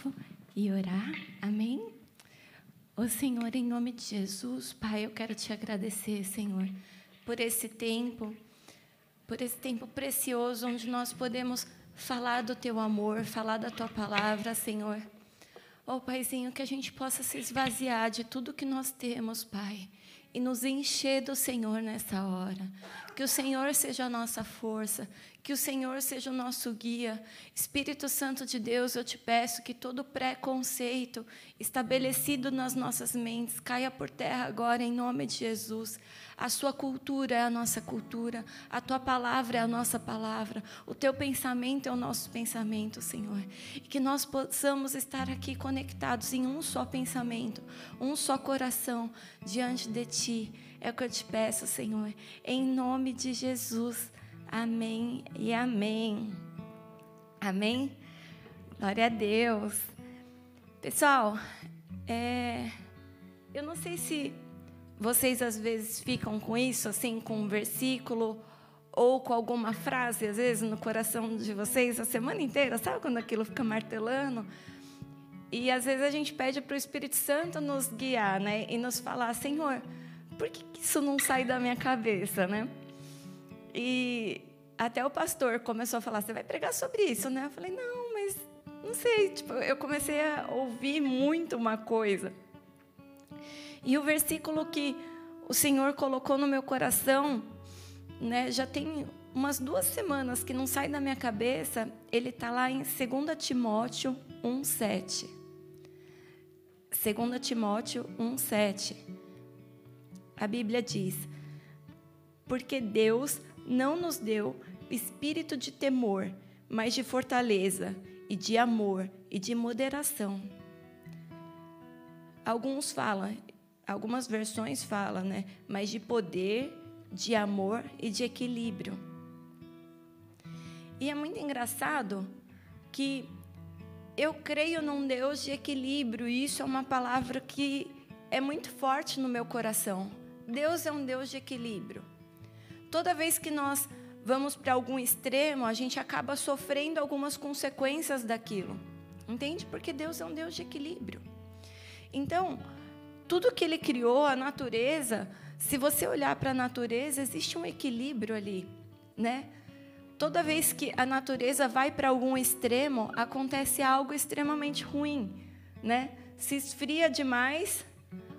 novo 0.00 0.14
e 0.56 0.70
orar. 0.70 1.12
Amém? 1.42 1.92
Ô 2.96 3.06
Senhor, 3.08 3.54
em 3.54 3.64
nome 3.64 3.92
de 3.92 4.02
Jesus, 4.02 4.72
Pai, 4.72 5.04
eu 5.04 5.10
quero 5.10 5.34
te 5.34 5.52
agradecer, 5.52 6.24
Senhor, 6.24 6.68
por 7.24 7.38
esse 7.38 7.68
tempo, 7.68 8.34
por 9.26 9.40
esse 9.40 9.56
tempo 9.56 9.86
precioso 9.86 10.66
onde 10.66 10.88
nós 10.88 11.12
podemos 11.12 11.66
falar 11.94 12.42
do 12.42 12.54
teu 12.54 12.78
amor, 12.78 13.24
falar 13.24 13.58
da 13.58 13.70
tua 13.70 13.88
palavra, 13.88 14.54
Senhor. 14.54 15.00
Ó 15.86 15.98
Paizinho, 15.98 16.52
que 16.52 16.62
a 16.62 16.66
gente 16.66 16.92
possa 16.92 17.22
se 17.22 17.38
esvaziar 17.38 18.10
de 18.10 18.24
tudo 18.24 18.52
que 18.54 18.64
nós 18.64 18.90
temos, 18.90 19.44
Pai, 19.44 19.88
e 20.32 20.40
nos 20.40 20.64
encher 20.64 21.22
do 21.22 21.34
Senhor 21.34 21.82
nessa 21.82 22.22
hora. 22.24 22.66
Que 23.14 23.22
o 23.22 23.28
Senhor 23.28 23.74
seja 23.74 24.04
a 24.04 24.10
nossa 24.10 24.42
força, 24.42 25.08
que 25.42 25.52
o 25.52 25.56
Senhor 25.56 26.00
seja 26.02 26.30
o 26.30 26.34
nosso 26.34 26.72
guia. 26.72 27.22
Espírito 27.54 28.08
Santo 28.08 28.46
de 28.46 28.58
Deus, 28.58 28.94
eu 28.94 29.04
te 29.04 29.18
peço 29.18 29.62
que 29.62 29.74
todo 29.74 30.04
preconceito 30.04 31.26
estabelecido 31.58 32.50
nas 32.50 32.74
nossas 32.74 33.14
mentes 33.14 33.58
caia 33.60 33.90
por 33.90 34.08
terra 34.08 34.44
agora, 34.44 34.82
em 34.82 34.92
nome 34.92 35.26
de 35.26 35.34
Jesus. 35.34 35.98
A 36.36 36.48
sua 36.48 36.72
cultura 36.72 37.34
é 37.34 37.42
a 37.42 37.50
nossa 37.50 37.80
cultura, 37.80 38.44
a 38.70 38.80
tua 38.80 38.98
palavra 38.98 39.58
é 39.58 39.60
a 39.60 39.68
nossa 39.68 39.98
palavra, 39.98 40.62
o 40.86 40.94
teu 40.94 41.12
pensamento 41.12 41.88
é 41.88 41.92
o 41.92 41.96
nosso 41.96 42.30
pensamento, 42.30 43.02
Senhor. 43.02 43.42
E 43.74 43.80
que 43.80 44.00
nós 44.00 44.24
possamos 44.24 44.94
estar 44.94 45.28
aqui 45.28 45.54
conectados 45.54 46.32
em 46.32 46.46
um 46.46 46.62
só 46.62 46.84
pensamento, 46.84 47.62
um 48.00 48.16
só 48.16 48.38
coração 48.38 49.10
diante 49.44 49.88
de 49.88 50.06
ti. 50.06 50.69
É 50.80 50.88
o 50.88 50.94
que 50.94 51.04
eu 51.04 51.10
te 51.10 51.22
peço, 51.24 51.66
Senhor, 51.66 52.10
em 52.42 52.64
nome 52.64 53.12
de 53.12 53.34
Jesus. 53.34 54.10
Amém 54.50 55.22
e 55.38 55.52
amém. 55.52 56.32
Amém? 57.38 57.94
Glória 58.78 59.04
a 59.04 59.08
Deus. 59.10 59.78
Pessoal, 60.80 61.36
é, 62.08 62.70
eu 63.52 63.62
não 63.62 63.76
sei 63.76 63.98
se 63.98 64.32
vocês 64.98 65.42
às 65.42 65.58
vezes 65.58 66.00
ficam 66.00 66.40
com 66.40 66.56
isso, 66.56 66.88
assim, 66.88 67.20
com 67.20 67.42
um 67.42 67.46
versículo 67.46 68.42
ou 68.90 69.20
com 69.20 69.34
alguma 69.34 69.74
frase, 69.74 70.26
às 70.26 70.38
vezes, 70.38 70.68
no 70.68 70.78
coração 70.78 71.36
de 71.36 71.52
vocês 71.52 72.00
a 72.00 72.06
semana 72.06 72.40
inteira. 72.40 72.78
Sabe 72.78 73.00
quando 73.00 73.18
aquilo 73.18 73.44
fica 73.44 73.62
martelando? 73.62 74.46
E 75.52 75.70
às 75.70 75.84
vezes 75.84 76.02
a 76.02 76.10
gente 76.10 76.32
pede 76.32 76.62
para 76.62 76.74
o 76.74 76.76
Espírito 76.76 77.16
Santo 77.16 77.60
nos 77.60 77.88
guiar, 77.88 78.40
né? 78.40 78.64
E 78.68 78.78
nos 78.78 78.98
falar, 78.98 79.34
Senhor, 79.34 79.82
por 80.40 80.48
que 80.48 80.64
isso 80.80 81.02
não 81.02 81.18
sai 81.18 81.44
da 81.44 81.60
minha 81.60 81.76
cabeça, 81.76 82.46
né? 82.46 82.66
E 83.74 84.40
até 84.78 85.04
o 85.04 85.10
pastor 85.10 85.60
começou 85.60 85.98
a 85.98 86.00
falar: 86.00 86.22
Você 86.22 86.32
vai 86.32 86.42
pregar 86.42 86.72
sobre 86.72 87.02
isso, 87.02 87.28
né? 87.28 87.44
Eu 87.44 87.50
falei: 87.50 87.70
Não, 87.70 88.14
mas 88.14 88.36
não 88.82 88.94
sei. 88.94 89.28
Tipo, 89.28 89.52
eu 89.52 89.76
comecei 89.76 90.18
a 90.18 90.48
ouvir 90.50 90.98
muito 91.02 91.58
uma 91.58 91.76
coisa. 91.76 92.32
E 93.84 93.98
o 93.98 94.02
versículo 94.02 94.64
que 94.64 94.96
o 95.46 95.52
Senhor 95.52 95.92
colocou 95.92 96.38
no 96.38 96.46
meu 96.46 96.62
coração, 96.62 97.42
né, 98.18 98.50
já 98.50 98.66
tem 98.66 99.06
umas 99.34 99.58
duas 99.58 99.84
semanas 99.84 100.42
que 100.42 100.54
não 100.54 100.66
sai 100.66 100.88
da 100.88 101.02
minha 101.02 101.16
cabeça, 101.16 101.86
ele 102.10 102.30
está 102.30 102.50
lá 102.50 102.70
em 102.70 102.78
2 102.78 103.36
Timóteo 103.36 104.16
1,7. 104.42 105.28
2 106.90 107.40
Timóteo 107.40 108.04
1,7. 108.18 109.19
A 110.40 110.46
Bíblia 110.46 110.80
diz: 110.80 111.28
Porque 112.46 112.80
Deus 112.80 113.38
não 113.66 113.94
nos 113.94 114.16
deu 114.16 114.58
espírito 114.90 115.54
de 115.54 115.70
temor, 115.70 116.32
mas 116.66 116.94
de 116.94 117.04
fortaleza 117.04 117.94
e 118.28 118.34
de 118.34 118.56
amor 118.56 119.10
e 119.30 119.38
de 119.38 119.54
moderação. 119.54 120.40
Alguns 122.44 122.90
falam, 122.90 123.36
algumas 123.86 124.26
versões 124.26 124.82
falam, 124.82 125.24
né? 125.24 125.44
Mas 125.68 125.90
de 125.90 126.00
poder, 126.00 126.72
de 127.12 127.34
amor 127.34 127.84
e 127.98 128.08
de 128.08 128.24
equilíbrio. 128.24 128.98
E 130.98 131.10
é 131.10 131.14
muito 131.14 131.38
engraçado 131.38 132.26
que 132.90 133.28
eu 134.16 134.32
creio 134.32 134.80
num 134.80 135.06
Deus 135.06 135.42
de 135.42 135.50
equilíbrio, 135.50 136.26
e 136.26 136.44
isso 136.44 136.62
é 136.62 136.64
uma 136.64 136.82
palavra 136.82 137.40
que 137.40 137.90
é 138.30 138.40
muito 138.40 138.70
forte 138.70 139.20
no 139.20 139.28
meu 139.28 139.44
coração. 139.44 140.19
Deus 140.50 140.84
é 140.84 140.92
um 140.92 141.04
Deus 141.04 141.30
de 141.30 141.36
equilíbrio. 141.36 142.04
Toda 142.90 143.14
vez 143.14 143.38
que 143.38 143.50
nós 143.50 143.88
vamos 144.24 144.56
para 144.56 144.72
algum 144.72 144.98
extremo, 144.98 145.64
a 145.64 145.72
gente 145.72 145.98
acaba 145.98 146.36
sofrendo 146.36 146.98
algumas 147.00 147.36
consequências 147.36 148.24
daquilo. 148.24 148.78
Entende? 149.28 149.64
Porque 149.64 149.92
Deus 149.92 150.20
é 150.20 150.26
um 150.26 150.34
Deus 150.34 150.54
de 150.54 150.62
equilíbrio. 150.62 151.20
Então, 152.12 152.58
tudo 153.28 153.52
que 153.52 153.64
ele 153.64 153.78
criou, 153.78 154.26
a 154.26 154.34
natureza, 154.34 155.30
se 155.56 155.78
você 155.78 156.06
olhar 156.06 156.34
para 156.36 156.50
a 156.50 156.54
natureza, 156.54 157.22
existe 157.22 157.56
um 157.56 157.64
equilíbrio 157.64 158.34
ali, 158.34 158.66
né? 159.16 159.48
Toda 160.18 160.42
vez 160.42 160.72
que 160.72 160.92
a 160.96 161.06
natureza 161.06 161.68
vai 161.68 161.90
para 161.90 162.08
algum 162.08 162.36
extremo, 162.36 163.10
acontece 163.14 163.82
algo 163.82 164.12
extremamente 164.12 164.82
ruim, 164.82 165.48
né? 165.82 166.10
Se 166.36 166.56
esfria 166.56 167.08
demais, 167.08 167.84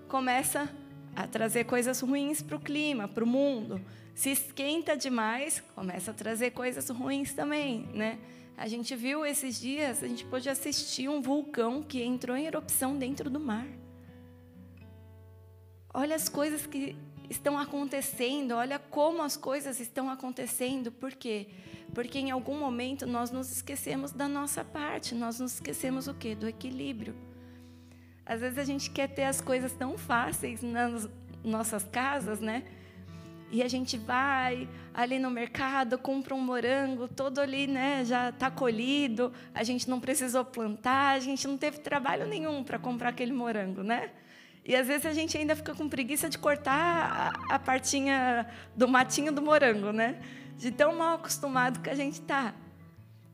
começa 0.07 0.69
a 1.16 1.27
trazer 1.27 1.66
coisas 1.66 1.99
ruins 1.99 2.41
para 2.41 2.55
o 2.55 2.59
clima, 2.59 3.07
para 3.07 3.23
o 3.23 3.27
mundo. 3.27 3.81
Se 4.13 4.29
esquenta 4.29 4.95
demais, 4.95 5.61
começa 5.75 6.11
a 6.11 6.13
trazer 6.13 6.51
coisas 6.51 6.89
ruins 6.89 7.33
também, 7.33 7.88
né? 7.94 8.19
A 8.57 8.67
gente 8.67 8.95
viu 8.95 9.25
esses 9.25 9.59
dias, 9.59 10.03
a 10.03 10.07
gente 10.07 10.25
pôde 10.25 10.49
assistir 10.49 11.09
um 11.09 11.22
vulcão 11.22 11.81
que 11.81 12.03
entrou 12.03 12.35
em 12.38 12.45
erupção 12.45 12.97
dentro 12.97 13.29
do 13.29 13.39
mar. 13.39 13.66
Olha 15.94 16.16
as 16.16 16.29
coisas 16.29 16.66
que 16.66 16.95
estão 17.29 17.57
acontecendo, 17.57 18.51
olha 18.51 18.78
como 18.78 19.23
as 19.23 19.35
coisas 19.35 19.79
estão 19.79 20.09
acontecendo. 20.09 20.91
Por 20.91 21.13
quê? 21.13 21.47
Porque 21.93 22.19
em 22.19 22.31
algum 22.31 22.57
momento 22.57 23.05
nós 23.07 23.31
nos 23.31 23.51
esquecemos 23.51 24.11
da 24.11 24.28
nossa 24.28 24.63
parte, 24.63 25.16
nós 25.16 25.39
nos 25.39 25.55
esquecemos 25.55 26.07
o 26.07 26.13
quê? 26.13 26.35
Do 26.35 26.47
equilíbrio. 26.47 27.16
Às 28.31 28.39
vezes 28.39 28.57
a 28.57 28.63
gente 28.63 28.89
quer 28.89 29.09
ter 29.09 29.25
as 29.25 29.41
coisas 29.41 29.73
tão 29.73 29.97
fáceis 29.97 30.63
nas 30.63 31.09
nossas 31.43 31.83
casas, 31.83 32.39
né? 32.39 32.63
E 33.51 33.61
a 33.61 33.67
gente 33.67 33.97
vai 33.97 34.69
ali 34.93 35.19
no 35.19 35.29
mercado, 35.29 35.97
compra 35.97 36.33
um 36.33 36.39
morango, 36.39 37.09
todo 37.09 37.39
ali, 37.39 37.67
né, 37.67 38.05
já 38.05 38.29
está 38.29 38.49
colhido, 38.49 39.33
a 39.53 39.65
gente 39.65 39.89
não 39.89 39.99
precisou 39.99 40.45
plantar, 40.45 41.17
a 41.17 41.19
gente 41.19 41.45
não 41.45 41.57
teve 41.57 41.79
trabalho 41.79 42.25
nenhum 42.25 42.63
para 42.63 42.79
comprar 42.79 43.09
aquele 43.09 43.33
morango, 43.33 43.83
né? 43.83 44.11
E 44.63 44.77
às 44.77 44.87
vezes 44.87 45.05
a 45.05 45.13
gente 45.13 45.37
ainda 45.37 45.53
fica 45.53 45.75
com 45.75 45.89
preguiça 45.89 46.29
de 46.29 46.37
cortar 46.37 47.33
a, 47.49 47.59
partinha 47.59 48.49
do 48.73 48.87
matinho 48.87 49.33
do 49.33 49.41
morango, 49.41 49.91
né? 49.91 50.21
De 50.55 50.71
tão 50.71 50.95
mal 50.95 51.15
acostumado 51.15 51.81
que 51.81 51.89
a 51.89 51.95
gente 51.95 52.21
está. 52.21 52.53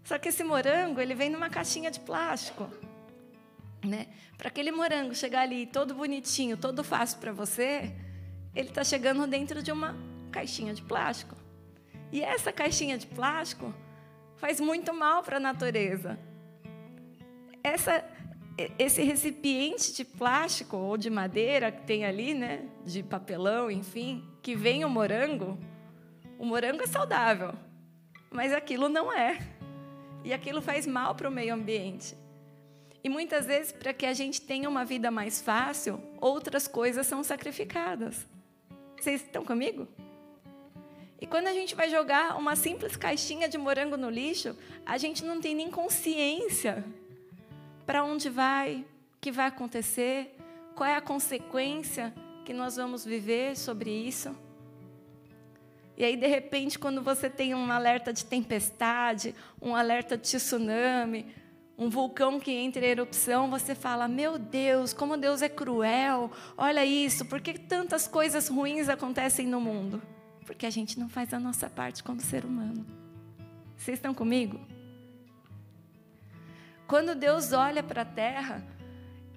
Só 0.03 0.17
que 0.17 0.29
esse 0.29 0.43
morango, 0.43 0.99
ele 0.99 1.13
vem 1.13 1.29
numa 1.29 1.51
caixinha 1.51 1.91
de 1.91 1.99
plástico. 1.99 2.67
Né? 3.87 4.07
Para 4.37 4.49
aquele 4.49 4.71
morango 4.71 5.15
chegar 5.15 5.41
ali 5.41 5.65
todo 5.65 5.93
bonitinho, 5.93 6.57
todo 6.57 6.83
fácil 6.83 7.19
para 7.19 7.31
você, 7.31 7.93
ele 8.53 8.69
está 8.69 8.83
chegando 8.83 9.25
dentro 9.25 9.63
de 9.63 9.71
uma 9.71 9.95
caixinha 10.31 10.73
de 10.73 10.81
plástico. 10.81 11.35
E 12.11 12.21
essa 12.21 12.51
caixinha 12.51 12.97
de 12.97 13.07
plástico 13.07 13.73
faz 14.35 14.59
muito 14.59 14.93
mal 14.93 15.23
para 15.23 15.37
a 15.37 15.39
natureza. 15.39 16.19
Essa, 17.63 18.03
esse 18.77 19.01
recipiente 19.03 19.93
de 19.93 20.03
plástico 20.03 20.75
ou 20.77 20.97
de 20.97 21.09
madeira 21.09 21.71
que 21.71 21.83
tem 21.83 22.05
ali, 22.05 22.33
né, 22.33 22.67
de 22.85 23.01
papelão, 23.03 23.71
enfim, 23.71 24.23
que 24.41 24.55
vem 24.55 24.83
o 24.83 24.89
morango, 24.89 25.57
o 26.37 26.45
morango 26.45 26.83
é 26.83 26.87
saudável, 26.87 27.53
mas 28.29 28.53
aquilo 28.53 28.89
não 28.89 29.11
é. 29.11 29.39
E 30.23 30.33
aquilo 30.33 30.61
faz 30.61 30.85
mal 30.85 31.15
para 31.15 31.29
o 31.29 31.31
meio 31.31 31.53
ambiente. 31.53 32.15
E 33.07 33.09
muitas 33.09 33.45
vezes, 33.45 33.71
para 33.71 33.93
que 33.93 34.05
a 34.05 34.13
gente 34.13 34.41
tenha 34.41 34.67
uma 34.67 34.83
vida 34.83 35.09
mais 35.09 35.39
fácil, 35.41 35.97
outras 36.19 36.67
coisas 36.67 37.07
são 37.07 37.23
sacrificadas. 37.23 38.27
Vocês 38.99 39.21
estão 39.21 39.45
comigo? 39.45 39.87
E 41.21 41.25
quando 41.25 41.47
a 41.47 41.53
gente 41.53 41.73
vai 41.73 41.89
jogar 41.89 42.37
uma 42.37 42.57
simples 42.57 42.97
caixinha 42.97 43.47
de 43.47 43.57
morango 43.57 43.95
no 43.95 44.09
lixo, 44.09 44.57
a 44.85 44.97
gente 44.97 45.23
não 45.23 45.39
tem 45.39 45.55
nem 45.55 45.71
consciência 45.71 46.83
para 47.85 48.03
onde 48.03 48.29
vai, 48.29 48.85
o 49.15 49.21
que 49.21 49.31
vai 49.31 49.45
acontecer, 49.45 50.35
qual 50.75 50.89
é 50.89 50.95
a 50.97 51.01
consequência 51.01 52.13
que 52.43 52.53
nós 52.53 52.75
vamos 52.75 53.05
viver 53.05 53.55
sobre 53.55 53.89
isso. 53.89 54.35
E 55.95 56.03
aí, 56.03 56.17
de 56.17 56.27
repente, 56.27 56.77
quando 56.77 57.01
você 57.01 57.29
tem 57.29 57.55
um 57.55 57.71
alerta 57.71 58.11
de 58.11 58.25
tempestade, 58.25 59.33
um 59.61 59.73
alerta 59.77 60.17
de 60.17 60.23
tsunami, 60.23 61.46
um 61.77 61.89
vulcão 61.89 62.39
que 62.39 62.51
entra 62.51 62.85
em 62.85 62.89
erupção, 62.89 63.49
você 63.49 63.75
fala: 63.75 64.07
Meu 64.07 64.39
Deus, 64.39 64.93
como 64.93 65.15
Deus 65.15 65.41
é 65.41 65.49
cruel, 65.49 66.31
olha 66.57 66.83
isso, 66.83 67.25
por 67.25 67.39
que 67.39 67.53
tantas 67.53 68.07
coisas 68.07 68.47
ruins 68.47 68.89
acontecem 68.89 69.45
no 69.45 69.61
mundo? 69.61 70.01
Porque 70.45 70.65
a 70.65 70.69
gente 70.71 70.99
não 70.99 71.07
faz 71.07 71.33
a 71.33 71.39
nossa 71.39 71.69
parte 71.69 72.03
como 72.03 72.19
ser 72.19 72.45
humano. 72.45 72.85
Vocês 73.77 73.97
estão 73.97 74.13
comigo? 74.13 74.59
Quando 76.87 77.13
Deus 77.13 77.51
olha 77.51 77.83
para 77.83 78.01
a 78.01 78.05
terra, 78.05 78.65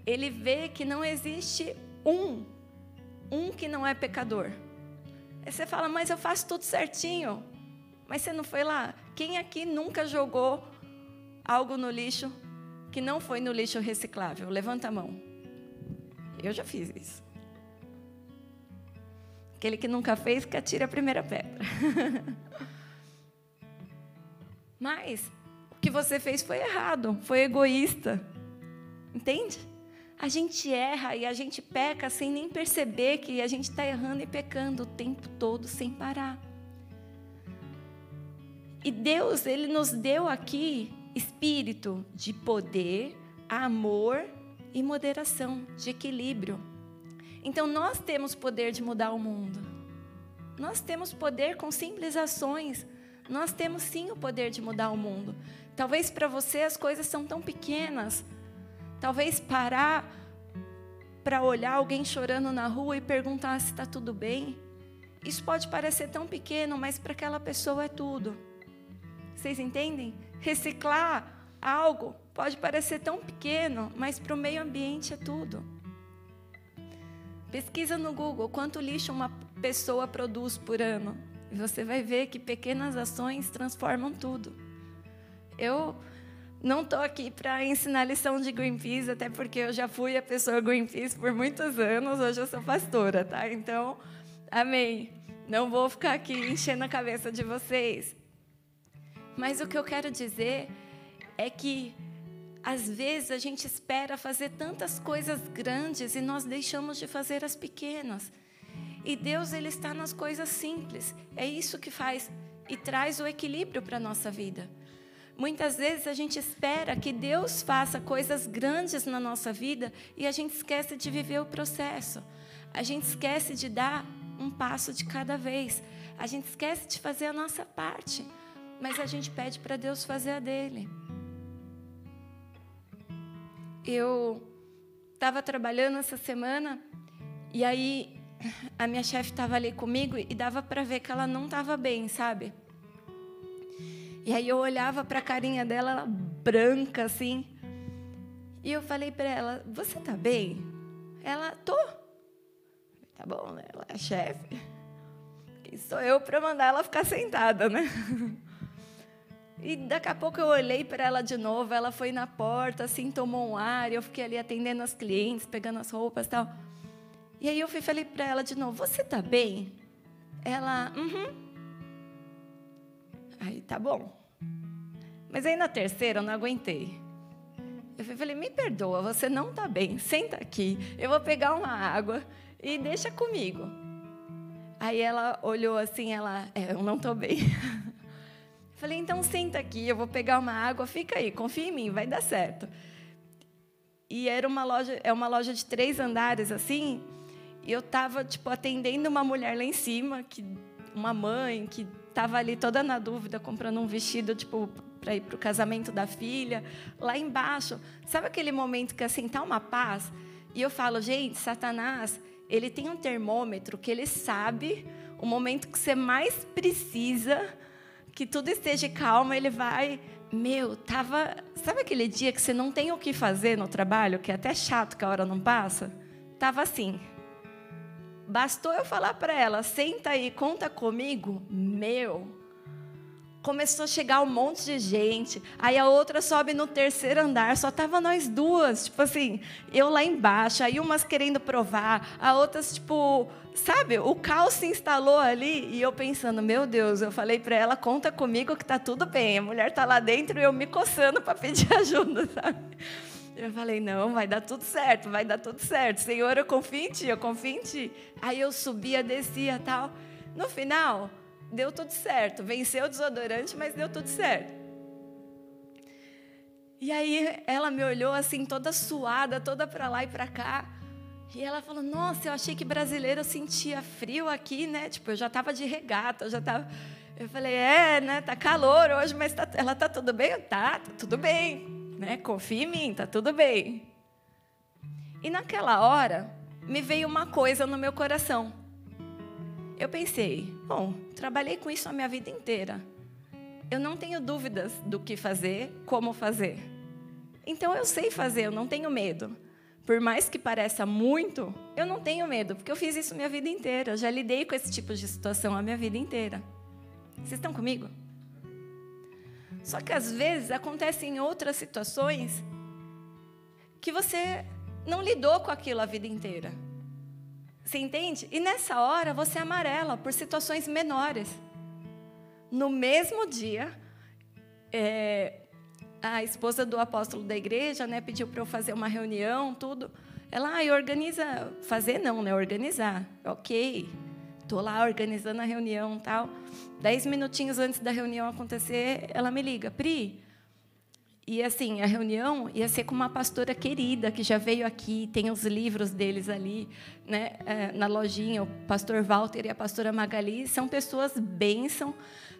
ele 0.06 0.30
vê 0.30 0.68
que 0.68 0.84
não 0.84 1.04
existe 1.04 1.76
um, 2.06 2.44
um 3.30 3.50
que 3.50 3.68
não 3.68 3.86
é 3.86 3.92
pecador. 3.92 4.52
Aí 5.44 5.52
você 5.52 5.66
fala, 5.66 5.88
mas 5.88 6.10
eu 6.10 6.16
faço 6.16 6.46
tudo 6.46 6.62
certinho. 6.62 7.42
Mas 8.06 8.22
você 8.22 8.32
não 8.32 8.44
foi 8.44 8.62
lá? 8.62 8.94
Quem 9.14 9.36
aqui 9.36 9.64
nunca 9.64 10.06
jogou 10.06 10.64
algo 11.50 11.76
no 11.76 11.90
lixo 11.90 12.32
que 12.92 13.00
não 13.00 13.18
foi 13.18 13.40
no 13.40 13.50
lixo 13.50 13.80
reciclável? 13.80 14.48
Levanta 14.48 14.86
a 14.86 14.90
mão. 14.92 15.20
Eu 16.40 16.52
já 16.52 16.62
fiz 16.62 16.92
isso. 16.94 17.20
Aquele 19.56 19.76
que 19.76 19.88
nunca 19.88 20.14
fez, 20.14 20.44
que 20.44 20.56
atira 20.56 20.84
a 20.84 20.88
primeira 20.88 21.24
pedra. 21.24 21.58
Mas 24.78 25.30
o 25.72 25.74
que 25.80 25.90
você 25.90 26.20
fez 26.20 26.40
foi 26.40 26.58
errado, 26.58 27.18
foi 27.22 27.40
egoísta. 27.40 28.24
Entende? 29.12 29.58
A 30.20 30.28
gente 30.28 30.72
erra 30.72 31.16
e 31.16 31.26
a 31.26 31.32
gente 31.32 31.60
peca 31.60 32.08
sem 32.08 32.30
nem 32.30 32.48
perceber 32.48 33.18
que 33.18 33.42
a 33.42 33.48
gente 33.48 33.64
está 33.64 33.84
errando 33.84 34.22
e 34.22 34.26
pecando 34.26 34.84
o 34.84 34.86
tempo 34.86 35.28
todo, 35.30 35.66
sem 35.66 35.90
parar. 35.90 36.38
E 38.84 38.92
Deus, 38.92 39.46
Ele 39.46 39.66
nos 39.66 39.90
deu 39.90 40.28
aqui 40.28 40.99
espírito 41.20 42.04
de 42.14 42.32
poder, 42.32 43.16
amor 43.48 44.24
e 44.72 44.82
moderação, 44.82 45.66
de 45.76 45.90
equilíbrio. 45.90 46.58
Então 47.44 47.66
nós 47.66 47.98
temos 47.98 48.34
poder 48.34 48.72
de 48.72 48.82
mudar 48.82 49.12
o 49.12 49.18
mundo. 49.18 49.60
Nós 50.58 50.80
temos 50.80 51.12
poder 51.12 51.56
com 51.56 51.70
simples 51.70 52.16
ações. 52.16 52.86
Nós 53.28 53.52
temos 53.52 53.82
sim 53.82 54.10
o 54.10 54.16
poder 54.16 54.50
de 54.50 54.60
mudar 54.60 54.90
o 54.90 54.96
mundo. 54.96 55.34
Talvez 55.76 56.10
para 56.10 56.26
você 56.26 56.62
as 56.62 56.76
coisas 56.76 57.06
são 57.06 57.24
tão 57.24 57.40
pequenas. 57.40 58.24
Talvez 59.00 59.40
parar 59.40 60.04
para 61.22 61.42
olhar 61.42 61.74
alguém 61.74 62.04
chorando 62.04 62.50
na 62.50 62.66
rua 62.66 62.96
e 62.96 63.00
perguntar 63.00 63.60
se 63.60 63.70
está 63.70 63.86
tudo 63.86 64.12
bem. 64.12 64.58
Isso 65.24 65.44
pode 65.44 65.68
parecer 65.68 66.08
tão 66.08 66.26
pequeno, 66.26 66.78
mas 66.78 66.98
para 66.98 67.12
aquela 67.12 67.38
pessoa 67.38 67.84
é 67.84 67.88
tudo. 67.88 68.36
Vocês 69.36 69.58
entendem? 69.58 70.14
Reciclar 70.40 71.40
algo 71.60 72.14
pode 72.32 72.56
parecer 72.56 73.00
tão 73.00 73.18
pequeno, 73.18 73.92
mas 73.94 74.18
para 74.18 74.34
o 74.34 74.36
meio 74.36 74.62
ambiente 74.62 75.12
é 75.12 75.16
tudo. 75.16 75.62
Pesquisa 77.50 77.98
no 77.98 78.12
Google 78.12 78.48
quanto 78.48 78.80
lixo 78.80 79.12
uma 79.12 79.30
pessoa 79.60 80.06
produz 80.06 80.56
por 80.56 80.80
ano. 80.80 81.16
E 81.50 81.56
você 81.56 81.84
vai 81.84 82.02
ver 82.02 82.28
que 82.28 82.38
pequenas 82.38 82.96
ações 82.96 83.50
transformam 83.50 84.12
tudo. 84.12 84.56
Eu 85.58 85.96
não 86.62 86.82
estou 86.82 87.00
aqui 87.00 87.30
para 87.30 87.64
ensinar 87.64 88.04
lição 88.04 88.40
de 88.40 88.52
Greenpeace, 88.52 89.10
até 89.10 89.28
porque 89.28 89.58
eu 89.58 89.72
já 89.72 89.88
fui 89.88 90.16
a 90.16 90.22
pessoa 90.22 90.60
Greenpeace 90.60 91.18
por 91.18 91.32
muitos 91.32 91.78
anos, 91.78 92.20
hoje 92.20 92.40
eu 92.40 92.46
sou 92.46 92.62
pastora, 92.62 93.24
tá? 93.24 93.50
Então, 93.50 93.98
amém. 94.50 95.12
Não 95.48 95.68
vou 95.68 95.90
ficar 95.90 96.12
aqui 96.12 96.32
enchendo 96.32 96.84
a 96.84 96.88
cabeça 96.88 97.32
de 97.32 97.42
vocês. 97.42 98.16
Mas 99.40 99.58
o 99.58 99.66
que 99.66 99.78
eu 99.78 99.82
quero 99.82 100.10
dizer 100.10 100.68
é 101.38 101.48
que 101.48 101.94
às 102.62 102.90
vezes 102.90 103.30
a 103.30 103.38
gente 103.38 103.66
espera 103.66 104.18
fazer 104.18 104.50
tantas 104.50 104.98
coisas 104.98 105.40
grandes 105.48 106.14
e 106.14 106.20
nós 106.20 106.44
deixamos 106.44 106.98
de 106.98 107.06
fazer 107.06 107.42
as 107.42 107.56
pequenas. 107.56 108.30
E 109.02 109.16
Deus 109.16 109.54
ele 109.54 109.68
está 109.68 109.94
nas 109.94 110.12
coisas 110.12 110.50
simples. 110.50 111.14
É 111.34 111.46
isso 111.46 111.78
que 111.78 111.90
faz 111.90 112.30
e 112.68 112.76
traz 112.76 113.18
o 113.18 113.26
equilíbrio 113.26 113.80
para 113.80 113.96
a 113.96 114.06
nossa 114.08 114.30
vida. 114.30 114.68
Muitas 115.38 115.78
vezes 115.78 116.06
a 116.06 116.12
gente 116.12 116.38
espera 116.38 116.94
que 116.94 117.10
Deus 117.10 117.62
faça 117.62 117.98
coisas 117.98 118.46
grandes 118.46 119.06
na 119.06 119.18
nossa 119.18 119.54
vida 119.54 119.90
e 120.18 120.26
a 120.26 120.32
gente 120.32 120.54
esquece 120.54 120.98
de 120.98 121.10
viver 121.10 121.40
o 121.40 121.46
processo. 121.46 122.22
A 122.74 122.82
gente 122.82 123.04
esquece 123.04 123.54
de 123.54 123.70
dar 123.70 124.04
um 124.38 124.50
passo 124.50 124.92
de 124.92 125.06
cada 125.06 125.38
vez. 125.38 125.82
A 126.18 126.26
gente 126.26 126.44
esquece 126.44 126.86
de 126.86 126.98
fazer 126.98 127.24
a 127.24 127.32
nossa 127.32 127.64
parte. 127.64 128.22
Mas 128.80 128.98
a 128.98 129.06
gente 129.06 129.30
pede 129.30 129.58
para 129.60 129.76
Deus 129.76 130.04
fazer 130.04 130.30
a 130.30 130.40
dele 130.40 130.88
eu 133.84 134.42
estava 135.14 135.42
trabalhando 135.42 135.98
essa 135.98 136.16
semana 136.16 136.80
e 137.52 137.64
aí 137.64 138.20
a 138.78 138.86
minha 138.86 139.02
chefe 139.02 139.30
estava 139.30 139.56
ali 139.56 139.72
comigo 139.72 140.16
e 140.16 140.34
dava 140.34 140.62
para 140.62 140.82
ver 140.82 141.00
que 141.00 141.10
ela 141.10 141.26
não 141.26 141.44
estava 141.44 141.76
bem, 141.76 142.08
sabe? 142.08 142.52
E 144.24 144.32
aí 144.32 144.48
eu 144.48 144.58
olhava 144.58 145.04
para 145.04 145.18
a 145.18 145.22
carinha 145.22 145.64
dela, 145.64 145.90
ela 145.92 146.06
branca 146.06 147.04
assim. 147.04 147.46
E 148.62 148.70
eu 148.70 148.82
falei 148.82 149.10
para 149.10 149.28
ela: 149.28 149.64
"Você 149.66 149.98
tá 149.98 150.12
bem?" 150.12 150.62
Ela: 151.22 151.52
"Tô." 151.64 151.76
Tá 153.14 153.24
bom, 153.26 153.52
né? 153.52 153.64
Ela 153.72 153.86
é 153.88 153.98
chefe. 153.98 154.60
Quem 155.62 155.78
sou 155.78 156.00
eu 156.00 156.20
para 156.20 156.40
mandar 156.40 156.66
ela 156.66 156.82
ficar 156.82 157.04
sentada, 157.04 157.68
né? 157.68 157.88
E 159.62 159.76
daqui 159.76 160.08
a 160.08 160.14
pouco 160.14 160.40
eu 160.40 160.46
olhei 160.46 160.84
para 160.84 161.04
ela 161.04 161.22
de 161.22 161.36
novo, 161.36 161.74
ela 161.74 161.92
foi 161.92 162.12
na 162.12 162.26
porta, 162.26 162.84
assim, 162.84 163.10
tomou 163.10 163.50
um 163.50 163.56
ar, 163.56 163.92
eu 163.92 164.00
fiquei 164.00 164.24
ali 164.24 164.38
atendendo 164.38 164.82
as 164.82 164.94
clientes, 164.94 165.46
pegando 165.46 165.78
as 165.78 165.90
roupas 165.90 166.26
e 166.26 166.30
tal. 166.30 166.50
E 167.40 167.48
aí 167.48 167.60
eu 167.60 167.68
fui 167.68 167.82
falei 167.82 168.04
para 168.04 168.24
ela 168.24 168.42
de 168.42 168.54
novo, 168.54 168.78
você 168.78 169.04
tá 169.04 169.20
bem? 169.20 169.72
Ela, 170.44 170.92
uhum. 170.96 171.50
Aí, 173.38 173.60
tá 173.62 173.78
bom. 173.78 174.10
Mas 175.30 175.44
aí 175.44 175.56
na 175.56 175.68
terceira 175.68 176.20
eu 176.20 176.22
não 176.22 176.32
aguentei. 176.32 176.98
Eu 177.98 178.04
falei, 178.16 178.34
me 178.34 178.48
perdoa, 178.48 179.02
você 179.02 179.28
não 179.28 179.52
tá 179.52 179.68
bem, 179.68 179.98
senta 179.98 180.36
aqui, 180.36 180.78
eu 180.98 181.10
vou 181.10 181.20
pegar 181.20 181.54
uma 181.54 181.68
água 181.68 182.22
e 182.62 182.78
deixa 182.78 183.10
comigo. 183.10 183.68
Aí 184.78 185.02
ela 185.02 185.38
olhou 185.42 185.76
assim, 185.76 186.10
ela, 186.12 186.48
é, 186.54 186.72
eu 186.72 186.82
não 186.82 186.98
tô 186.98 187.14
bem. 187.14 187.40
Falei, 188.80 188.96
então 188.96 189.22
senta 189.22 189.58
aqui, 189.58 189.86
eu 189.86 189.94
vou 189.94 190.06
pegar 190.06 190.38
uma 190.38 190.52
água, 190.52 190.86
fica 190.86 191.18
aí, 191.18 191.30
confia 191.30 191.68
em 191.68 191.70
mim, 191.70 191.90
vai 191.90 192.06
dar 192.06 192.22
certo. 192.22 192.66
E 194.08 194.26
era 194.26 194.48
uma 194.48 194.64
loja, 194.64 194.98
é 195.04 195.12
uma 195.12 195.28
loja 195.28 195.52
de 195.52 195.66
três 195.66 196.00
andares 196.00 196.50
assim, 196.50 197.02
e 197.62 197.70
eu 197.70 197.80
estava 197.80 198.24
tipo 198.24 198.48
atendendo 198.48 199.06
uma 199.06 199.22
mulher 199.22 199.54
lá 199.54 199.62
em 199.62 199.74
cima, 199.74 200.22
que 200.22 200.42
uma 200.94 201.12
mãe 201.12 201.66
que 201.66 201.86
estava 202.08 202.38
ali 202.38 202.56
toda 202.56 202.82
na 202.82 202.98
dúvida, 202.98 203.38
comprando 203.38 203.78
um 203.78 203.86
vestido 203.86 204.34
tipo 204.34 204.66
para 204.98 205.14
ir 205.14 205.20
para 205.20 205.34
o 205.34 205.38
casamento 205.38 205.92
da 205.92 206.06
filha. 206.06 206.64
Lá 206.98 207.18
embaixo, 207.18 207.78
sabe 208.06 208.28
aquele 208.28 208.50
momento 208.50 208.94
que 208.94 209.04
assim 209.04 209.28
tá 209.28 209.42
uma 209.42 209.60
paz? 209.60 210.10
E 210.54 210.62
eu 210.62 210.70
falo, 210.70 211.02
gente, 211.02 211.36
Satanás, 211.36 212.18
ele 212.48 212.70
tem 212.70 212.88
um 212.88 212.96
termômetro 212.96 213.76
que 213.76 213.90
ele 213.90 214.06
sabe 214.06 214.86
o 215.18 215.26
momento 215.26 215.68
que 215.68 215.78
você 215.78 215.94
mais 215.94 216.46
precisa 216.54 217.46
que 218.12 218.26
tudo 218.26 218.48
esteja 218.48 218.88
calmo, 218.88 219.32
ele 219.32 219.50
vai. 219.50 220.00
Meu, 220.32 220.76
tava. 220.76 221.36
Sabe 221.54 221.80
aquele 221.80 222.06
dia 222.06 222.32
que 222.32 222.40
você 222.40 222.52
não 222.52 222.70
tem 222.70 222.92
o 222.92 222.98
que 222.98 223.12
fazer 223.12 223.56
no 223.58 223.68
trabalho, 223.68 224.18
que 224.18 224.30
é 224.30 224.34
até 224.34 224.54
chato 224.54 224.96
que 224.96 225.04
a 225.04 225.08
hora 225.08 225.24
não 225.24 225.40
passa? 225.40 225.92
Tava 226.38 226.62
assim. 226.62 227.00
Bastou 228.28 228.72
eu 228.72 228.84
falar 228.84 229.14
para 229.14 229.32
ela, 229.32 229.62
senta 229.62 230.10
aí, 230.10 230.30
conta 230.30 230.70
comigo. 230.70 231.42
Meu, 231.50 232.40
começou 233.42 233.84
a 233.84 233.88
chegar 233.88 234.20
um 234.20 234.26
monte 234.26 234.64
de 234.64 234.78
gente. 234.78 235.42
Aí 235.58 235.78
a 235.78 235.88
outra 235.88 236.20
sobe 236.20 236.54
no 236.54 236.66
terceiro 236.66 237.22
andar, 237.22 237.56
só 237.56 237.70
tava 237.70 238.00
nós 238.00 238.28
duas, 238.28 238.84
tipo 238.84 239.02
assim, 239.02 239.40
eu 239.72 239.88
lá 239.88 240.04
embaixo, 240.04 240.62
aí 240.62 240.78
umas 240.78 241.04
querendo 241.04 241.40
provar, 241.40 242.16
a 242.20 242.34
outras 242.34 242.74
tipo, 242.74 243.28
sabe, 243.60 243.98
o 243.98 244.14
caos 244.14 244.54
se 244.54 244.66
instalou 244.66 245.18
ali 245.18 245.68
e 245.70 245.80
eu 245.80 245.92
pensando, 245.92 246.42
meu 246.42 246.66
Deus, 246.66 247.00
eu 247.00 247.12
falei 247.12 247.38
para 247.38 247.54
ela, 247.54 247.76
conta 247.76 248.10
comigo 248.10 248.56
que 248.56 248.64
tá 248.64 248.78
tudo 248.78 249.06
bem. 249.06 249.38
A 249.38 249.42
mulher 249.42 249.72
tá 249.72 249.84
lá 249.84 250.00
dentro 250.00 250.38
e 250.38 250.42
eu 250.42 250.52
me 250.52 250.66
coçando 250.66 251.20
para 251.20 251.34
pedir 251.34 251.72
ajuda, 251.74 252.26
sabe? 252.26 252.58
Eu 253.36 253.52
falei, 253.52 253.80
não, 253.80 254.12
vai 254.12 254.26
dar 254.26 254.40
tudo 254.40 254.62
certo, 254.62 255.08
vai 255.08 255.24
dar 255.24 255.38
tudo 255.38 255.60
certo. 255.60 255.98
Senhor, 255.98 256.36
eu 256.36 256.44
confio 256.44 256.80
em 256.80 256.90
ti, 256.90 257.06
eu 257.06 257.16
confio 257.16 257.56
em 257.56 257.62
ti. 257.62 257.92
Aí 258.20 258.40
eu 258.40 258.50
subia, 258.52 259.02
descia, 259.02 259.60
tal. 259.64 259.92
No 260.34 260.48
final, 260.48 261.10
deu 261.52 261.70
tudo 261.70 261.90
certo. 261.90 262.42
Venceu 262.42 262.86
o 262.86 262.88
desodorante, 262.88 263.56
mas 263.56 263.74
deu 263.74 263.88
tudo 263.88 264.08
certo. 264.08 264.52
E 266.80 266.90
aí 266.90 267.42
ela 267.46 267.70
me 267.70 267.84
olhou 267.84 268.12
assim, 268.12 268.44
toda 268.44 268.72
suada, 268.72 269.40
toda 269.40 269.66
para 269.66 269.88
lá 269.88 270.02
e 270.04 270.06
para 270.06 270.26
cá. 270.26 270.79
E 271.34 271.42
ela 271.42 271.62
falou: 271.62 271.82
Nossa, 271.82 272.28
eu 272.28 272.32
achei 272.32 272.54
que 272.54 272.64
brasileiro 272.64 273.22
sentia 273.24 273.82
frio 273.82 274.28
aqui, 274.28 274.66
né? 274.66 274.88
Tipo, 274.88 275.12
eu 275.12 275.16
já 275.16 275.26
estava 275.26 275.52
de 275.52 275.64
regata, 275.64 276.24
eu 276.24 276.30
já 276.30 276.38
estava. 276.38 276.68
Eu 277.16 277.28
falei: 277.28 277.54
É, 277.54 278.00
né? 278.00 278.20
Tá 278.20 278.34
calor 278.34 278.90
hoje, 278.90 279.14
mas 279.14 279.32
tá... 279.32 279.48
ela 279.54 279.74
tá 279.74 279.88
tudo 279.88 280.12
bem? 280.12 280.40
Tá, 280.40 280.78
tá 280.78 280.92
tudo 280.98 281.16
bem, 281.16 281.66
né? 281.98 282.16
Confia 282.16 282.64
em 282.64 282.66
mim, 282.66 282.94
tá 282.94 283.06
tudo 283.06 283.32
bem. 283.32 283.86
E 285.22 285.30
naquela 285.30 285.80
hora 285.80 286.30
me 286.62 286.80
veio 286.80 287.06
uma 287.06 287.26
coisa 287.26 287.66
no 287.66 287.76
meu 287.76 287.92
coração 287.92 288.60
eu 289.80 289.88
pensei, 289.88 290.54
bom, 290.66 290.92
trabalhei 291.16 291.56
com 291.56 291.70
isso 291.70 291.88
a 291.88 291.92
minha 291.92 292.06
vida 292.06 292.28
inteira. 292.28 292.84
eu 293.70 293.80
não 293.80 293.96
tenho 293.96 294.20
dúvidas 294.20 294.74
do 294.84 295.00
que 295.00 295.16
fazer, 295.16 295.72
como 295.86 296.12
fazer. 296.12 296.58
Então 297.46 297.74
eu 297.74 297.86
sei 297.86 298.10
fazer, 298.10 298.42
eu 298.42 298.50
não 298.50 298.66
tenho 298.66 298.90
medo. 298.90 299.34
Por 299.84 300.00
mais 300.00 300.28
que 300.28 300.38
pareça 300.38 300.86
muito, 300.86 301.52
eu 301.76 301.84
não 301.84 302.00
tenho 302.00 302.26
medo, 302.26 302.54
porque 302.54 302.70
eu 302.70 302.76
fiz 302.76 302.96
isso 302.96 303.14
minha 303.14 303.28
vida 303.28 303.48
inteira. 303.48 303.92
Eu 303.92 303.96
já 303.96 304.10
lidei 304.10 304.44
com 304.44 304.54
esse 304.54 304.70
tipo 304.70 304.94
de 304.94 305.08
situação 305.08 305.54
a 305.54 305.62
minha 305.62 305.76
vida 305.76 305.96
inteira. 305.96 306.42
Vocês 307.16 307.32
estão 307.32 307.52
comigo? 307.52 307.88
Só 309.62 309.80
que 309.80 309.92
às 309.92 310.10
vezes 310.12 310.50
acontecem 310.50 311.20
outras 311.20 311.56
situações 311.56 312.42
que 313.80 313.92
você 313.92 314.44
não 314.86 315.02
lidou 315.02 315.40
com 315.40 315.50
aquilo 315.50 315.80
a 315.80 315.86
vida 315.86 316.06
inteira. 316.06 316.52
Você 317.64 317.78
entende? 317.78 318.28
E 318.30 318.40
nessa 318.40 318.80
hora 318.80 319.14
você 319.14 319.38
amarela 319.38 319.96
por 319.96 320.12
situações 320.12 320.66
menores. 320.66 321.28
No 322.50 322.68
mesmo 322.68 323.26
dia, 323.26 323.72
é, 324.72 325.39
a 326.02 326.22
esposa 326.22 326.64
do 326.64 326.78
apóstolo 326.78 327.22
da 327.22 327.36
igreja 327.36 327.86
né, 327.86 328.00
pediu 328.00 328.26
para 328.26 328.40
eu 328.40 328.46
fazer 328.46 328.72
uma 328.72 328.88
reunião, 328.88 329.54
tudo. 329.54 329.90
Ela, 330.30 330.60
ah, 330.60 330.74
organiza. 330.74 331.52
Fazer 331.62 331.98
não, 331.98 332.22
né? 332.22 332.34
Organizar. 332.34 333.04
Ok. 333.24 333.88
Estou 334.40 334.60
lá 334.60 334.84
organizando 334.84 335.40
a 335.40 335.44
reunião 335.44 335.98
tal. 335.98 336.28
Dez 336.80 337.04
minutinhos 337.04 337.58
antes 337.58 337.80
da 337.80 337.90
reunião 337.90 338.28
acontecer, 338.28 339.10
ela 339.10 339.30
me 339.30 339.42
liga, 339.42 339.70
Pri. 339.70 340.22
E 341.26 341.42
assim, 341.42 341.80
a 341.80 341.86
reunião 341.86 342.50
ia 342.52 342.68
ser 342.68 342.82
com 342.82 342.92
uma 342.92 343.08
pastora 343.08 343.54
querida 343.54 344.10
que 344.10 344.22
já 344.22 344.38
veio 344.38 344.66
aqui, 344.66 345.08
tem 345.12 345.30
os 345.30 345.44
livros 345.44 345.90
deles 345.90 346.28
ali, 346.28 346.68
né, 347.06 347.34
é, 347.46 347.72
na 347.72 347.86
lojinha. 347.86 348.42
O 348.42 348.46
pastor 348.66 349.02
Walter 349.04 349.46
e 349.46 349.48
a 349.48 349.54
pastora 349.54 349.92
Magali 349.92 350.48
são 350.48 350.66
pessoas 350.66 351.12
bênção, 351.16 351.94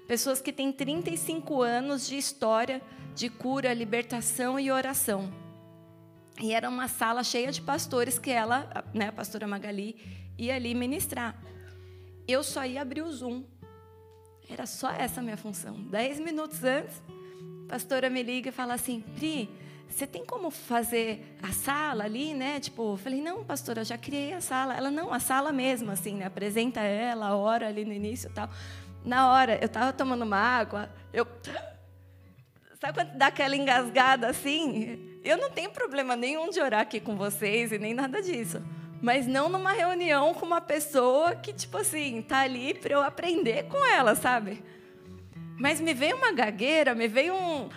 pessoas 0.06 0.40
que 0.40 0.52
têm 0.52 0.72
35 0.72 1.62
anos 1.62 2.06
de 2.06 2.16
história 2.16 2.82
de 3.14 3.28
cura, 3.28 3.72
libertação 3.72 4.58
e 4.58 4.70
oração. 4.70 5.32
E 6.40 6.52
era 6.52 6.68
uma 6.68 6.88
sala 6.88 7.22
cheia 7.22 7.52
de 7.52 7.60
pastores 7.60 8.18
que 8.18 8.30
ela, 8.30 8.84
né, 8.94 9.08
a 9.08 9.12
pastora 9.12 9.46
Magali, 9.46 9.96
ia 10.38 10.54
ali 10.54 10.74
ministrar. 10.74 11.38
Eu 12.26 12.42
só 12.42 12.64
ia 12.64 12.80
abrir 12.80 13.02
o 13.02 13.12
Zoom. 13.12 13.44
Era 14.48 14.66
só 14.66 14.90
essa 14.90 15.20
a 15.20 15.22
minha 15.22 15.36
função. 15.36 15.74
Dez 15.84 16.18
minutos 16.18 16.64
antes, 16.64 17.02
a 17.66 17.68
pastora 17.68 18.08
me 18.08 18.22
liga 18.22 18.48
e 18.48 18.52
fala 18.52 18.74
assim, 18.74 19.00
Pri, 19.16 19.50
você 19.90 20.06
tem 20.06 20.24
como 20.24 20.50
fazer 20.50 21.36
a 21.42 21.52
sala 21.52 22.04
ali, 22.04 22.32
né? 22.32 22.60
Tipo, 22.60 22.92
eu 22.92 22.96
falei, 22.96 23.20
não, 23.20 23.44
pastora, 23.44 23.80
eu 23.80 23.84
já 23.84 23.98
criei 23.98 24.32
a 24.32 24.40
sala. 24.40 24.74
Ela, 24.74 24.90
não, 24.90 25.12
a 25.12 25.18
sala 25.18 25.52
mesmo, 25.52 25.90
assim, 25.90 26.14
né? 26.14 26.26
Apresenta 26.26 26.80
ela, 26.80 27.28
a 27.28 27.36
hora 27.36 27.66
ali 27.66 27.84
no 27.84 27.92
início 27.92 28.30
e 28.30 28.32
tal. 28.32 28.48
Na 29.04 29.32
hora, 29.32 29.58
eu 29.60 29.66
estava 29.66 29.92
tomando 29.92 30.22
uma 30.22 30.38
água, 30.38 30.90
eu 31.12 31.26
Sabe 32.80 32.94
quando 32.94 33.12
dá 33.18 33.26
aquela 33.26 33.54
engasgada 33.54 34.26
assim? 34.28 35.20
Eu 35.22 35.36
não 35.36 35.50
tenho 35.50 35.70
problema 35.70 36.16
nenhum 36.16 36.48
de 36.48 36.60
orar 36.60 36.80
aqui 36.80 36.98
com 36.98 37.14
vocês 37.14 37.72
e 37.72 37.78
nem 37.78 37.92
nada 37.92 38.22
disso. 38.22 38.62
Mas 39.02 39.26
não 39.26 39.50
numa 39.50 39.72
reunião 39.72 40.32
com 40.32 40.46
uma 40.46 40.62
pessoa 40.62 41.36
que, 41.36 41.52
tipo 41.52 41.76
assim, 41.76 42.22
tá 42.22 42.38
ali 42.38 42.72
para 42.72 42.94
eu 42.94 43.02
aprender 43.02 43.64
com 43.64 43.84
ela, 43.84 44.14
sabe? 44.14 44.62
Mas 45.58 45.78
me 45.78 45.92
veio 45.92 46.16
uma 46.16 46.32
gagueira, 46.32 46.94
me 46.94 47.06
veio 47.06 47.34
um. 47.34 47.68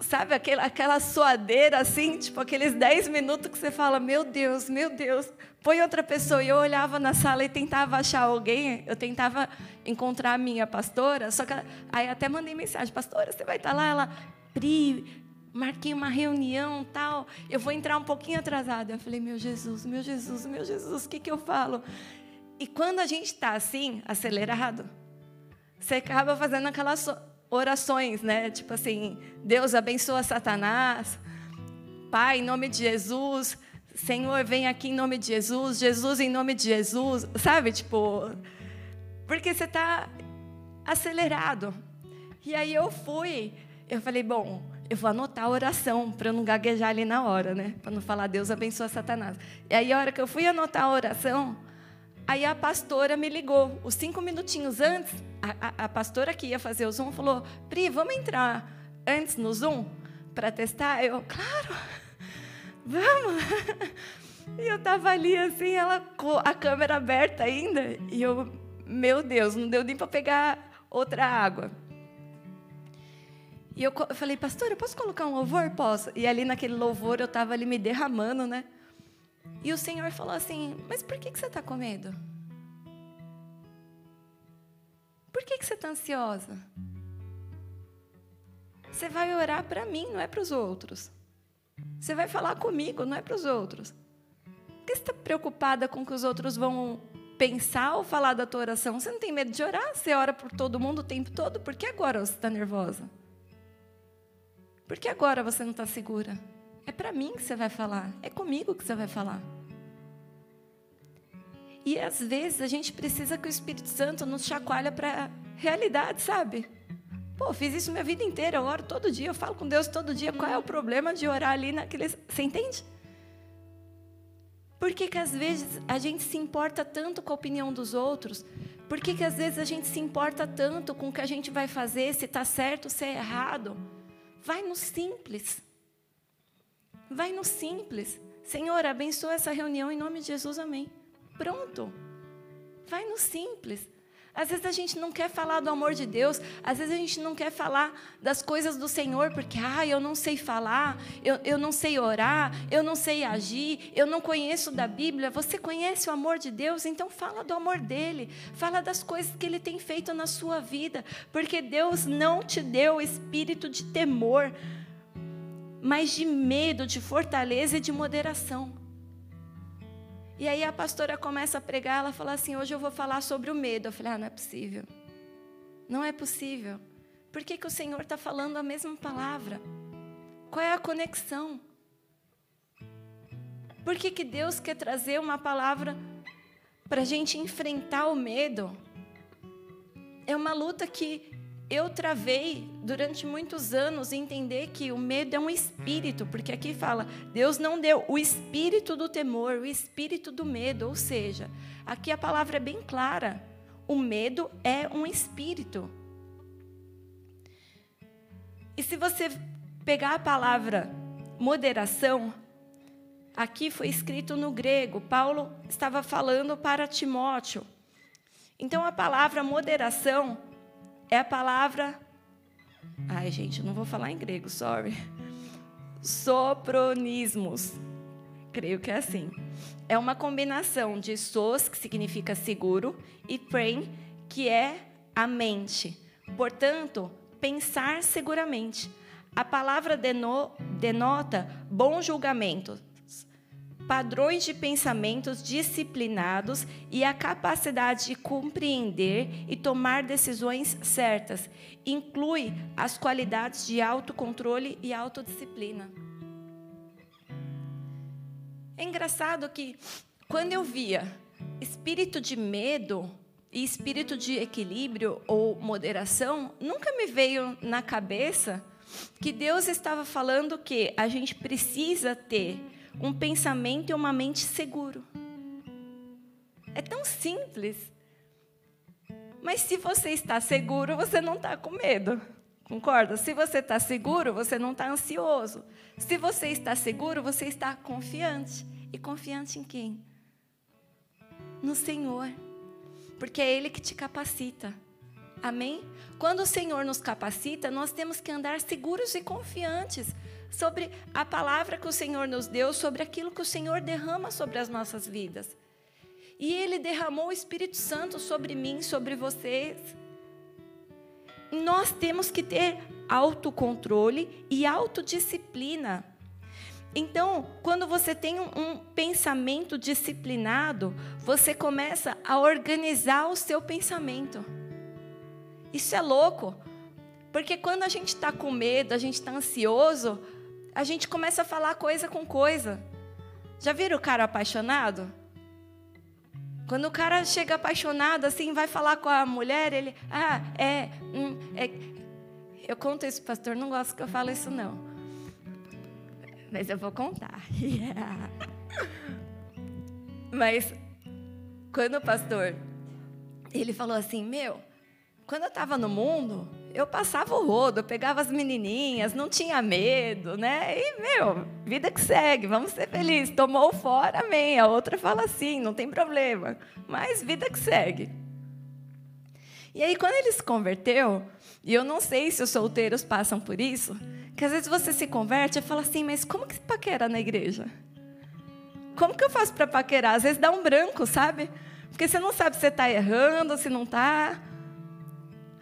Sabe, 0.00 0.34
aquela, 0.34 0.62
aquela 0.62 0.98
suadeira 0.98 1.78
assim, 1.78 2.18
tipo 2.18 2.40
aqueles 2.40 2.72
10 2.72 3.08
minutos 3.08 3.50
que 3.50 3.58
você 3.58 3.70
fala: 3.70 4.00
Meu 4.00 4.24
Deus, 4.24 4.68
meu 4.68 4.88
Deus, 4.88 5.30
põe 5.62 5.82
outra 5.82 6.02
pessoa. 6.02 6.42
E 6.42 6.48
eu 6.48 6.56
olhava 6.56 6.98
na 6.98 7.12
sala 7.12 7.44
e 7.44 7.48
tentava 7.50 7.98
achar 7.98 8.22
alguém, 8.22 8.82
eu 8.86 8.96
tentava 8.96 9.46
encontrar 9.84 10.32
a 10.32 10.38
minha 10.38 10.66
pastora, 10.66 11.30
só 11.30 11.44
que 11.44 11.52
aí 11.92 12.08
até 12.08 12.30
mandei 12.30 12.54
mensagem: 12.54 12.92
Pastora, 12.94 13.30
você 13.30 13.44
vai 13.44 13.56
estar 13.56 13.74
lá? 13.74 13.86
Ela, 13.86 14.10
Pri, 14.54 15.22
marquei 15.52 15.92
uma 15.92 16.08
reunião 16.08 16.82
tal, 16.82 17.26
eu 17.50 17.60
vou 17.60 17.72
entrar 17.72 17.98
um 17.98 18.04
pouquinho 18.04 18.38
atrasada. 18.38 18.94
Eu 18.94 18.98
falei: 18.98 19.20
Meu 19.20 19.36
Jesus, 19.36 19.84
meu 19.84 20.02
Jesus, 20.02 20.46
meu 20.46 20.64
Jesus, 20.64 21.04
o 21.04 21.08
que, 21.08 21.20
que 21.20 21.30
eu 21.30 21.36
falo? 21.36 21.82
E 22.58 22.66
quando 22.66 23.00
a 23.00 23.06
gente 23.06 23.26
está 23.26 23.52
assim, 23.52 24.02
acelerado, 24.06 24.88
você 25.78 25.96
acaba 25.96 26.36
fazendo 26.36 26.66
aquelas 26.68 27.06
orações, 27.50 28.22
né? 28.22 28.50
Tipo 28.50 28.74
assim, 28.74 29.18
Deus 29.44 29.74
abençoa 29.74 30.22
Satanás. 30.22 31.18
Pai, 32.10 32.38
em 32.38 32.42
nome 32.42 32.68
de 32.68 32.78
Jesus, 32.78 33.58
Senhor, 33.94 34.44
vem 34.44 34.66
aqui 34.66 34.88
em 34.88 34.94
nome 34.94 35.18
de 35.18 35.26
Jesus, 35.26 35.78
Jesus 35.78 36.20
em 36.20 36.30
nome 36.30 36.54
de 36.54 36.64
Jesus, 36.64 37.26
sabe? 37.36 37.72
Tipo, 37.72 38.30
porque 39.26 39.52
você 39.52 39.64
está 39.64 40.08
acelerado. 40.84 41.74
E 42.44 42.54
aí 42.54 42.74
eu 42.74 42.90
fui, 42.90 43.52
eu 43.88 44.00
falei, 44.00 44.22
bom, 44.22 44.62
eu 44.88 44.96
vou 44.96 45.10
anotar 45.10 45.44
a 45.44 45.48
oração 45.48 46.10
para 46.10 46.30
eu 46.30 46.32
não 46.32 46.42
gaguejar 46.44 46.88
ali 46.88 47.04
na 47.04 47.24
hora, 47.24 47.54
né? 47.54 47.74
Para 47.82 47.92
não 47.92 48.00
falar 48.00 48.26
Deus 48.26 48.50
abençoa 48.50 48.88
Satanás. 48.88 49.36
E 49.68 49.74
aí 49.74 49.92
a 49.92 49.98
hora 49.98 50.10
que 50.10 50.20
eu 50.20 50.26
fui 50.26 50.46
anotar 50.46 50.84
a 50.84 50.92
oração, 50.92 51.56
aí 52.30 52.44
a 52.44 52.54
pastora 52.54 53.16
me 53.16 53.28
ligou, 53.28 53.80
os 53.82 53.92
cinco 53.94 54.20
minutinhos 54.20 54.80
antes, 54.80 55.12
a, 55.42 55.68
a, 55.68 55.84
a 55.84 55.88
pastora 55.88 56.32
que 56.32 56.46
ia 56.46 56.60
fazer 56.60 56.86
o 56.86 56.92
Zoom 56.92 57.10
falou, 57.10 57.42
Pri, 57.68 57.90
vamos 57.90 58.14
entrar 58.14 58.70
antes 59.04 59.36
no 59.36 59.52
Zoom 59.52 59.84
para 60.32 60.52
testar? 60.52 61.04
Eu, 61.04 61.24
claro 61.26 61.74
vamos. 62.86 63.42
E 64.56 64.62
eu 64.62 64.78
tava 64.78 65.10
ali 65.10 65.36
assim, 65.36 65.72
ela 65.72 65.98
com 66.16 66.38
a 66.38 66.54
câmera 66.54 66.96
aberta 66.96 67.42
ainda, 67.42 67.98
e 68.12 68.22
eu, 68.22 68.52
meu 68.86 69.24
Deus, 69.24 69.56
não 69.56 69.68
deu 69.68 69.82
nem 69.82 69.96
para 69.96 70.06
pegar 70.06 70.86
outra 70.88 71.26
água. 71.26 71.72
E 73.74 73.82
eu 73.82 73.92
falei, 74.14 74.36
pastor, 74.36 74.70
eu 74.70 74.76
posso 74.76 74.96
colocar 74.96 75.26
um 75.26 75.34
louvor? 75.34 75.68
Posso. 75.70 76.12
E 76.14 76.28
ali 76.28 76.44
naquele 76.44 76.74
louvor 76.74 77.18
eu 77.18 77.26
estava 77.26 77.54
ali 77.54 77.66
me 77.66 77.78
derramando, 77.78 78.46
né? 78.46 78.64
E 79.62 79.72
o 79.72 79.78
Senhor 79.78 80.10
falou 80.10 80.34
assim: 80.34 80.76
Mas 80.88 81.02
por 81.02 81.18
que, 81.18 81.30
que 81.30 81.38
você 81.38 81.46
está 81.46 81.62
com 81.62 81.76
medo? 81.76 82.14
Por 85.32 85.44
que, 85.44 85.58
que 85.58 85.66
você 85.66 85.74
está 85.74 85.88
ansiosa? 85.88 86.58
Você 88.90 89.08
vai 89.08 89.34
orar 89.34 89.64
para 89.64 89.86
mim, 89.86 90.06
não 90.12 90.20
é 90.20 90.26
para 90.26 90.40
os 90.40 90.50
outros. 90.50 91.10
Você 91.98 92.14
vai 92.14 92.28
falar 92.28 92.56
comigo, 92.56 93.04
não 93.04 93.16
é 93.16 93.22
para 93.22 93.34
os 93.34 93.44
outros. 93.44 93.92
Por 94.44 94.84
que 94.86 94.96
você 94.96 95.02
está 95.02 95.12
preocupada 95.12 95.86
com 95.88 96.02
o 96.02 96.06
que 96.06 96.12
os 96.12 96.24
outros 96.24 96.56
vão 96.56 97.00
pensar 97.38 97.96
ou 97.96 98.04
falar 98.04 98.34
da 98.34 98.44
tua 98.44 98.60
oração? 98.60 98.98
Você 98.98 99.10
não 99.10 99.20
tem 99.20 99.32
medo 99.32 99.50
de 99.50 99.62
orar? 99.62 99.94
Você 99.94 100.12
ora 100.12 100.32
por 100.32 100.50
todo 100.50 100.80
mundo 100.80 100.98
o 100.98 101.04
tempo 101.04 101.30
todo? 101.30 101.60
Por 101.60 101.74
que 101.74 101.86
agora 101.86 102.20
você 102.20 102.32
está 102.32 102.50
nervosa? 102.50 103.08
Por 104.86 104.98
que 104.98 105.08
agora 105.08 105.42
você 105.42 105.62
não 105.62 105.70
está 105.70 105.86
segura? 105.86 106.36
É 106.86 106.92
para 106.92 107.12
mim 107.12 107.32
que 107.34 107.42
você 107.42 107.54
vai 107.54 107.68
falar. 107.68 108.10
É 108.22 108.30
comigo 108.30 108.74
que 108.74 108.84
você 108.84 108.94
vai 108.94 109.08
falar. 109.08 109.40
E 111.84 111.98
às 111.98 112.20
vezes 112.20 112.60
a 112.60 112.66
gente 112.66 112.92
precisa 112.92 113.38
que 113.38 113.48
o 113.48 113.50
Espírito 113.50 113.88
Santo 113.88 114.26
nos 114.26 114.44
chacoalhe 114.44 114.90
para 114.90 115.30
realidade, 115.56 116.20
sabe? 116.20 116.68
Pô, 117.36 117.54
fiz 117.54 117.74
isso 117.74 117.90
minha 117.90 118.04
vida 118.04 118.22
inteira, 118.22 118.58
eu 118.58 118.64
oro 118.64 118.82
todo 118.82 119.10
dia, 119.10 119.28
eu 119.28 119.34
falo 119.34 119.54
com 119.54 119.66
Deus 119.66 119.88
todo 119.88 120.14
dia. 120.14 120.32
Qual 120.32 120.50
é 120.50 120.58
o 120.58 120.62
problema 120.62 121.14
de 121.14 121.26
orar 121.26 121.52
ali 121.52 121.72
naquele. 121.72 122.08
Você 122.08 122.42
entende? 122.42 122.84
Por 124.78 124.92
que, 124.92 125.08
que 125.08 125.18
às 125.18 125.32
vezes 125.32 125.80
a 125.88 125.98
gente 125.98 126.22
se 126.22 126.36
importa 126.36 126.84
tanto 126.84 127.22
com 127.22 127.32
a 127.32 127.34
opinião 127.34 127.72
dos 127.72 127.94
outros? 127.94 128.44
Por 128.88 129.00
que, 129.00 129.14
que 129.14 129.24
às 129.24 129.34
vezes 129.34 129.58
a 129.58 129.64
gente 129.64 129.86
se 129.86 130.00
importa 130.00 130.46
tanto 130.46 130.94
com 130.94 131.08
o 131.08 131.12
que 131.12 131.20
a 131.20 131.26
gente 131.26 131.50
vai 131.50 131.68
fazer, 131.68 132.14
se 132.14 132.24
está 132.24 132.44
certo, 132.44 132.90
se 132.90 133.04
é 133.04 133.14
errado? 133.14 133.76
Vai 134.42 134.62
no 134.62 134.74
simples. 134.74 135.62
Vai 137.10 137.32
no 137.32 137.42
simples. 137.42 138.20
Senhor, 138.44 138.86
abençoa 138.86 139.34
essa 139.34 139.50
reunião 139.50 139.90
em 139.90 139.98
nome 139.98 140.20
de 140.20 140.26
Jesus, 140.26 140.60
amém. 140.60 140.88
Pronto. 141.36 141.92
Vai 142.86 143.04
no 143.04 143.18
simples. 143.18 143.88
Às 144.32 144.48
vezes 144.48 144.64
a 144.64 144.70
gente 144.70 144.96
não 144.96 145.10
quer 145.10 145.28
falar 145.28 145.58
do 145.58 145.68
amor 145.68 145.92
de 145.92 146.06
Deus, 146.06 146.40
às 146.62 146.78
vezes 146.78 146.94
a 146.94 146.96
gente 146.96 147.18
não 147.18 147.34
quer 147.34 147.50
falar 147.50 147.92
das 148.22 148.42
coisas 148.42 148.76
do 148.76 148.86
Senhor, 148.86 149.34
porque, 149.34 149.58
ah, 149.58 149.84
eu 149.84 149.98
não 149.98 150.14
sei 150.14 150.36
falar, 150.36 150.96
eu, 151.24 151.40
eu 151.44 151.58
não 151.58 151.72
sei 151.72 151.98
orar, 151.98 152.52
eu 152.70 152.82
não 152.82 152.94
sei 152.94 153.24
agir, 153.24 153.92
eu 153.94 154.06
não 154.06 154.20
conheço 154.20 154.70
da 154.70 154.86
Bíblia. 154.86 155.30
Você 155.30 155.58
conhece 155.58 156.08
o 156.08 156.12
amor 156.12 156.38
de 156.38 156.50
Deus? 156.50 156.86
Então 156.86 157.10
fala 157.10 157.42
do 157.42 157.52
amor 157.52 157.78
dele, 157.78 158.30
fala 158.54 158.80
das 158.80 159.02
coisas 159.02 159.34
que 159.36 159.44
ele 159.44 159.58
tem 159.58 159.80
feito 159.80 160.14
na 160.14 160.28
sua 160.28 160.60
vida, 160.60 161.04
porque 161.32 161.60
Deus 161.60 162.06
não 162.06 162.40
te 162.40 162.60
deu 162.62 163.00
espírito 163.00 163.68
de 163.68 163.82
temor, 163.82 164.52
mas 165.82 166.10
de 166.10 166.24
medo, 166.24 166.86
de 166.86 167.00
fortaleza 167.00 167.78
e 167.78 167.80
de 167.80 167.90
moderação. 167.92 168.72
E 170.38 170.48
aí 170.48 170.64
a 170.64 170.72
pastora 170.72 171.18
começa 171.18 171.58
a 171.58 171.60
pregar, 171.60 171.98
ela 171.98 172.12
fala 172.12 172.32
assim: 172.32 172.56
hoje 172.56 172.74
eu 172.74 172.78
vou 172.78 172.90
falar 172.90 173.20
sobre 173.20 173.50
o 173.50 173.54
medo. 173.54 173.88
Eu 173.88 173.92
falei: 173.92 174.12
ah, 174.12 174.18
não 174.18 174.26
é 174.26 174.30
possível. 174.30 174.84
Não 175.88 176.04
é 176.04 176.12
possível. 176.12 176.80
Por 177.32 177.44
que, 177.44 177.58
que 177.58 177.66
o 177.66 177.70
Senhor 177.70 178.00
está 178.00 178.16
falando 178.16 178.56
a 178.56 178.62
mesma 178.62 178.96
palavra? 178.96 179.60
Qual 180.50 180.64
é 180.64 180.72
a 180.72 180.78
conexão? 180.78 181.60
Por 183.84 183.96
que, 183.96 184.10
que 184.10 184.24
Deus 184.24 184.58
quer 184.58 184.76
trazer 184.76 185.20
uma 185.20 185.38
palavra 185.38 185.96
para 186.88 187.02
a 187.02 187.04
gente 187.04 187.38
enfrentar 187.38 188.08
o 188.08 188.16
medo? 188.16 188.76
É 190.26 190.34
uma 190.34 190.52
luta 190.52 190.86
que 190.86 191.29
eu 191.70 191.88
travei 191.88 192.68
durante 192.82 193.24
muitos 193.24 193.72
anos 193.72 194.12
entender 194.12 194.70
que 194.72 194.90
o 194.90 194.98
medo 194.98 195.36
é 195.36 195.38
um 195.38 195.48
espírito, 195.48 196.26
porque 196.26 196.50
aqui 196.50 196.74
fala, 196.74 197.06
Deus 197.32 197.58
não 197.58 197.80
deu 197.80 198.04
o 198.08 198.18
espírito 198.18 198.96
do 198.96 199.08
temor, 199.08 199.58
o 199.58 199.64
espírito 199.64 200.32
do 200.32 200.44
medo, 200.44 200.88
ou 200.88 200.96
seja, 200.96 201.48
aqui 201.86 202.10
a 202.10 202.18
palavra 202.18 202.56
é 202.56 202.60
bem 202.60 202.82
clara. 202.82 203.40
O 203.86 203.96
medo 203.96 204.50
é 204.64 204.88
um 204.88 205.06
espírito. 205.06 205.88
E 208.76 208.82
se 208.82 208.96
você 208.96 209.30
pegar 209.84 210.14
a 210.14 210.18
palavra 210.18 210.90
moderação, 211.38 212.34
aqui 213.36 213.70
foi 213.70 213.86
escrito 213.86 214.36
no 214.36 214.50
grego, 214.50 215.00
Paulo 215.00 215.52
estava 215.68 216.02
falando 216.02 216.56
para 216.56 216.88
Timóteo. 216.88 217.64
Então 218.58 218.84
a 218.84 218.90
palavra 218.90 219.44
moderação 219.44 220.49
é 221.10 221.18
a 221.18 221.24
palavra. 221.24 221.98
Ai, 223.08 223.30
gente, 223.30 223.60
eu 223.60 223.66
não 223.66 223.74
vou 223.74 223.84
falar 223.84 224.10
em 224.10 224.16
grego, 224.16 224.48
sorry. 224.48 224.96
Sopronismos. 226.00 227.72
Creio 228.52 228.78
que 228.78 228.90
é 228.90 228.96
assim. 228.96 229.30
É 229.88 229.98
uma 229.98 230.14
combinação 230.14 230.98
de 230.98 231.16
sos, 231.16 231.68
que 231.68 231.76
significa 231.76 232.34
seguro, 232.34 232.96
e 233.28 233.38
prem, 233.38 233.90
que 234.28 234.48
é 234.48 234.86
a 235.14 235.26
mente. 235.26 235.98
Portanto, 236.36 237.10
pensar 237.40 238.02
seguramente. 238.02 238.90
A 239.34 239.44
palavra 239.44 239.96
denota 239.96 241.48
bom 241.70 242.00
julgamento, 242.02 242.80
padrões 243.90 244.44
de 244.44 244.54
pensamentos 244.54 245.42
disciplinados 245.42 246.64
e 246.92 247.02
a 247.02 247.12
capacidade 247.12 248.06
de 248.06 248.14
compreender 248.14 249.28
e 249.48 249.56
tomar 249.56 250.04
decisões 250.04 250.78
certas. 250.80 251.50
Inclui 251.84 252.52
as 252.76 252.96
qualidades 252.96 253.66
de 253.66 253.80
autocontrole 253.80 254.78
e 254.80 254.94
autodisciplina. 254.94 255.90
É 258.76 258.84
engraçado 258.84 259.48
que 259.48 259.76
quando 260.28 260.52
eu 260.52 260.62
via 260.62 261.12
espírito 261.60 262.20
de 262.20 262.36
medo 262.36 263.10
e 263.50 263.64
espírito 263.64 264.16
de 264.16 264.38
equilíbrio 264.38 265.20
ou 265.26 265.60
moderação, 265.60 266.54
nunca 266.60 266.92
me 266.92 267.06
veio 267.06 267.58
na 267.60 267.82
cabeça 267.82 268.64
que 269.20 269.32
Deus 269.32 269.66
estava 269.66 270.04
falando 270.04 270.56
que 270.56 270.94
a 270.96 271.08
gente 271.08 271.34
precisa 271.34 272.14
ter 272.14 272.69
um 272.98 273.12
pensamento 273.12 273.90
e 273.90 273.94
uma 273.94 274.12
mente 274.12 274.40
seguro. 274.40 275.04
É 276.74 276.80
tão 276.80 277.04
simples. 277.04 277.76
Mas 279.42 279.60
se 279.60 279.76
você 279.76 280.10
está 280.10 280.40
seguro, 280.40 280.96
você 280.96 281.20
não 281.20 281.34
está 281.34 281.56
com 281.56 281.70
medo. 281.70 282.20
Concorda? 282.64 283.16
Se 283.16 283.34
você 283.34 283.58
está 283.58 283.80
seguro, 283.80 284.32
você 284.32 284.58
não 284.58 284.72
está 284.72 284.88
ansioso. 284.88 285.64
Se 285.98 286.16
você 286.16 286.48
está 286.48 286.76
seguro, 286.76 287.22
você 287.22 287.46
está 287.46 287.74
confiante. 287.74 288.64
E 288.92 288.98
confiante 288.98 289.58
em 289.58 289.64
quem? 289.64 290.04
No 291.62 291.74
Senhor. 291.74 292.30
Porque 293.18 293.40
é 293.40 293.50
Ele 293.50 293.70
que 293.70 293.80
te 293.80 293.94
capacita. 293.94 294.72
Amém? 295.42 295.82
Quando 296.18 296.40
o 296.40 296.46
Senhor 296.46 296.84
nos 296.84 297.00
capacita, 297.00 297.70
nós 297.70 297.92
temos 297.92 298.20
que 298.20 298.30
andar 298.30 298.60
seguros 298.60 299.14
e 299.14 299.22
confiantes 299.22 300.14
sobre 300.50 300.90
a 301.14 301.24
palavra 301.24 301.76
que 301.76 301.88
o 301.88 301.92
Senhor 301.92 302.26
nos 302.26 302.46
deu, 302.46 302.72
sobre 302.72 303.02
aquilo 303.02 303.30
que 303.30 303.42
o 303.42 303.44
Senhor 303.44 303.80
derrama 303.80 304.30
sobre 304.30 304.58
as 304.58 304.68
nossas 304.68 305.06
vidas. 305.06 305.56
E 306.38 306.54
Ele 306.54 306.78
derramou 306.78 307.28
o 307.28 307.32
Espírito 307.32 307.76
Santo 307.76 308.18
sobre 308.18 308.54
mim, 308.54 308.82
sobre 308.82 309.14
vocês. 309.14 309.76
Nós 311.52 311.92
temos 311.92 312.30
que 312.30 312.42
ter 312.42 312.78
autocontrole 313.08 314.46
e 314.48 314.64
autodisciplina. 314.64 316.04
Então, 316.94 317.46
quando 317.62 317.86
você 317.86 318.14
tem 318.14 318.40
um, 318.40 318.78
pensamento 318.94 319.78
disciplinado, 319.78 320.94
você 321.18 321.54
começa 321.54 322.16
a 322.24 322.38
organizar 322.38 323.28
o 323.28 323.36
seu 323.36 323.62
pensamento. 323.62 324.44
Isso 325.72 325.94
é 325.94 326.00
louco, 326.00 326.54
porque 327.32 327.56
quando 327.56 327.84
a 327.84 327.88
gente 327.88 328.08
está 328.08 328.32
com 328.32 328.50
medo, 328.50 328.92
a 328.92 328.98
gente 328.98 329.14
está 329.14 329.30
ansioso, 329.30 330.20
a 330.80 330.84
gente 330.84 331.06
começa 331.06 331.42
a 331.42 331.44
falar 331.44 331.74
coisa 331.74 332.08
com 332.08 332.24
coisa. 332.24 332.80
Já 333.58 333.70
viram 333.70 333.98
o 333.98 334.00
cara 334.00 334.24
apaixonado? 334.24 335.12
Quando 336.66 336.86
o 336.86 336.90
cara 336.90 337.22
chega 337.22 337.56
apaixonado, 337.56 338.24
assim, 338.24 338.54
vai 338.54 338.66
falar 338.66 338.96
com 338.96 339.10
a 339.10 339.26
mulher, 339.26 339.74
ele, 339.74 339.94
ah, 340.10 340.40
é, 340.56 340.88
hum, 341.02 341.38
é. 341.54 341.68
Eu 342.66 342.74
conto 342.76 343.04
isso, 343.04 343.22
pastor, 343.22 343.54
não 343.54 343.68
gosto 343.68 343.94
que 343.94 344.02
eu 344.02 344.08
fale 344.08 344.32
isso, 344.32 344.50
não. 344.50 344.78
Mas 346.50 346.70
eu 346.70 346.78
vou 346.78 346.90
contar. 346.90 347.42
Yeah. 347.60 348.30
Mas, 350.32 350.72
quando 351.74 351.96
o 351.96 352.00
pastor, 352.00 352.56
ele 353.52 353.74
falou 353.74 353.96
assim, 353.96 354.24
meu, 354.24 354.58
quando 355.26 355.42
eu 355.42 355.48
estava 355.48 355.76
no 355.76 355.90
mundo, 355.90 356.48
eu 356.74 356.86
passava 356.86 357.34
o 357.34 357.46
rodo, 357.46 357.80
eu 357.80 357.84
pegava 357.84 358.20
as 358.20 358.30
menininhas, 358.30 359.14
não 359.14 359.28
tinha 359.28 359.60
medo, 359.60 360.36
né? 360.36 360.76
E, 360.78 361.00
meu, 361.00 361.46
vida 361.64 361.90
que 361.90 362.00
segue, 362.00 362.46
vamos 362.46 362.72
ser 362.72 362.88
felizes. 362.88 363.34
Tomou 363.34 363.72
fora, 363.72 364.20
amém. 364.20 364.58
A 364.58 364.66
outra 364.66 364.96
fala 364.96 365.24
assim, 365.24 365.60
não 365.60 365.74
tem 365.74 365.90
problema. 365.90 366.56
Mas 366.86 367.22
vida 367.22 367.48
que 367.50 367.58
segue. 367.58 368.10
E 369.74 369.82
aí, 369.82 369.94
quando 369.96 370.14
ele 370.14 370.32
se 370.32 370.42
converteu, 370.42 371.22
e 371.62 371.72
eu 371.72 371.84
não 371.84 372.00
sei 372.00 372.30
se 372.30 372.42
os 372.42 372.50
solteiros 372.50 373.04
passam 373.04 373.38
por 373.38 373.60
isso, 373.60 373.96
que 374.36 374.44
às 374.44 374.50
vezes 374.50 374.68
você 374.68 374.92
se 374.92 375.06
converte 375.06 375.58
e 375.58 375.62
fala 375.62 375.82
assim, 375.82 376.02
mas 376.02 376.24
como 376.24 376.46
que 376.46 376.54
se 376.54 376.60
paquera 376.60 377.08
na 377.08 377.20
igreja? 377.20 377.66
Como 378.96 379.16
que 379.16 379.24
eu 379.24 379.30
faço 379.30 379.52
para 379.52 379.66
paquerar? 379.66 380.14
Às 380.14 380.24
vezes 380.24 380.38
dá 380.38 380.50
um 380.50 380.62
branco, 380.62 381.06
sabe? 381.06 381.50
Porque 381.90 382.08
você 382.08 382.18
não 382.18 382.32
sabe 382.32 382.56
se 382.56 382.60
você 382.60 382.68
está 382.68 382.90
errando, 382.90 383.56
se 383.56 383.68
não 383.68 383.82
está. 383.84 384.38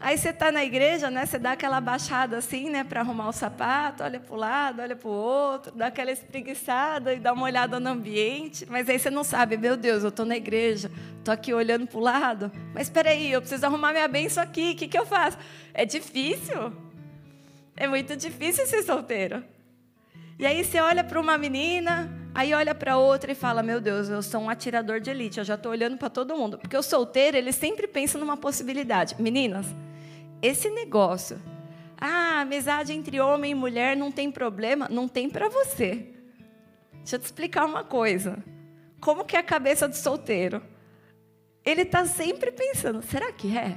Aí 0.01 0.17
você 0.17 0.29
está 0.29 0.53
na 0.53 0.65
igreja, 0.65 1.11
né? 1.11 1.27
Você 1.27 1.41
dá 1.41 1.53
aquela 1.53 1.81
baixada 1.81 2.37
assim, 2.37 2.71
né? 2.71 2.85
Para 2.85 3.01
arrumar 3.01 3.29
o 3.29 3.33
sapato, 3.33 4.05
olha 4.05 4.21
para 4.21 4.35
o 4.35 4.37
lado, 4.37 4.81
olha 4.81 4.95
para 4.95 5.09
o 5.09 5.13
outro, 5.13 5.73
dá 5.73 5.89
aquela 5.89 6.13
espreguiçada 6.13 7.15
e 7.15 7.19
dá 7.19 7.33
uma 7.33 7.43
olhada 7.43 7.81
no 7.81 7.91
ambiente. 7.91 8.65
Mas 8.71 8.89
aí 8.89 8.97
você 8.97 9.11
não 9.11 9.25
sabe, 9.25 9.57
meu 9.57 9.77
Deus, 9.77 10.05
eu 10.05 10.11
estou 10.11 10.25
na 10.25 10.37
igreja, 10.37 10.89
estou 11.19 11.35
aqui 11.35 11.53
olhando 11.53 11.87
para 11.87 11.99
o 11.99 12.01
lado. 12.01 12.53
Mas 12.73 12.85
espera 12.85 13.11
aí, 13.11 13.33
eu 13.33 13.41
preciso 13.41 13.67
arrumar 13.67 13.93
minha 13.93 14.07
bênção 14.07 14.41
aqui, 14.41 14.71
o 14.73 14.77
que, 14.77 14.87
que 14.87 14.99
eu 14.99 15.05
faço? 15.05 15.37
É 15.75 15.85
difícil. 15.85 16.73
É 17.77 17.89
muito 17.89 18.17
difícil 18.17 18.67
ser 18.69 18.85
solteiro. 18.85 19.43
E 20.39 20.47
aí 20.47 20.65
você 20.65 20.81
olha 20.81 21.03
para 21.03 21.21
uma 21.21 21.37
menina, 21.37 22.09
aí 22.39 22.55
olha 22.55 22.73
para 22.73 22.97
outra 22.97 23.33
e 23.33 23.35
fala: 23.35 23.63
Meu 23.65 23.81
Deus, 23.81 24.09
eu 24.09 24.23
sou 24.23 24.41
um 24.41 24.49
atirador 24.49 25.01
de 25.01 25.11
elite, 25.11 25.39
eu 25.39 25.45
já 25.45 25.57
estou 25.57 25.73
olhando 25.73 25.97
para 25.97 26.09
todo 26.09 26.37
mundo. 26.37 26.57
Porque 26.57 26.77
o 26.77 26.83
solteiro, 26.83 27.37
ele 27.37 27.51
sempre 27.51 27.89
pensa 27.89 28.17
numa 28.17 28.37
possibilidade. 28.37 29.17
Meninas, 29.19 29.67
esse 30.41 30.71
negócio, 30.71 31.41
ah, 32.01 32.41
amizade 32.41 32.93
entre 32.93 33.21
homem 33.21 33.51
e 33.51 33.55
mulher 33.57 33.97
não 33.97 34.13
tem 34.13 34.31
problema, 34.31 34.89
não 34.89 35.09
tem 35.09 35.29
para 35.29 35.49
você. 35.49 36.07
Deixa 36.99 37.17
eu 37.17 37.19
te 37.19 37.25
explicar 37.25 37.67
uma 37.67 37.83
coisa. 37.83 38.39
Como 39.01 39.25
que 39.25 39.35
é 39.35 39.41
a 39.41 39.43
cabeça 39.43 39.89
do 39.89 39.97
solteiro? 39.97 40.63
Ele 41.65 41.83
está 41.83 42.07
sempre 42.07 42.53
pensando: 42.53 43.03
será 43.03 43.33
que 43.33 43.59
é? 43.59 43.77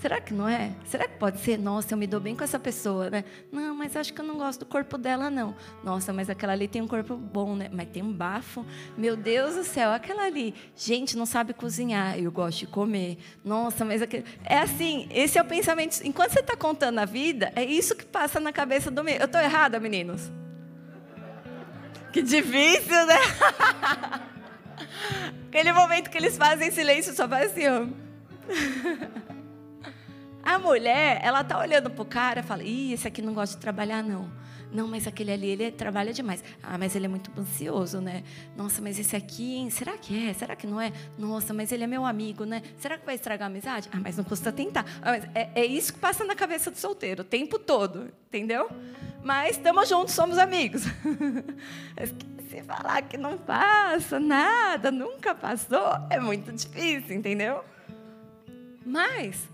Será 0.00 0.18
que 0.18 0.32
não 0.32 0.48
é? 0.48 0.72
Será 0.86 1.06
que 1.06 1.18
pode 1.18 1.38
ser? 1.40 1.58
Nossa, 1.58 1.92
eu 1.92 1.98
me 1.98 2.06
dou 2.06 2.18
bem 2.18 2.34
com 2.34 2.42
essa 2.42 2.58
pessoa, 2.58 3.10
né? 3.10 3.22
Não, 3.52 3.74
mas 3.74 3.94
acho 3.94 4.14
que 4.14 4.20
eu 4.22 4.24
não 4.24 4.38
gosto 4.38 4.60
do 4.60 4.66
corpo 4.66 4.96
dela, 4.96 5.28
não. 5.28 5.54
Nossa, 5.84 6.10
mas 6.10 6.30
aquela 6.30 6.54
ali 6.54 6.66
tem 6.66 6.80
um 6.80 6.88
corpo 6.88 7.16
bom, 7.16 7.54
né? 7.54 7.68
Mas 7.70 7.90
tem 7.90 8.02
um 8.02 8.10
bafo. 8.10 8.64
Meu 8.96 9.14
Deus 9.14 9.56
do 9.56 9.62
céu, 9.62 9.90
aquela 9.90 10.24
ali. 10.24 10.54
Gente, 10.74 11.18
não 11.18 11.26
sabe 11.26 11.52
cozinhar. 11.52 12.18
Eu 12.18 12.32
gosto 12.32 12.60
de 12.60 12.66
comer. 12.66 13.18
Nossa, 13.44 13.84
mas 13.84 14.00
aquele. 14.00 14.24
É 14.42 14.56
assim, 14.60 15.06
esse 15.10 15.38
é 15.38 15.42
o 15.42 15.44
pensamento. 15.44 16.00
Enquanto 16.02 16.32
você 16.32 16.40
está 16.40 16.56
contando 16.56 16.98
a 16.98 17.04
vida, 17.04 17.52
é 17.54 17.62
isso 17.62 17.94
que 17.94 18.06
passa 18.06 18.40
na 18.40 18.54
cabeça 18.54 18.90
do 18.90 19.04
menino. 19.04 19.24
Eu 19.24 19.26
estou 19.26 19.40
errada, 19.42 19.78
meninos? 19.78 20.32
Que 22.10 22.22
difícil, 22.22 23.04
né? 23.04 23.18
Aquele 25.48 25.74
momento 25.74 26.08
que 26.08 26.16
eles 26.16 26.38
fazem 26.38 26.70
silêncio, 26.70 27.12
só 27.14 27.26
vai 27.26 27.44
assim, 27.44 27.68
ó. 27.68 27.86
A 30.42 30.58
mulher, 30.58 31.20
ela 31.22 31.44
tá 31.44 31.58
olhando 31.58 31.90
pro 31.90 32.04
cara 32.04 32.40
e 32.40 32.42
fala: 32.42 32.62
Ih, 32.62 32.92
esse 32.92 33.06
aqui 33.06 33.22
não 33.22 33.34
gosta 33.34 33.56
de 33.56 33.60
trabalhar, 33.60 34.02
não. 34.02 34.30
Não, 34.72 34.86
mas 34.86 35.06
aquele 35.06 35.32
ali, 35.32 35.48
ele 35.48 35.70
trabalha 35.72 36.12
demais. 36.12 36.44
Ah, 36.62 36.78
mas 36.78 36.94
ele 36.94 37.06
é 37.06 37.08
muito 37.08 37.30
ansioso, 37.36 38.00
né? 38.00 38.22
Nossa, 38.56 38.80
mas 38.80 38.98
esse 38.98 39.16
aqui, 39.16 39.56
hein? 39.56 39.68
será 39.68 39.98
que 39.98 40.28
é? 40.28 40.32
Será 40.32 40.54
que 40.54 40.66
não 40.66 40.80
é? 40.80 40.92
Nossa, 41.18 41.52
mas 41.52 41.72
ele 41.72 41.84
é 41.84 41.86
meu 41.86 42.06
amigo, 42.06 42.44
né? 42.44 42.62
Será 42.78 42.96
que 42.96 43.04
vai 43.04 43.16
estragar 43.16 43.48
a 43.48 43.50
amizade? 43.50 43.88
Ah, 43.92 43.98
mas 44.00 44.16
não 44.16 44.24
custa 44.24 44.52
tentar. 44.52 44.84
Ah, 45.02 45.16
é, 45.34 45.50
é, 45.56 45.64
isso 45.66 45.92
que 45.92 45.98
passa 45.98 46.24
na 46.24 46.36
cabeça 46.36 46.70
do 46.70 46.76
solteiro, 46.76 47.22
o 47.22 47.24
tempo 47.24 47.58
todo, 47.58 48.12
entendeu? 48.28 48.70
Mas 49.22 49.56
estamos 49.56 49.88
juntos, 49.88 50.14
somos 50.14 50.38
amigos. 50.38 50.82
Se 52.48 52.62
falar 52.62 53.02
que 53.02 53.16
não 53.16 53.38
passa 53.38 54.18
nada, 54.18 54.90
nunca 54.90 55.34
passou, 55.34 56.06
é 56.10 56.18
muito 56.18 56.50
difícil, 56.52 57.16
entendeu? 57.16 57.64
Mas 58.84 59.48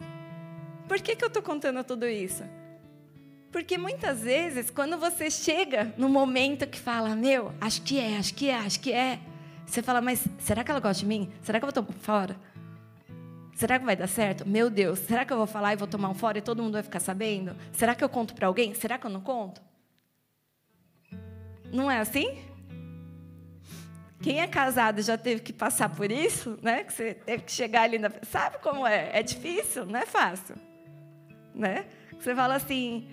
Por 0.88 1.00
que, 1.00 1.16
que 1.16 1.24
eu 1.24 1.28
estou 1.28 1.42
contando 1.42 1.82
tudo 1.82 2.06
isso? 2.06 2.44
Porque 3.50 3.78
muitas 3.78 4.20
vezes, 4.20 4.70
quando 4.70 4.98
você 4.98 5.30
chega 5.30 5.94
no 5.96 6.08
momento 6.08 6.66
que 6.66 6.78
fala, 6.78 7.14
meu, 7.16 7.52
acho 7.60 7.82
que 7.82 7.98
é, 7.98 8.18
acho 8.18 8.34
que 8.34 8.50
é, 8.50 8.54
acho 8.54 8.80
que 8.80 8.92
é, 8.92 9.18
você 9.66 9.82
fala, 9.82 10.00
mas 10.00 10.24
será 10.38 10.62
que 10.62 10.70
ela 10.70 10.80
gosta 10.80 11.00
de 11.00 11.06
mim? 11.06 11.32
Será 11.42 11.58
que 11.58 11.64
eu 11.64 11.70
vou 11.70 11.82
tomar 11.82 11.98
fora? 11.98 12.36
Será 13.54 13.78
que 13.78 13.84
vai 13.86 13.96
dar 13.96 14.06
certo? 14.06 14.46
Meu 14.46 14.68
Deus, 14.68 14.98
será 14.98 15.24
que 15.24 15.32
eu 15.32 15.38
vou 15.38 15.46
falar 15.46 15.72
e 15.72 15.76
vou 15.76 15.88
tomar 15.88 16.10
um 16.10 16.14
fora 16.14 16.38
e 16.38 16.42
todo 16.42 16.62
mundo 16.62 16.74
vai 16.74 16.82
ficar 16.82 17.00
sabendo? 17.00 17.56
Será 17.72 17.94
que 17.94 18.04
eu 18.04 18.08
conto 18.08 18.34
para 18.34 18.46
alguém? 18.46 18.74
Será 18.74 18.98
que 18.98 19.06
eu 19.06 19.10
não 19.10 19.22
conto? 19.22 19.62
Não 21.72 21.90
é 21.90 21.98
assim? 21.98 22.38
Quem 24.20 24.40
é 24.40 24.46
casado 24.46 25.00
já 25.00 25.16
teve 25.16 25.40
que 25.40 25.52
passar 25.52 25.88
por 25.88 26.10
isso, 26.12 26.58
né? 26.62 26.84
Que 26.84 26.92
você 26.92 27.14
teve 27.14 27.44
que 27.44 27.52
chegar 27.52 27.82
ali 27.82 27.98
na... 27.98 28.10
Sabe 28.22 28.58
como 28.58 28.86
é? 28.86 29.10
É 29.12 29.22
difícil, 29.22 29.86
não 29.86 29.98
é 29.98 30.06
fácil, 30.06 30.56
né? 31.56 31.86
Você 32.18 32.34
fala 32.34 32.54
assim, 32.54 33.08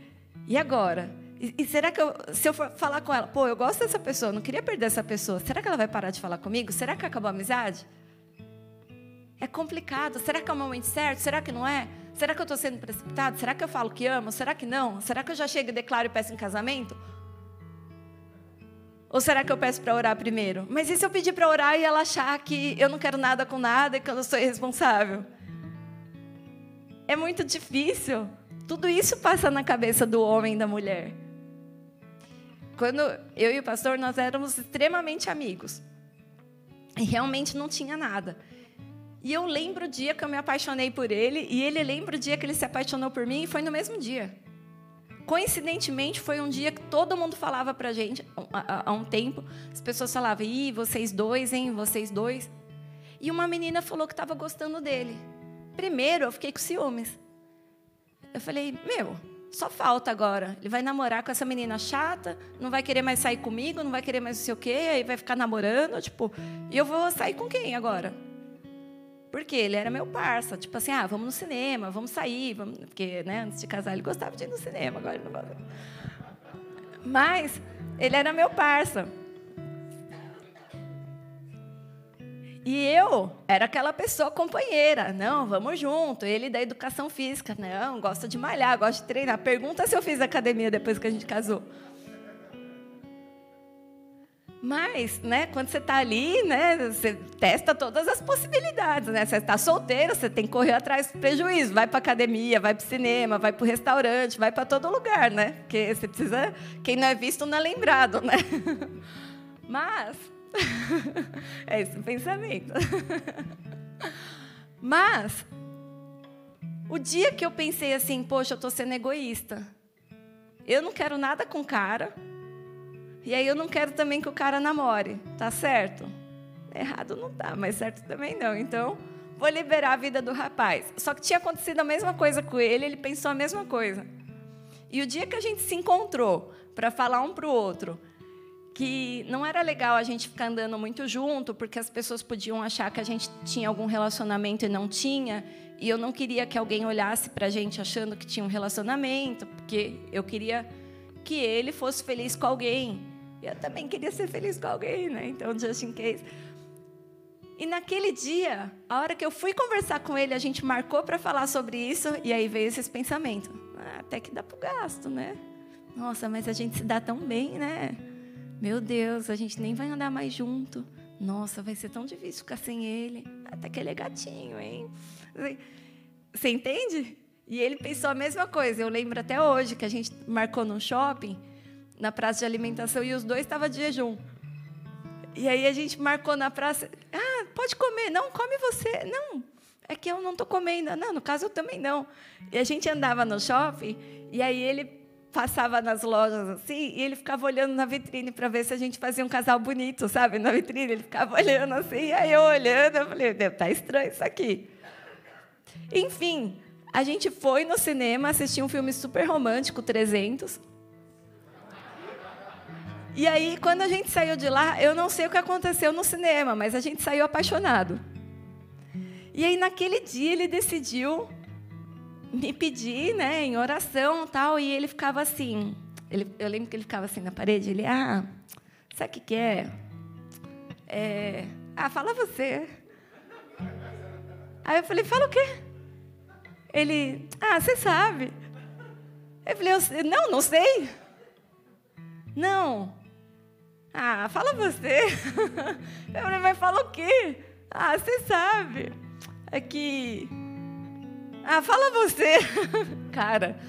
e 0.48 0.58
agora? 0.58 1.10
E, 1.40 1.56
e, 1.58 1.66
será 1.66 1.92
que 1.92 2.02
eu, 2.02 2.14
se 2.32 2.48
eu 2.48 2.54
for 2.54 2.70
falar 2.72 3.02
com 3.02 3.14
ela, 3.14 3.28
pô, 3.28 3.48
eu 3.48 3.56
gosto 3.56 3.80
dessa 3.80 4.00
pessoa, 4.00 4.32
não 4.32 4.42
queria 4.42 4.62
perder 4.62 4.86
essa 4.86 5.04
pessoa, 5.04 5.40
será 5.40 5.62
que 5.62 5.68
ela 5.68 5.78
vai 5.78 5.88
parar 5.88 6.12
de 6.12 6.22
falar 6.22 6.38
comigo? 6.38 6.72
Será 6.72 6.96
que 6.96 7.06
acabou 7.06 7.28
a 7.28 7.32
amizade? 7.32 7.86
É 9.40 9.48
complicado. 9.48 10.20
Será 10.20 10.40
que 10.40 10.50
é 10.50 10.54
o 10.54 10.58
momento 10.58 10.86
certo? 10.86 11.20
Será 11.20 11.42
que 11.42 11.52
não 11.52 11.68
é? 11.68 11.86
Será 12.14 12.34
que 12.34 12.40
eu 12.40 12.44
estou 12.44 12.56
sendo 12.56 12.78
precipitado? 12.78 13.38
Será 13.38 13.54
que 13.54 13.62
eu 13.62 13.68
falo 13.68 13.90
que 13.90 14.06
amo? 14.08 14.32
Será 14.32 14.56
que 14.56 14.66
não? 14.66 15.02
Será 15.02 15.22
que 15.22 15.32
eu 15.32 15.36
já 15.36 15.48
chego 15.48 15.70
e 15.70 15.74
declaro 15.74 16.06
e 16.06 16.10
peço 16.10 16.34
em 16.34 16.38
casamento? 16.38 16.96
Ou 19.10 19.20
será 19.20 19.44
que 19.44 19.52
eu 19.52 19.58
peço 19.58 19.82
para 19.82 19.94
orar 19.94 20.16
primeiro? 20.16 20.66
Mas 20.70 20.90
e 20.90 20.96
se 20.96 21.06
eu 21.06 21.10
pedir 21.10 21.34
para 21.34 21.50
orar 21.50 21.78
e 21.78 21.84
ela 21.84 22.00
achar 22.00 22.40
que 22.40 22.80
eu 22.80 22.88
não 22.88 22.98
quero 22.98 23.18
nada 23.18 23.46
com 23.46 23.60
nada 23.60 23.98
e 23.98 24.00
que 24.00 24.10
eu 24.10 24.16
não 24.16 24.24
sou 24.24 24.40
irresponsável? 24.40 25.26
É 27.08 27.16
muito 27.16 27.44
difícil. 27.44 28.28
Tudo 28.68 28.88
isso 28.88 29.18
passa 29.18 29.52
na 29.52 29.64
cabeça 29.64 30.06
do 30.06 30.22
homem 30.22 30.56
e 30.56 30.58
da 30.58 30.68
mulher. 30.68 31.12
Quando 32.78 33.02
eu 33.36 33.52
e 33.52 33.60
o 33.60 33.64
pastor, 33.64 33.98
nós 33.98 34.18
éramos 34.18 34.58
extremamente 34.58 35.30
amigos. 35.30 35.82
E 36.98 37.04
realmente 37.04 37.58
não 37.58 37.68
tinha 37.68 37.98
nada. 37.98 38.38
E 39.24 39.32
eu 39.32 39.46
lembro 39.46 39.86
o 39.86 39.88
dia 39.88 40.14
que 40.14 40.24
eu 40.24 40.30
me 40.30 40.38
apaixonei 40.38 40.92
por 40.92 41.12
ele, 41.12 41.48
e 41.50 41.64
ele 41.64 41.82
lembra 41.82 42.18
o 42.18 42.20
dia 42.20 42.36
que 42.36 42.46
ele 42.46 42.54
se 42.54 42.66
apaixonou 42.66 43.10
por 43.10 43.26
mim, 43.26 43.44
e 43.44 43.48
foi 43.48 43.62
no 43.62 43.72
mesmo 43.72 43.98
dia. 43.98 44.36
Coincidentemente, 45.26 46.20
foi 46.20 46.42
um 46.42 46.50
dia 46.50 46.72
que 46.72 46.82
todo 46.82 47.16
mundo 47.16 47.36
falava 47.36 47.74
pra 47.74 47.94
gente, 47.94 48.26
há, 48.52 48.92
um 48.92 49.06
tempo, 49.06 49.42
as 49.72 49.80
pessoas 49.80 50.12
falavam, 50.12 50.46
ih, 50.46 50.74
vocês 50.74 51.14
dois, 51.14 51.54
hein, 51.54 51.72
vocês 51.72 52.12
dois. 52.12 52.52
E 53.22 53.32
uma 53.32 53.48
menina 53.48 53.82
falou 53.82 54.06
que 54.06 54.14
estava 54.14 54.34
gostando 54.34 54.82
dele. 54.82 55.16
Primeiro, 55.76 56.26
eu 56.26 56.32
fiquei 56.32 56.52
com 56.52 56.60
ciúmes. 56.60 57.20
Eu 58.34 58.42
falei, 58.42 58.78
meu, 58.86 59.16
só 59.52 59.70
falta 59.70 60.10
agora. 60.10 60.58
Ele 60.60 60.70
vai 60.70 60.82
namorar 60.82 61.24
com 61.24 61.32
essa 61.32 61.46
menina 61.46 61.78
chata, 61.78 62.38
não 62.60 62.72
vai 62.72 62.82
querer 62.82 63.02
mais 63.02 63.20
sair 63.20 63.38
comigo, 63.38 63.84
não 63.84 63.92
vai 63.92 64.02
querer 64.02 64.20
mais 64.20 64.38
não 64.38 64.46
sei 64.46 64.54
o 64.54 64.58
quê, 64.58 64.90
aí 64.92 65.04
vai 65.04 65.16
ficar 65.16 65.36
namorando, 65.36 66.02
tipo, 66.02 66.32
e 66.72 66.78
eu 66.78 66.84
vou 66.84 67.10
sair 67.12 67.36
com 67.36 67.48
quem 67.48 67.76
agora? 67.76 68.14
Porque 69.32 69.56
ele 69.56 69.76
era 69.76 69.90
meu 69.90 70.06
parça, 70.06 70.58
tipo 70.58 70.78
assim, 70.78 70.92
ah, 70.92 71.08
vamos 71.08 71.26
no 71.26 71.32
cinema, 71.32 71.90
vamos 71.90 72.12
sair, 72.12 72.54
vamos... 72.54 72.78
porque 72.80 73.24
né, 73.24 73.42
antes 73.42 73.62
de 73.62 73.68
casar 73.68 73.94
ele 73.94 74.02
gostava 74.02 74.36
de 74.36 74.44
ir 74.44 74.48
no 74.48 74.58
cinema, 74.58 75.00
agora 75.00 75.16
ele 75.16 75.24
não 75.24 75.32
vai. 75.32 75.44
Mas 77.06 77.62
ele 78.00 78.16
era 78.16 78.32
meu 78.32 78.50
parça. 78.50 79.08
E 82.66 82.86
eu 82.88 83.32
era 83.48 83.66
aquela 83.66 83.92
pessoa 83.92 84.32
companheira. 84.32 85.12
Não, 85.12 85.46
vamos 85.46 85.80
junto. 85.80 86.26
Ele 86.26 86.50
da 86.50 86.62
educação 86.62 87.10
física. 87.10 87.56
Não, 87.60 88.00
gosta 88.00 88.28
de 88.28 88.38
malhar, 88.38 88.78
gosta 88.78 89.02
de 89.02 89.08
treinar. 89.08 89.38
Pergunta 89.40 89.86
se 89.86 89.96
eu 89.96 90.02
fiz 90.02 90.22
academia 90.22 90.72
depois 90.72 90.98
que 90.98 91.08
a 91.08 91.12
gente 91.12 91.26
casou. 91.26 91.62
Mas, 94.66 95.20
né, 95.20 95.48
quando 95.48 95.68
você 95.68 95.78
está 95.78 95.98
ali, 95.98 96.42
né, 96.44 96.78
você 96.90 97.16
testa 97.38 97.76
todas 97.76 98.08
as 98.08 98.22
possibilidades, 98.22 99.10
né? 99.10 99.26
Você 99.26 99.36
está 99.36 99.58
solteiro, 99.58 100.16
você 100.16 100.30
tem 100.30 100.46
que 100.46 100.52
correr 100.54 100.72
atrás 100.72 101.08
do 101.08 101.20
prejuízo. 101.20 101.74
Vai 101.74 101.86
para 101.86 101.98
academia, 101.98 102.62
vai 102.62 102.74
para 102.74 102.86
cinema, 102.86 103.38
vai 103.38 103.52
para 103.52 103.62
o 103.62 103.68
restaurante, 103.68 104.40
vai 104.40 104.54
para 104.54 104.64
todo 104.64 104.90
lugar, 104.90 105.30
né? 105.32 105.52
Porque 105.64 105.94
você 105.94 106.08
precisa, 106.08 106.54
quem 106.82 106.96
não 106.96 107.08
é 107.08 107.14
visto 107.14 107.46
não 107.46 107.58
é 107.58 107.62
lembrado, 107.62 108.22
né? 108.22 108.36
Mas 109.68 110.16
é 111.68 111.82
esse 111.82 111.98
o 111.98 112.04
pensamento. 112.04 112.74
Mas 114.80 115.46
o 116.90 116.98
dia 116.98 117.32
que 117.32 117.46
eu 117.46 117.52
pensei 117.52 117.94
assim, 117.94 118.24
poxa, 118.24 118.54
eu 118.54 118.56
estou 118.56 118.70
sendo 118.70 118.94
egoísta. 118.94 119.66
Eu 120.66 120.82
não 120.82 120.92
quero 120.92 121.18
nada 121.18 121.46
com 121.46 121.62
o 121.62 121.66
cara 121.66 122.14
e 123.26 123.34
aí 123.34 123.48
eu 123.48 123.56
não 123.56 123.70
quero 123.70 123.94
também 123.94 124.20
que 124.20 124.28
o 124.28 124.34
cara 124.34 124.60
namore, 124.60 125.18
tá 125.38 125.50
certo? 125.50 126.06
Errado 126.76 127.16
não 127.16 127.34
tá, 127.34 127.56
mas 127.56 127.76
certo 127.76 128.06
também 128.06 128.38
não. 128.38 128.56
Então, 128.56 128.98
vou 129.38 129.48
liberar 129.48 129.94
a 129.94 129.96
vida 129.96 130.22
do 130.22 130.34
rapaz. 130.34 130.94
Só 130.98 131.14
que 131.14 131.22
tinha 131.22 131.38
acontecido 131.38 131.80
a 131.80 131.84
mesma 131.86 132.14
coisa 132.14 132.44
com 132.44 132.60
ele, 132.60 132.84
ele 132.84 132.98
pensou 132.98 133.32
a 133.32 133.34
mesma 133.34 133.64
coisa. 133.64 134.06
E 134.92 135.02
o 135.02 135.08
dia 135.08 135.26
que 135.26 135.38
a 135.38 135.40
gente 135.40 135.62
se 135.62 135.74
encontrou 135.74 136.54
para 136.76 136.92
falar 136.92 137.22
um 137.22 137.34
para 137.34 137.48
o 137.48 137.50
outro 137.50 137.98
que 138.74 139.24
não 139.30 139.46
era 139.46 139.62
legal 139.62 139.96
a 139.96 140.04
gente 140.04 140.28
ficar 140.28 140.48
andando 140.48 140.78
muito 140.80 141.08
junto, 141.08 141.54
porque 141.54 141.78
as 141.78 141.90
pessoas 141.90 142.24
podiam 142.24 142.64
achar 142.64 142.90
que 142.90 143.00
a 143.00 143.04
gente 143.04 143.30
tinha 143.46 143.68
algum 143.68 143.86
relacionamento 143.86 144.66
e 144.66 144.70
não 144.70 144.88
tinha, 144.88 145.46
e 145.80 145.88
eu 145.88 145.98
não 145.98 146.12
queria 146.12 146.46
que 146.46 146.58
alguém 146.58 146.86
olhasse 146.86 147.30
para 147.30 147.48
a 147.48 147.50
gente 147.50 147.80
achando 147.80 148.16
que 148.16 148.26
tinha 148.26 148.44
um 148.44 148.48
relacionamento, 148.48 149.46
porque 149.46 150.00
eu 150.12 150.24
queria 150.24 150.68
que 151.24 151.36
ele 151.36 151.72
fosse 151.72 152.04
feliz 152.04 152.36
com 152.36 152.48
alguém. 152.48 153.02
Eu 153.42 153.56
também 153.56 153.88
queria 153.88 154.12
ser 154.12 154.28
feliz 154.28 154.58
com 154.58 154.68
alguém, 154.68 155.10
né? 155.10 155.28
Então, 155.28 155.58
just 155.58 155.84
in 155.84 155.92
case. 155.92 156.24
E 157.60 157.66
naquele 157.66 158.12
dia, 158.12 158.72
a 158.90 159.02
hora 159.02 159.16
que 159.16 159.26
eu 159.26 159.30
fui 159.30 159.54
conversar 159.54 160.00
com 160.00 160.18
ele, 160.18 160.34
a 160.34 160.38
gente 160.38 160.66
marcou 160.66 161.04
para 161.04 161.20
falar 161.20 161.48
sobre 161.48 161.78
isso, 161.78 162.10
e 162.24 162.34
aí 162.34 162.48
veio 162.48 162.68
esses 162.68 162.88
pensamentos. 162.88 163.52
Ah, 163.78 164.00
até 164.00 164.20
que 164.20 164.32
dá 164.32 164.42
para 164.42 164.58
o 164.58 164.60
gasto, 164.60 165.10
né? 165.10 165.38
Nossa, 165.96 166.28
mas 166.28 166.48
a 166.48 166.54
gente 166.54 166.78
se 166.78 166.84
dá 166.84 167.00
tão 167.00 167.18
bem, 167.18 167.60
né? 167.60 167.96
Meu 168.64 168.80
Deus, 168.80 169.30
a 169.30 169.36
gente 169.36 169.60
nem 169.60 169.76
vai 169.76 169.90
andar 169.90 170.10
mais 170.10 170.32
junto. 170.32 170.86
Nossa, 171.20 171.62
vai 171.62 171.76
ser 171.76 171.90
tão 171.90 172.06
difícil 172.06 172.46
ficar 172.46 172.56
sem 172.56 172.86
ele. 172.86 173.28
Até 173.44 173.68
que 173.68 173.78
ele 173.78 173.90
é 173.90 173.94
gatinho, 173.94 174.58
hein? 174.58 174.90
Você 176.34 176.48
entende? 176.48 177.18
E 177.46 177.60
ele 177.60 177.76
pensou 177.76 178.10
a 178.10 178.14
mesma 178.14 178.48
coisa. 178.48 178.82
Eu 178.82 178.88
lembro 178.88 179.20
até 179.20 179.42
hoje 179.42 179.76
que 179.76 179.84
a 179.84 179.90
gente 179.90 180.14
marcou 180.26 180.64
num 180.64 180.80
shopping 180.80 181.38
na 182.00 182.10
praça 182.10 182.40
de 182.40 182.46
alimentação 182.46 183.04
e 183.04 183.14
os 183.14 183.26
dois 183.26 183.42
estavam 183.42 183.68
de 183.68 183.76
jejum. 183.76 184.18
E 185.36 185.46
aí 185.50 185.68
a 185.68 185.74
gente 185.74 186.00
marcou 186.00 186.38
na 186.38 186.50
praça, 186.50 186.90
ah, 187.12 187.46
pode 187.54 187.76
comer, 187.76 188.12
não, 188.12 188.32
come 188.32 188.58
você, 188.60 189.04
não, 189.04 189.44
é 189.90 189.96
que 189.96 190.10
eu 190.10 190.22
não 190.22 190.32
estou 190.32 190.48
comendo, 190.48 190.96
não, 190.96 191.12
no 191.12 191.20
caso 191.20 191.48
eu 191.48 191.50
também 191.50 191.82
não. 191.82 192.08
E 192.50 192.58
a 192.58 192.64
gente 192.64 192.88
andava 192.88 193.26
no 193.26 193.42
shopping 193.42 193.98
e 194.32 194.42
aí 194.42 194.62
ele 194.62 195.03
passava 195.34 195.82
nas 195.82 196.04
lojas 196.04 196.48
assim 196.50 196.94
e 196.96 197.02
ele 197.02 197.16
ficava 197.16 197.46
olhando 197.46 197.74
na 197.74 197.86
vitrine 197.86 198.32
para 198.32 198.48
ver 198.48 198.64
se 198.64 198.74
a 198.74 198.78
gente 198.78 198.98
fazia 198.98 199.26
um 199.26 199.30
casal 199.30 199.60
bonito, 199.60 200.08
sabe, 200.08 200.40
na 200.40 200.52
vitrine, 200.52 200.94
ele 200.94 201.04
ficava 201.04 201.36
olhando 201.36 201.74
assim, 201.74 202.08
e 202.08 202.14
aí 202.14 202.32
eu 202.32 202.42
olhando, 202.42 202.98
eu 202.98 203.08
falei, 203.08 203.34
tá 203.34 203.70
estranho 203.70 204.12
isso 204.12 204.24
aqui. 204.24 204.70
Enfim, 205.92 206.62
a 206.94 207.04
gente 207.04 207.30
foi 207.32 207.66
no 207.66 207.78
cinema 207.78 208.30
assistir 208.30 208.62
um 208.62 208.70
filme 208.70 208.94
super 208.94 209.28
romântico, 209.28 209.82
300, 209.82 210.60
e 213.16 213.28
aí, 213.28 213.58
quando 213.62 213.84
a 213.84 213.88
gente 213.88 214.10
saiu 214.10 214.36
de 214.36 214.50
lá, 214.50 214.82
eu 214.82 214.96
não 214.96 215.08
sei 215.08 215.28
o 215.28 215.30
que 215.30 215.38
aconteceu 215.38 215.94
no 215.94 216.04
cinema, 216.04 216.56
mas 216.56 216.74
a 216.74 216.80
gente 216.80 217.04
saiu 217.04 217.24
apaixonado. 217.24 218.00
E 219.32 219.46
aí, 219.46 219.56
naquele 219.56 220.00
dia, 220.00 220.34
ele 220.34 220.48
decidiu 220.48 221.30
me 222.34 222.52
pedir, 222.52 223.14
né, 223.16 223.44
em 223.44 223.58
oração 223.58 224.26
tal, 224.26 224.60
e 224.60 224.72
ele 224.72 224.88
ficava 224.88 225.22
assim. 225.22 225.76
Ele, 226.10 226.28
eu 226.40 226.50
lembro 226.50 226.68
que 226.68 226.76
ele 226.76 226.84
ficava 226.84 227.06
assim 227.06 227.22
na 227.22 227.32
parede. 227.32 227.70
Ele, 227.70 227.86
ah, 227.86 228.26
sabe 228.96 229.10
o 229.10 229.14
que, 229.14 229.20
que 229.20 229.36
é? 229.36 229.72
é? 230.88 231.48
Ah, 231.76 231.90
fala 231.90 232.14
você. 232.14 232.68
Aí 234.66 234.78
eu 234.78 234.84
falei, 234.84 235.04
fala 235.04 235.28
o 235.28 235.30
quê? 235.30 235.46
Ele, 236.74 237.30
ah, 237.40 237.60
você 237.60 237.76
sabe. 237.76 238.34
Eu 239.46 239.56
falei, 239.56 239.74
eu, 239.74 240.04
não, 240.04 240.32
não 240.32 240.42
sei. 240.42 240.90
Não. 242.36 242.94
Ah, 243.94 244.28
fala 244.30 244.54
você. 244.54 245.02
Eu 246.14 246.22
falei, 246.22 246.40
mas 246.40 246.58
fala 246.58 246.82
o 246.82 246.90
quê? 246.90 247.38
Ah, 247.70 247.96
você 247.96 248.22
sabe. 248.22 248.92
É 249.52 249.62
que. 249.62 250.28
Ah, 251.44 251.62
fala 251.62 251.92
você. 251.92 252.38
Cara, 253.12 253.60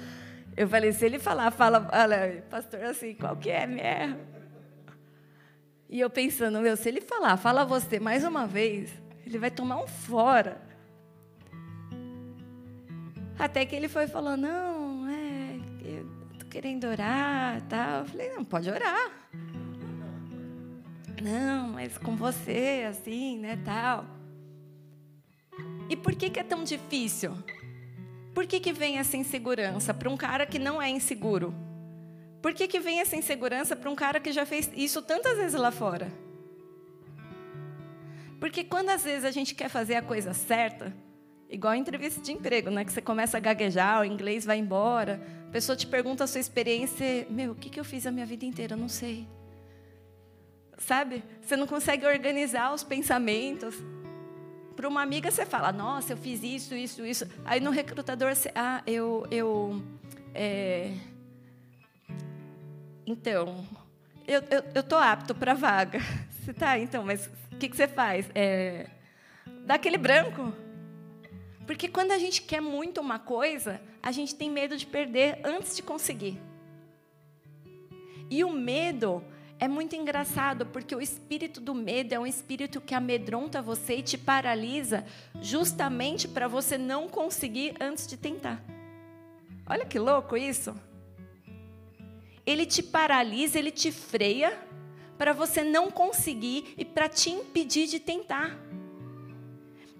eu 0.55 0.67
falei, 0.67 0.93
se 0.93 1.05
ele 1.05 1.19
falar, 1.19 1.51
fala, 1.51 1.87
olha, 1.91 2.43
pastor, 2.49 2.83
assim, 2.83 3.13
qual 3.13 3.35
que 3.35 3.49
é, 3.49 3.67
minha? 3.67 4.17
E 5.89 5.99
eu 5.99 6.09
pensando, 6.09 6.61
meu, 6.61 6.77
se 6.77 6.87
ele 6.87 7.01
falar, 7.01 7.37
fala 7.37 7.65
você 7.65 7.99
mais 7.99 8.23
uma 8.23 8.47
vez, 8.47 8.91
ele 9.25 9.37
vai 9.37 9.51
tomar 9.51 9.77
um 9.77 9.87
fora. 9.87 10.61
Até 13.37 13.65
que 13.65 13.75
ele 13.75 13.89
foi 13.89 14.07
falando, 14.07 14.41
não, 14.41 15.09
é, 15.09 15.59
eu 15.83 16.07
tô 16.39 16.45
querendo 16.45 16.85
orar, 16.87 17.61
tal. 17.67 17.99
Eu 17.99 18.05
falei, 18.05 18.29
não, 18.29 18.45
pode 18.45 18.69
orar. 18.69 19.11
Não, 21.21 21.69
mas 21.69 21.97
com 21.97 22.15
você, 22.15 22.85
assim, 22.89 23.39
né, 23.39 23.59
tal. 23.65 24.05
E 25.89 25.95
por 25.95 26.15
que, 26.15 26.29
que 26.29 26.39
é 26.39 26.43
tão 26.43 26.63
difícil? 26.63 27.35
Por 28.35 28.45
que, 28.45 28.59
que 28.59 28.73
vem 28.73 28.99
essa 28.99 29.15
insegurança 29.15 29.93
para 29.93 30.09
um 30.09 30.17
cara 30.17 30.45
que 30.45 30.59
não 30.59 30.81
é 30.81 30.89
inseguro? 30.89 31.55
Por 32.41 32.53
que, 32.53 32.67
que 32.67 32.81
vem 32.81 32.99
essa 32.99 33.15
insegurança 33.15 33.77
para 33.77 33.89
um 33.89 33.95
cara 33.95 34.19
que 34.19 34.31
já 34.33 34.45
fez 34.45 34.69
isso 34.75 35.01
tantas 35.01 35.37
vezes 35.37 35.57
lá 35.57 35.71
fora? 35.71 36.11
Porque 38.37 38.65
quando 38.65 38.89
às 38.89 39.05
vezes 39.05 39.23
a 39.23 39.31
gente 39.31 39.55
quer 39.55 39.69
fazer 39.69 39.95
a 39.95 40.01
coisa 40.01 40.33
certa, 40.33 40.93
igual 41.49 41.71
a 41.71 41.77
entrevista 41.77 42.21
de 42.21 42.33
emprego, 42.33 42.69
né? 42.69 42.83
Que 42.83 42.91
você 42.91 43.01
começa 43.01 43.37
a 43.37 43.39
gaguejar, 43.39 44.01
o 44.01 44.05
inglês 44.05 44.43
vai 44.43 44.57
embora, 44.57 45.25
a 45.47 45.51
pessoa 45.51 45.75
te 45.77 45.87
pergunta 45.87 46.25
a 46.25 46.27
sua 46.27 46.41
experiência, 46.41 47.25
meu, 47.29 47.53
o 47.53 47.55
que, 47.55 47.69
que 47.69 47.79
eu 47.79 47.85
fiz 47.85 48.05
a 48.05 48.11
minha 48.11 48.25
vida 48.25 48.45
inteira? 48.45 48.73
Eu 48.73 48.77
não 48.77 48.89
sei. 48.89 49.25
Sabe? 50.77 51.23
Você 51.41 51.55
não 51.55 51.65
consegue 51.65 52.05
organizar 52.05 52.73
os 52.73 52.83
pensamentos. 52.83 53.75
Para 54.75 54.87
uma 54.87 55.01
amiga 55.01 55.31
você 55.31 55.45
fala, 55.45 55.71
nossa, 55.71 56.13
eu 56.13 56.17
fiz 56.17 56.43
isso, 56.43 56.75
isso, 56.75 57.05
isso. 57.05 57.25
Aí 57.45 57.59
no 57.59 57.71
recrutador 57.71 58.35
você, 58.35 58.51
ah, 58.53 58.83
eu, 58.85 59.25
eu, 59.31 59.81
é... 60.33 60.91
então, 63.07 63.65
eu, 64.27 64.41
eu, 64.49 64.63
eu 64.75 64.83
tô 64.83 64.97
apto 64.97 65.33
para 65.33 65.53
vaga. 65.53 65.99
Você 66.45 66.53
tá, 66.53 66.77
então, 66.77 67.03
mas 67.03 67.25
o 67.51 67.57
que, 67.57 67.67
que 67.67 67.75
você 67.75 67.87
faz? 67.87 68.29
É... 68.35 68.87
Dá 69.65 69.73
aquele 69.73 69.97
branco. 69.97 70.53
Porque 71.65 71.87
quando 71.87 72.11
a 72.11 72.19
gente 72.19 72.43
quer 72.43 72.61
muito 72.61 73.01
uma 73.01 73.17
coisa, 73.17 73.81
a 74.01 74.11
gente 74.11 74.35
tem 74.35 74.51
medo 74.51 74.77
de 74.77 74.85
perder 74.85 75.39
antes 75.43 75.75
de 75.75 75.81
conseguir. 75.81 76.39
E 78.29 78.43
o 78.43 78.51
medo 78.51 79.23
é 79.59 79.67
muito 79.67 79.95
engraçado, 79.95 80.65
porque 80.65 80.95
o 80.95 81.01
espírito 81.01 81.61
do 81.61 81.73
medo 81.73 82.13
é 82.13 82.19
um 82.19 82.27
espírito 82.27 82.81
que 82.81 82.93
amedronta 82.93 83.61
você 83.61 83.97
e 83.97 84.03
te 84.03 84.17
paralisa, 84.17 85.05
justamente 85.41 86.27
para 86.27 86.47
você 86.47 86.77
não 86.77 87.07
conseguir 87.07 87.75
antes 87.79 88.05
de 88.05 88.17
tentar. 88.17 88.61
Olha 89.67 89.85
que 89.85 89.97
louco 89.97 90.35
isso! 90.35 90.75
Ele 92.45 92.65
te 92.65 92.83
paralisa, 92.83 93.57
ele 93.57 93.71
te 93.71 93.91
freia 93.91 94.59
para 95.17 95.33
você 95.33 95.63
não 95.63 95.89
conseguir 95.89 96.75
e 96.77 96.85
para 96.85 97.09
te 97.09 97.29
impedir 97.29 97.87
de 97.87 97.99
tentar. 97.99 98.55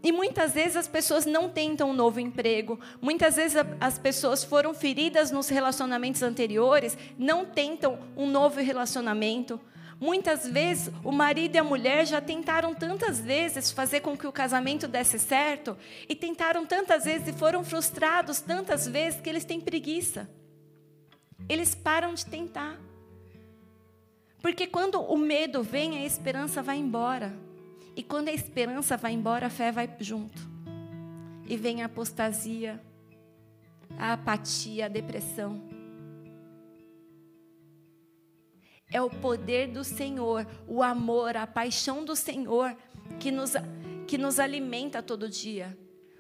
E 0.06 0.12
muitas 0.12 0.54
vezes 0.54 0.76
as 0.76 0.88
pessoas 0.88 1.26
não 1.26 1.50
tentam 1.50 1.90
um 1.90 1.94
novo 1.94 2.20
emprego, 2.20 2.80
muitas 3.02 3.38
vezes 3.38 3.58
as 3.82 3.98
pessoas 3.98 4.44
foram 4.44 4.72
feridas 4.72 5.32
nos 5.32 5.50
relacionamentos 5.50 6.22
anteriores, 6.22 6.96
não 7.18 7.44
tentam 7.44 7.98
um 8.16 8.30
novo 8.30 8.62
relacionamento. 8.62 9.60
Muitas 10.00 10.48
vezes 10.48 10.94
o 11.04 11.12
marido 11.12 11.56
e 11.56 11.58
a 11.58 11.64
mulher 11.64 12.06
já 12.06 12.22
tentaram 12.22 12.72
tantas 12.72 13.20
vezes 13.20 13.72
fazer 13.72 14.02
com 14.02 14.16
que 14.16 14.28
o 14.28 14.32
casamento 14.32 14.88
desse 14.88 15.18
certo, 15.18 15.76
e 16.08 16.14
tentaram 16.14 16.68
tantas 16.68 17.06
vezes 17.06 17.30
e 17.30 17.34
foram 17.34 17.64
frustrados 17.64 18.40
tantas 18.40 18.88
vezes 18.88 19.20
que 19.20 19.28
eles 19.28 19.44
têm 19.44 19.60
preguiça. 19.60 20.30
Eles 21.50 21.74
param 21.74 22.14
de 22.14 22.28
tentar. 22.28 22.80
Porque 24.40 24.68
quando 24.68 25.02
o 25.02 25.18
medo 25.18 25.64
vem, 25.64 25.98
a 25.98 26.06
esperança 26.06 26.62
vai 26.62 26.78
embora. 26.78 27.45
E 27.96 28.04
quando 28.04 28.28
a 28.28 28.34
esperança 28.34 28.98
vai 28.98 29.14
embora, 29.14 29.48
a 29.48 29.50
fé 29.50 29.72
vai 29.72 29.90
junto. 30.00 30.42
E 31.48 31.56
vem 31.56 31.82
a 31.82 31.86
apostasia, 31.86 32.82
a 33.98 34.14
apatia, 34.14 34.86
a 34.86 34.90
depressão. 34.90 35.62
É 38.92 39.02
o 39.02 39.10
poder 39.10 39.68
do 39.68 39.84
Senhor, 39.84 40.46
o 40.68 40.84
amor, 40.84 41.38
a 41.38 41.48
paixão 41.48 42.04
do 42.04 42.16
Senhor 42.16 42.76
que 43.20 43.32
nos, 43.32 43.54
que 44.08 44.18
nos 44.18 44.40
alimenta 44.40 45.02
todo 45.02 45.30
dia. 45.30 45.78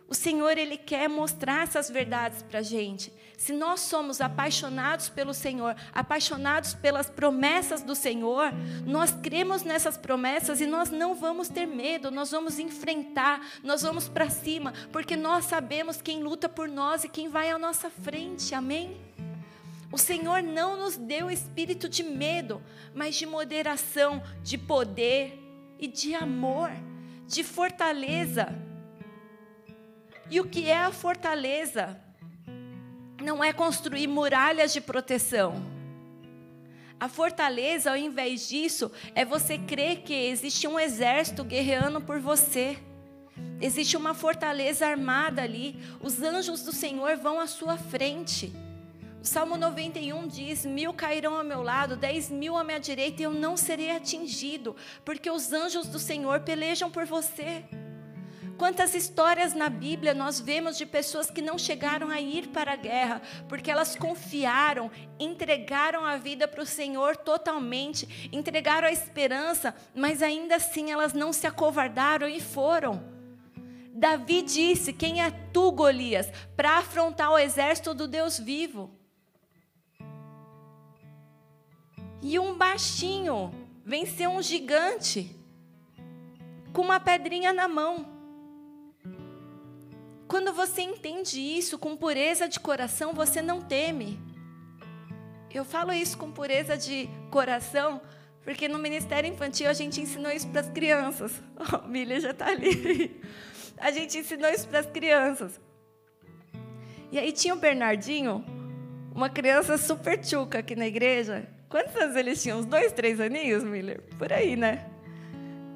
O 0.07 0.13
Senhor, 0.13 0.57
Ele 0.57 0.77
quer 0.77 1.09
mostrar 1.09 1.63
essas 1.63 1.89
verdades 1.89 2.43
para 2.43 2.59
a 2.59 2.63
gente. 2.63 3.11
Se 3.37 3.51
nós 3.51 3.81
somos 3.81 4.21
apaixonados 4.21 5.09
pelo 5.09 5.33
Senhor, 5.33 5.75
apaixonados 5.93 6.73
pelas 6.73 7.09
promessas 7.09 7.81
do 7.81 7.95
Senhor, 7.95 8.53
nós 8.85 9.11
cremos 9.11 9.63
nessas 9.63 9.97
promessas 9.97 10.61
e 10.61 10.67
nós 10.67 10.89
não 10.89 11.15
vamos 11.15 11.49
ter 11.49 11.65
medo, 11.65 12.11
nós 12.11 12.31
vamos 12.31 12.59
enfrentar, 12.59 13.45
nós 13.63 13.81
vamos 13.81 14.07
para 14.07 14.29
cima, 14.29 14.73
porque 14.91 15.15
nós 15.15 15.45
sabemos 15.45 16.01
quem 16.01 16.23
luta 16.23 16.47
por 16.47 16.67
nós 16.67 17.03
e 17.03 17.09
quem 17.09 17.27
vai 17.27 17.49
à 17.49 17.57
nossa 17.57 17.89
frente. 17.89 18.53
Amém? 18.53 18.97
O 19.91 19.97
Senhor 19.97 20.43
não 20.43 20.77
nos 20.77 20.97
deu 20.97 21.31
espírito 21.31 21.89
de 21.89 22.03
medo, 22.03 22.61
mas 22.93 23.15
de 23.15 23.25
moderação, 23.25 24.21
de 24.43 24.57
poder 24.57 25.39
e 25.79 25.87
de 25.87 26.13
amor, 26.13 26.71
de 27.27 27.43
fortaleza. 27.43 28.64
E 30.29 30.39
o 30.39 30.45
que 30.45 30.69
é 30.69 30.77
a 30.77 30.91
fortaleza? 30.91 31.99
Não 33.21 33.43
é 33.43 33.53
construir 33.53 34.07
muralhas 34.07 34.73
de 34.73 34.81
proteção. 34.81 35.55
A 36.99 37.07
fortaleza, 37.07 37.91
ao 37.91 37.97
invés 37.97 38.47
disso, 38.47 38.91
é 39.13 39.23
você 39.23 39.57
crer 39.57 40.01
que 40.01 40.13
existe 40.13 40.67
um 40.67 40.79
exército 40.79 41.43
guerreando 41.43 42.01
por 42.01 42.19
você. 42.19 42.77
Existe 43.61 43.95
uma 43.95 44.13
fortaleza 44.13 44.87
armada 44.87 45.43
ali. 45.43 45.79
Os 46.01 46.21
anjos 46.21 46.63
do 46.63 46.71
Senhor 46.71 47.17
vão 47.17 47.39
à 47.39 47.45
sua 47.45 47.77
frente. 47.77 48.51
O 49.21 49.27
Salmo 49.27 49.57
91 49.57 50.27
diz: 50.27 50.65
Mil 50.65 50.93
cairão 50.93 51.35
ao 51.35 51.43
meu 51.43 51.61
lado, 51.61 51.95
dez 51.95 52.31
mil 52.31 52.57
à 52.57 52.63
minha 52.63 52.79
direita, 52.79 53.21
e 53.21 53.25
eu 53.25 53.31
não 53.31 53.55
serei 53.57 53.91
atingido, 53.91 54.75
porque 55.03 55.29
os 55.29 55.51
anjos 55.51 55.87
do 55.87 55.99
Senhor 55.99 56.39
pelejam 56.41 56.89
por 56.89 57.05
você. 57.05 57.63
Quantas 58.57 58.95
histórias 58.95 59.53
na 59.53 59.67
Bíblia 59.67 60.13
nós 60.13 60.39
vemos 60.39 60.77
de 60.77 60.85
pessoas 60.85 61.29
que 61.29 61.41
não 61.41 61.57
chegaram 61.57 62.09
a 62.09 62.21
ir 62.21 62.47
para 62.47 62.71
a 62.71 62.77
guerra, 62.77 63.21
porque 63.49 63.69
elas 63.69 63.97
confiaram, 63.97 64.89
entregaram 65.19 66.05
a 66.05 66.15
vida 66.15 66.47
para 66.47 66.63
o 66.63 66.65
Senhor 66.65 67.17
totalmente, 67.17 68.29
entregaram 68.31 68.87
a 68.87 68.91
esperança, 68.91 69.75
mas 69.93 70.23
ainda 70.23 70.55
assim 70.55 70.89
elas 70.89 71.11
não 71.11 71.33
se 71.33 71.45
acovardaram 71.45 72.29
e 72.29 72.39
foram. 72.39 73.03
Davi 73.93 74.41
disse: 74.41 74.93
Quem 74.93 75.21
é 75.21 75.31
tu, 75.51 75.71
Golias, 75.71 76.31
para 76.55 76.77
afrontar 76.77 77.31
o 77.31 77.37
exército 77.37 77.93
do 77.93 78.07
Deus 78.07 78.39
vivo? 78.39 78.89
E 82.21 82.39
um 82.39 82.57
baixinho 82.57 83.53
venceu 83.85 84.29
um 84.31 84.41
gigante 84.41 85.35
com 86.71 86.81
uma 86.81 86.99
pedrinha 87.01 87.51
na 87.51 87.67
mão. 87.67 88.14
Quando 90.27 90.53
você 90.53 90.81
entende 90.81 91.39
isso 91.39 91.77
com 91.77 91.95
pureza 91.95 92.47
de 92.47 92.59
coração, 92.59 93.13
você 93.13 93.41
não 93.41 93.61
teme. 93.61 94.19
Eu 95.53 95.63
falo 95.63 95.93
isso 95.93 96.17
com 96.17 96.31
pureza 96.31 96.75
de 96.77 97.07
coração, 97.31 98.01
porque 98.43 98.67
no 98.67 98.79
Ministério 98.79 99.31
Infantil 99.31 99.69
a 99.69 99.73
gente 99.73 100.01
ensinou 100.01 100.31
isso 100.31 100.47
para 100.47 100.61
as 100.61 100.69
crianças. 100.69 101.41
Oh, 101.57 101.87
Milha 101.87 102.19
já 102.19 102.31
está 102.31 102.47
ali. 102.47 103.21
A 103.77 103.91
gente 103.91 104.17
ensinou 104.17 104.49
isso 104.49 104.67
para 104.67 104.79
as 104.79 104.85
crianças. 104.85 105.59
E 107.11 107.17
aí 107.17 107.31
tinha 107.31 107.53
o 107.53 107.57
Bernardinho, 107.57 108.43
uma 109.13 109.29
criança 109.29 109.77
super 109.77 110.17
tchuca 110.17 110.59
aqui 110.59 110.75
na 110.75 110.87
igreja. 110.87 111.47
Quantos 111.69 111.95
anos 111.95 112.15
eles 112.15 112.41
tinham? 112.41 112.59
Uns 112.59 112.65
dois, 112.65 112.91
três 112.91 113.19
aninhos, 113.19 113.63
Miller? 113.63 114.01
Por 114.17 114.33
aí, 114.33 114.55
né? 114.55 114.89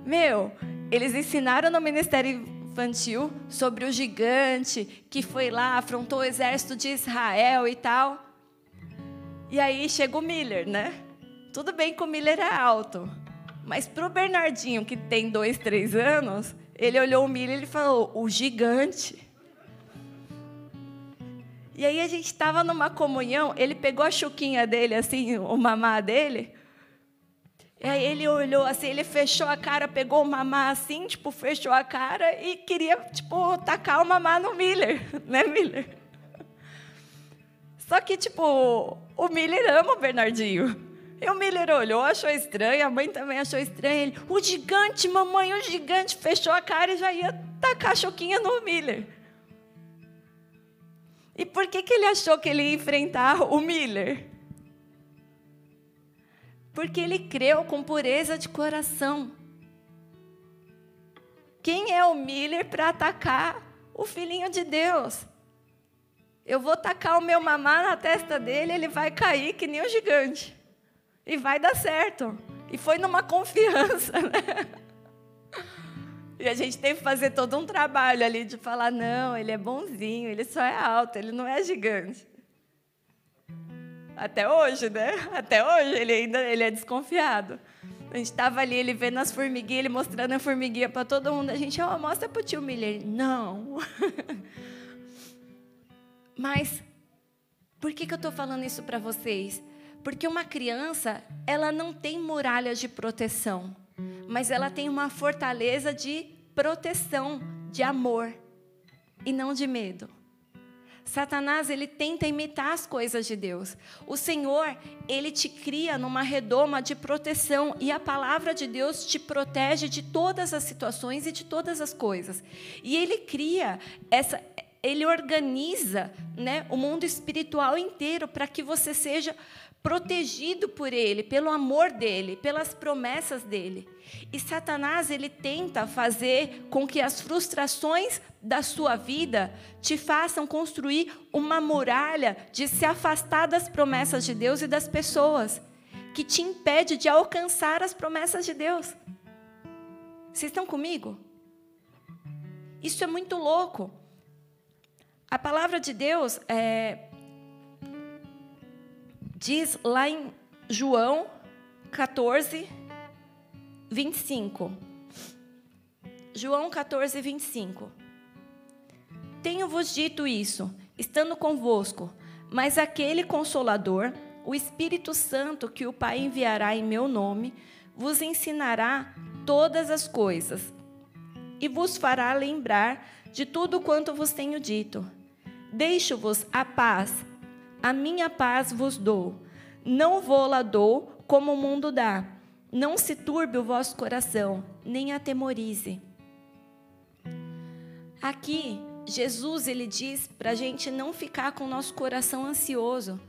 Meu, 0.06 0.52
eles 0.92 1.14
ensinaram 1.14 1.70
no 1.70 1.80
Ministério 1.80 2.44
infantil 2.80 3.30
sobre 3.50 3.84
o 3.84 3.92
gigante 3.92 5.06
que 5.10 5.22
foi 5.22 5.50
lá, 5.50 5.78
afrontou 5.78 6.20
o 6.20 6.24
exército 6.24 6.76
de 6.76 6.88
Israel 6.88 7.68
e 7.68 7.76
tal. 7.76 8.24
E 9.52 9.60
aí 9.60 9.90
chega 9.90 10.18
o 10.18 10.22
Miller, 10.22 10.68
né? 10.68 10.94
Tudo 11.54 11.74
bem 11.74 11.94
que 11.94 12.02
o 12.02 12.08
Miller 12.08 12.40
é 12.40 12.54
alto, 12.54 13.10
mas 13.66 13.86
para 13.86 14.06
o 14.06 14.10
Bernardinho, 14.10 14.86
que 14.86 14.96
tem 14.96 15.30
dois, 15.30 15.58
três 15.58 15.94
anos, 15.94 16.56
ele 16.76 17.00
olhou 17.00 17.26
o 17.26 17.28
Miller 17.28 17.64
e 17.64 17.66
falou: 17.66 18.12
o 18.16 18.30
gigante. 18.30 19.28
E 21.76 21.86
aí 21.86 22.00
a 22.00 22.08
gente 22.08 22.26
estava 22.26 22.64
numa 22.64 22.90
comunhão, 22.90 23.54
ele 23.58 23.74
pegou 23.74 24.06
a 24.06 24.12
chuquinha 24.12 24.68
dele, 24.68 24.96
assim, 24.96 25.38
o 25.38 25.58
mamá 25.58 26.02
dele, 26.02 26.54
aí 27.88 28.04
ele 28.04 28.28
olhou 28.28 28.66
assim, 28.66 28.88
ele 28.88 29.04
fechou 29.06 29.48
a 29.48 29.56
cara, 29.56 29.88
pegou 29.88 30.22
o 30.22 30.28
mamá 30.28 30.70
assim, 30.70 31.08
tipo, 31.08 31.32
fechou 31.32 31.72
a 31.72 31.84
cara 31.84 32.42
e 32.42 32.58
queria, 32.58 32.98
tipo, 33.14 33.58
tacar 33.60 34.02
o 34.02 34.06
mamá 34.06 34.38
no 34.40 34.54
Miller, 34.54 35.02
né, 35.26 35.44
Miller? 35.44 35.98
Só 37.88 38.02
que, 38.02 38.18
tipo, 38.18 38.98
o 39.16 39.30
Miller 39.30 39.80
ama 39.80 39.94
o 39.94 40.00
Bernardinho. 40.00 40.90
E 41.22 41.30
o 41.30 41.36
Miller 41.36 41.70
olhou, 41.70 42.02
achou 42.02 42.30
estranho, 42.30 42.86
a 42.86 42.90
mãe 42.90 43.10
também 43.10 43.40
achou 43.40 43.60
estranho. 43.60 44.02
Ele, 44.02 44.18
o 44.30 44.40
gigante, 44.40 45.08
mamãe, 45.08 45.54
o 45.54 45.62
gigante, 45.64 46.16
fechou 46.16 46.54
a 46.54 46.62
cara 46.62 46.94
e 46.94 46.98
já 46.98 47.12
ia 47.12 47.34
tacar 47.60 47.92
a 47.92 47.96
choquinha 47.96 48.40
no 48.40 48.62
Miller. 48.62 49.06
E 51.36 51.46
por 51.46 51.68
que, 51.68 51.82
que 51.82 51.94
ele 51.94 52.06
achou 52.06 52.38
que 52.38 52.50
ele 52.50 52.64
ia 52.64 52.76
enfrentar 52.76 53.42
o 53.42 53.60
Miller? 53.60 54.29
Porque 56.74 57.00
ele 57.00 57.20
creu 57.20 57.64
com 57.64 57.84
pureza 57.84 58.38
de 58.38 58.48
coração. 58.48 59.32
Quem 61.62 61.94
é 61.94 62.04
o 62.06 62.16
Miller 62.16 62.66
para 62.66 62.90
atacar 62.90 63.62
o 63.94 64.06
filhinho 64.06 64.50
de 64.50 64.64
Deus? 64.64 65.26
Eu 66.46 66.60
vou 66.60 66.76
tacar 66.76 67.18
o 67.18 67.22
meu 67.22 67.40
mamá 67.42 67.84
na 67.84 67.98
testa 67.98 68.40
dele, 68.40 68.74
ele 68.74 68.88
vai 68.88 69.12
cair 69.12 69.54
que 69.54 69.68
nem 69.68 69.82
um 69.82 69.90
gigante. 69.90 70.56
E 71.26 71.38
vai 71.38 71.60
dar 71.60 71.76
certo. 71.76 72.38
E 72.72 72.78
foi 72.78 72.98
numa 72.98 73.22
confiança, 73.22 74.14
né? 74.22 74.68
E 76.40 76.48
a 76.48 76.54
gente 76.54 76.78
teve 76.78 77.00
que 77.00 77.04
fazer 77.04 77.32
todo 77.32 77.58
um 77.58 77.66
trabalho 77.66 78.26
ali 78.26 78.46
de 78.46 78.58
falar: 78.58 78.92
não, 78.92 79.36
ele 79.36 79.52
é 79.52 79.58
bonzinho, 79.58 80.30
ele 80.30 80.46
só 80.46 80.62
é 80.62 80.76
alto, 80.76 81.18
ele 81.18 81.34
não 81.34 81.46
é 81.46 81.62
gigante. 81.64 82.26
Até 84.20 84.50
hoje, 84.50 84.90
né? 84.90 85.14
Até 85.32 85.64
hoje 85.64 85.98
ele 85.98 86.12
ainda 86.12 86.42
ele 86.42 86.62
é 86.62 86.70
desconfiado. 86.70 87.58
A 88.12 88.18
gente 88.18 88.26
estava 88.26 88.60
ali, 88.60 88.76
ele 88.76 88.94
vendo 88.94 89.18
as 89.18 89.32
formiguinhas, 89.32 89.80
ele 89.80 89.90
mostrando 89.90 90.34
a 90.34 90.40
formiguinha 90.40 90.90
para 90.90 91.06
todo 91.06 91.34
mundo. 91.34 91.52
A 91.52 91.56
gente, 91.56 91.82
oh, 91.82 91.98
mostra 91.98 92.28
para 92.28 92.42
o 92.42 92.44
tio 92.44 92.62
Miller. 92.62 93.06
Não. 93.06 93.78
Mas, 96.38 96.84
por 97.80 97.94
que, 97.94 98.06
que 98.06 98.14
eu 98.14 98.18
estou 98.18 98.32
falando 98.32 98.66
isso 98.66 98.84
para 98.84 99.00
vocês? 99.00 99.64
Porque 100.04 100.28
uma 100.28 100.44
criança, 100.44 101.24
ela 101.48 101.72
não 101.72 101.94
tem 101.94 102.20
muralhas 102.20 102.80
de 102.80 102.88
proteção, 102.88 103.76
mas 104.28 104.50
ela 104.50 104.70
tem 104.70 104.88
uma 104.88 105.10
fortaleza 105.10 105.94
de 105.94 106.26
proteção, 106.56 107.42
de 107.70 107.84
amor, 107.84 108.34
e 109.26 109.34
não 109.34 109.54
de 109.54 109.68
medo. 109.68 110.10
Satanás, 111.10 111.72
ele 111.72 111.88
tenta 111.88 112.28
imitar 112.28 112.72
as 112.72 112.86
coisas 112.86 113.26
de 113.26 113.36
Deus. 113.36 113.76
O 114.06 114.16
Senhor, 114.16 114.78
ele 115.08 115.32
te 115.32 115.50
cria 115.50 115.98
numa 115.98 116.22
redoma 116.22 116.84
de 116.84 116.94
proteção 116.94 117.76
e 117.80 117.92
a 117.92 118.00
palavra 118.00 118.54
de 118.54 118.68
Deus 118.68 119.08
te 119.08 119.18
protege 119.18 119.90
de 119.90 120.04
todas 120.04 120.54
as 120.54 120.64
situações 120.64 121.26
e 121.26 121.32
de 121.32 121.44
todas 121.44 121.82
as 121.82 121.94
coisas. 121.96 122.44
E 122.84 122.96
ele 122.96 123.18
cria 123.18 123.80
essa 124.12 124.40
ele 124.82 125.06
organiza, 125.06 126.10
né, 126.38 126.66
o 126.70 126.78
mundo 126.78 127.04
espiritual 127.04 127.78
inteiro 127.78 128.30
para 128.30 128.48
que 128.48 128.64
você 128.64 128.94
seja 128.94 129.36
protegido 129.84 130.70
por 130.70 130.94
ele, 130.94 131.22
pelo 131.24 131.50
amor 131.50 131.92
dele, 131.92 132.38
pelas 132.38 132.74
promessas 132.74 133.44
dele. 133.44 133.88
E 134.32 134.40
Satanás 134.40 135.10
ele 135.12 135.28
tenta 135.30 135.86
fazer 135.86 136.68
com 136.70 136.88
que 136.88 137.02
as 137.02 137.20
frustrações 137.20 138.22
da 138.42 138.62
sua 138.62 138.96
vida 138.96 139.54
te 139.82 139.98
façam 139.98 140.48
construir 140.48 141.12
uma 141.34 141.60
muralha 141.60 142.38
de 142.52 142.68
se 142.68 142.86
afastar 142.86 143.48
das 143.48 143.68
promessas 143.68 144.26
de 144.26 144.34
Deus 144.34 144.62
e 144.62 144.68
das 144.68 144.88
pessoas, 144.88 145.62
que 146.14 146.24
te 146.24 146.42
impede 146.42 146.98
de 146.98 147.10
alcançar 147.10 147.84
as 147.84 147.94
promessas 147.94 148.46
de 148.46 148.54
Deus. 148.54 148.94
Vocês 150.34 150.52
estão 150.52 150.66
comigo? 150.66 151.20
Isso 152.82 153.04
é 153.04 153.08
muito 153.08 153.36
louco. 153.36 153.92
A 155.30 155.38
palavra 155.38 155.80
de 155.80 155.94
Deus 155.94 156.40
é, 156.48 157.10
Diz 159.40 159.80
lá 159.86 160.10
em 160.10 160.34
João 160.68 161.26
14, 161.92 162.68
25. 163.90 164.70
João 166.36 166.70
14, 166.70 167.22
25. 167.22 167.90
Tenho-vos 169.42 169.94
dito 169.94 170.28
isso, 170.28 170.74
estando 170.98 171.36
convosco, 171.36 172.14
mas 172.52 172.78
aquele 172.78 173.24
consolador, 173.24 174.12
o 174.46 174.54
Espírito 174.54 175.14
Santo 175.14 175.70
que 175.70 175.86
o 175.86 175.94
Pai 175.94 176.20
enviará 176.20 176.76
em 176.76 176.84
meu 176.84 177.08
nome, 177.08 177.54
vos 177.96 178.22
ensinará 178.22 179.14
todas 179.46 179.90
as 179.90 180.08
coisas 180.08 180.74
e 181.60 181.68
vos 181.68 181.98
fará 181.98 182.34
lembrar 182.34 183.08
de 183.32 183.46
tudo 183.46 183.82
quanto 183.82 184.14
vos 184.14 184.32
tenho 184.32 184.60
dito. 184.60 185.06
Deixo-vos 185.72 186.46
a 186.52 186.66
paz 186.66 187.14
a 187.82 187.94
minha 187.94 188.30
paz 188.30 188.74
vos 188.74 188.98
dou. 188.98 189.36
Não 189.86 190.22
vou-la 190.22 190.62
dou 190.62 191.14
como 191.26 191.54
o 191.54 191.58
mundo 191.58 191.92
dá. 191.92 192.26
Não 192.72 192.98
se 192.98 193.16
turbe 193.16 193.58
o 193.58 193.64
vosso 193.64 193.96
coração, 193.96 194.64
nem 194.84 195.14
atemorize. 195.14 196.02
Aqui, 198.22 198.80
Jesus 199.10 199.68
ele 199.68 199.88
diz 199.88 200.30
para 200.38 200.52
a 200.52 200.56
gente 200.56 200.90
não 200.90 201.12
ficar 201.12 201.52
com 201.52 201.66
o 201.66 201.68
nosso 201.68 201.94
coração 201.94 202.46
ansioso, 202.46 203.20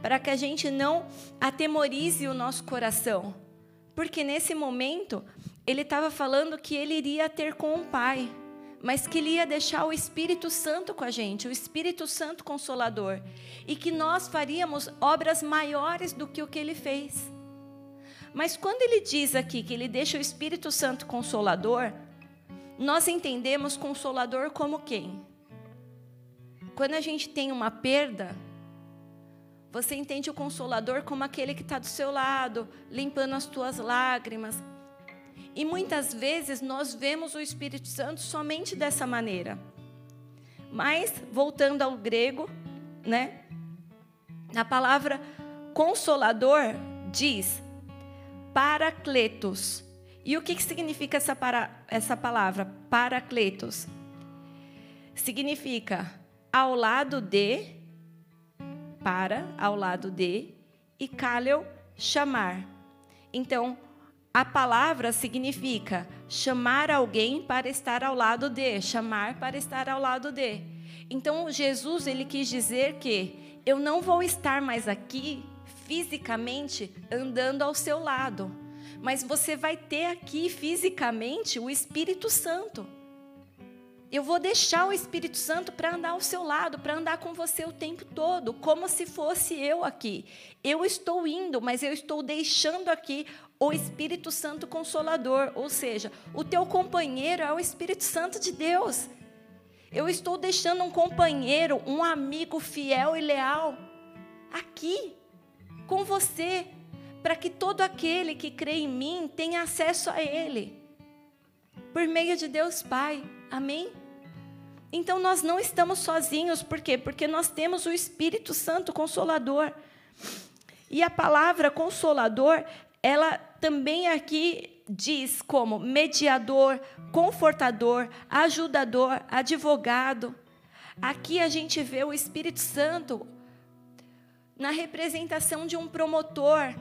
para 0.00 0.18
que 0.18 0.30
a 0.30 0.36
gente 0.36 0.70
não 0.70 1.06
atemorize 1.40 2.26
o 2.26 2.34
nosso 2.34 2.64
coração, 2.64 3.34
porque 3.94 4.22
nesse 4.22 4.54
momento 4.54 5.24
ele 5.66 5.82
estava 5.82 6.10
falando 6.10 6.58
que 6.58 6.74
ele 6.74 6.94
iria 6.94 7.28
ter 7.28 7.54
com 7.54 7.74
o 7.74 7.84
Pai 7.86 8.28
mas 8.82 9.06
que 9.06 9.18
Ele 9.18 9.30
ia 9.30 9.46
deixar 9.46 9.84
o 9.84 9.92
Espírito 9.92 10.50
Santo 10.50 10.92
com 10.92 11.04
a 11.04 11.10
gente, 11.10 11.46
o 11.46 11.52
Espírito 11.52 12.06
Santo 12.06 12.42
Consolador, 12.42 13.20
e 13.66 13.76
que 13.76 13.92
nós 13.92 14.26
faríamos 14.26 14.88
obras 15.00 15.40
maiores 15.40 16.12
do 16.12 16.26
que 16.26 16.42
o 16.42 16.48
que 16.48 16.58
Ele 16.58 16.74
fez. 16.74 17.30
Mas 18.34 18.56
quando 18.56 18.82
Ele 18.82 19.00
diz 19.00 19.36
aqui 19.36 19.62
que 19.62 19.72
Ele 19.72 19.86
deixa 19.86 20.18
o 20.18 20.20
Espírito 20.20 20.72
Santo 20.72 21.06
Consolador, 21.06 21.92
nós 22.82 23.08
entendemos 23.08 23.76
Consolador 23.76 24.50
como 24.50 24.80
quem? 24.80 25.24
Quando 26.74 26.94
a 26.94 27.00
gente 27.00 27.28
tem 27.28 27.52
uma 27.52 27.70
perda, 27.70 28.34
você 29.70 29.94
entende 29.94 30.28
o 30.30 30.34
Consolador 30.34 31.02
como 31.02 31.24
aquele 31.24 31.54
que 31.54 31.62
está 31.62 31.78
do 31.78 31.86
seu 31.86 32.10
lado, 32.10 32.68
limpando 32.90 33.34
as 33.34 33.46
tuas 33.46 33.78
lágrimas, 33.78 34.62
e 35.54 35.64
muitas 35.64 36.12
vezes 36.14 36.60
nós 36.60 36.94
vemos 36.94 37.34
o 37.34 37.40
Espírito 37.40 37.88
Santo 37.88 38.20
somente 38.20 38.74
dessa 38.74 39.06
maneira. 39.06 39.58
Mas, 40.70 41.12
voltando 41.30 41.82
ao 41.82 41.96
grego, 41.96 42.48
né? 43.04 43.44
A 44.56 44.64
palavra 44.64 45.20
consolador 45.74 46.74
diz 47.10 47.62
paracletos. 48.54 49.84
E 50.24 50.36
o 50.36 50.42
que, 50.42 50.60
significa 50.62 51.16
essa, 51.16 51.34
para, 51.34 51.70
essa 51.88 52.16
palavra, 52.16 52.66
paracletos? 52.88 53.86
Significa 55.14 56.12
ao 56.52 56.74
lado 56.74 57.20
de, 57.20 57.76
para, 59.02 59.46
ao 59.58 59.74
lado 59.74 60.10
de, 60.10 60.54
e 60.98 61.08
kaleo, 61.08 61.66
chamar. 61.96 62.66
Então, 63.32 63.76
a 64.32 64.44
palavra 64.44 65.12
significa 65.12 66.08
chamar 66.28 66.90
alguém 66.90 67.42
para 67.42 67.68
estar 67.68 68.02
ao 68.02 68.14
lado 68.14 68.48
de, 68.48 68.80
chamar 68.80 69.38
para 69.38 69.58
estar 69.58 69.88
ao 69.88 70.00
lado 70.00 70.32
de. 70.32 70.62
Então 71.10 71.50
Jesus 71.50 72.06
ele 72.06 72.24
quis 72.24 72.48
dizer 72.48 72.94
que 72.94 73.60
eu 73.66 73.78
não 73.78 74.00
vou 74.00 74.22
estar 74.22 74.62
mais 74.62 74.88
aqui 74.88 75.44
fisicamente 75.86 76.90
andando 77.10 77.60
ao 77.60 77.74
seu 77.74 77.98
lado, 77.98 78.50
mas 79.02 79.24
você 79.24 79.56
vai 79.56 79.76
ter 79.76 80.06
aqui 80.06 80.48
fisicamente 80.48 81.58
o 81.58 81.68
Espírito 81.68 82.30
Santo. 82.30 82.86
Eu 84.12 84.22
vou 84.22 84.38
deixar 84.38 84.86
o 84.86 84.92
Espírito 84.92 85.36
Santo 85.36 85.72
para 85.72 85.96
andar 85.96 86.10
ao 86.10 86.20
seu 86.20 86.44
lado, 86.44 86.78
para 86.78 86.94
andar 86.94 87.18
com 87.18 87.34
você 87.34 87.64
o 87.64 87.72
tempo 87.72 88.04
todo, 88.04 88.52
como 88.52 88.88
se 88.88 89.04
fosse 89.04 89.58
eu 89.58 89.84
aqui. 89.84 90.24
Eu 90.62 90.84
estou 90.84 91.26
indo, 91.26 91.60
mas 91.60 91.82
eu 91.82 91.92
estou 91.92 92.22
deixando 92.22 92.90
aqui 92.90 93.26
o 93.58 93.72
Espírito 93.72 94.30
Santo 94.30 94.66
Consolador, 94.68 95.50
ou 95.56 95.68
seja, 95.68 96.12
o 96.32 96.44
teu 96.44 96.64
companheiro 96.64 97.42
é 97.42 97.52
o 97.52 97.58
Espírito 97.58 98.04
Santo 98.04 98.38
de 98.38 98.52
Deus. 98.52 99.08
Eu 99.90 100.08
estou 100.08 100.38
deixando 100.38 100.84
um 100.84 100.90
companheiro, 100.90 101.82
um 101.86 102.04
amigo 102.04 102.60
fiel 102.60 103.16
e 103.16 103.20
leal 103.20 103.76
aqui 104.52 105.16
com 105.88 106.04
você, 106.04 106.66
para 107.22 107.36
que 107.36 107.48
todo 107.48 107.80
aquele 107.80 108.34
que 108.34 108.50
crê 108.50 108.72
em 108.72 108.88
mim 108.88 109.30
tenha 109.34 109.62
acesso 109.62 110.10
a 110.10 110.20
Ele, 110.20 110.76
por 111.92 112.06
meio 112.06 112.36
de 112.36 112.48
Deus 112.48 112.82
Pai. 112.82 113.22
Amém? 113.50 113.92
Então 114.92 115.18
nós 115.18 115.42
não 115.42 115.58
estamos 115.58 116.00
sozinhos, 116.00 116.62
por 116.62 116.80
quê? 116.80 116.98
Porque 116.98 117.26
nós 117.26 117.48
temos 117.48 117.86
o 117.86 117.92
Espírito 117.92 118.52
Santo 118.52 118.92
Consolador. 118.92 119.72
E 120.90 121.02
a 121.02 121.08
palavra 121.08 121.70
consolador, 121.70 122.62
ela 123.02 123.38
também 123.38 124.08
aqui 124.08 124.82
diz 124.86 125.40
como 125.40 125.78
mediador, 125.78 126.78
confortador, 127.10 128.08
ajudador, 128.28 129.22
advogado. 129.30 130.34
Aqui 131.00 131.40
a 131.40 131.48
gente 131.48 131.82
vê 131.82 132.04
o 132.04 132.12
Espírito 132.12 132.60
Santo 132.60 133.26
na 134.58 134.70
representação 134.70 135.66
de 135.66 135.76
um 135.76 135.88
promotor, 135.88 136.74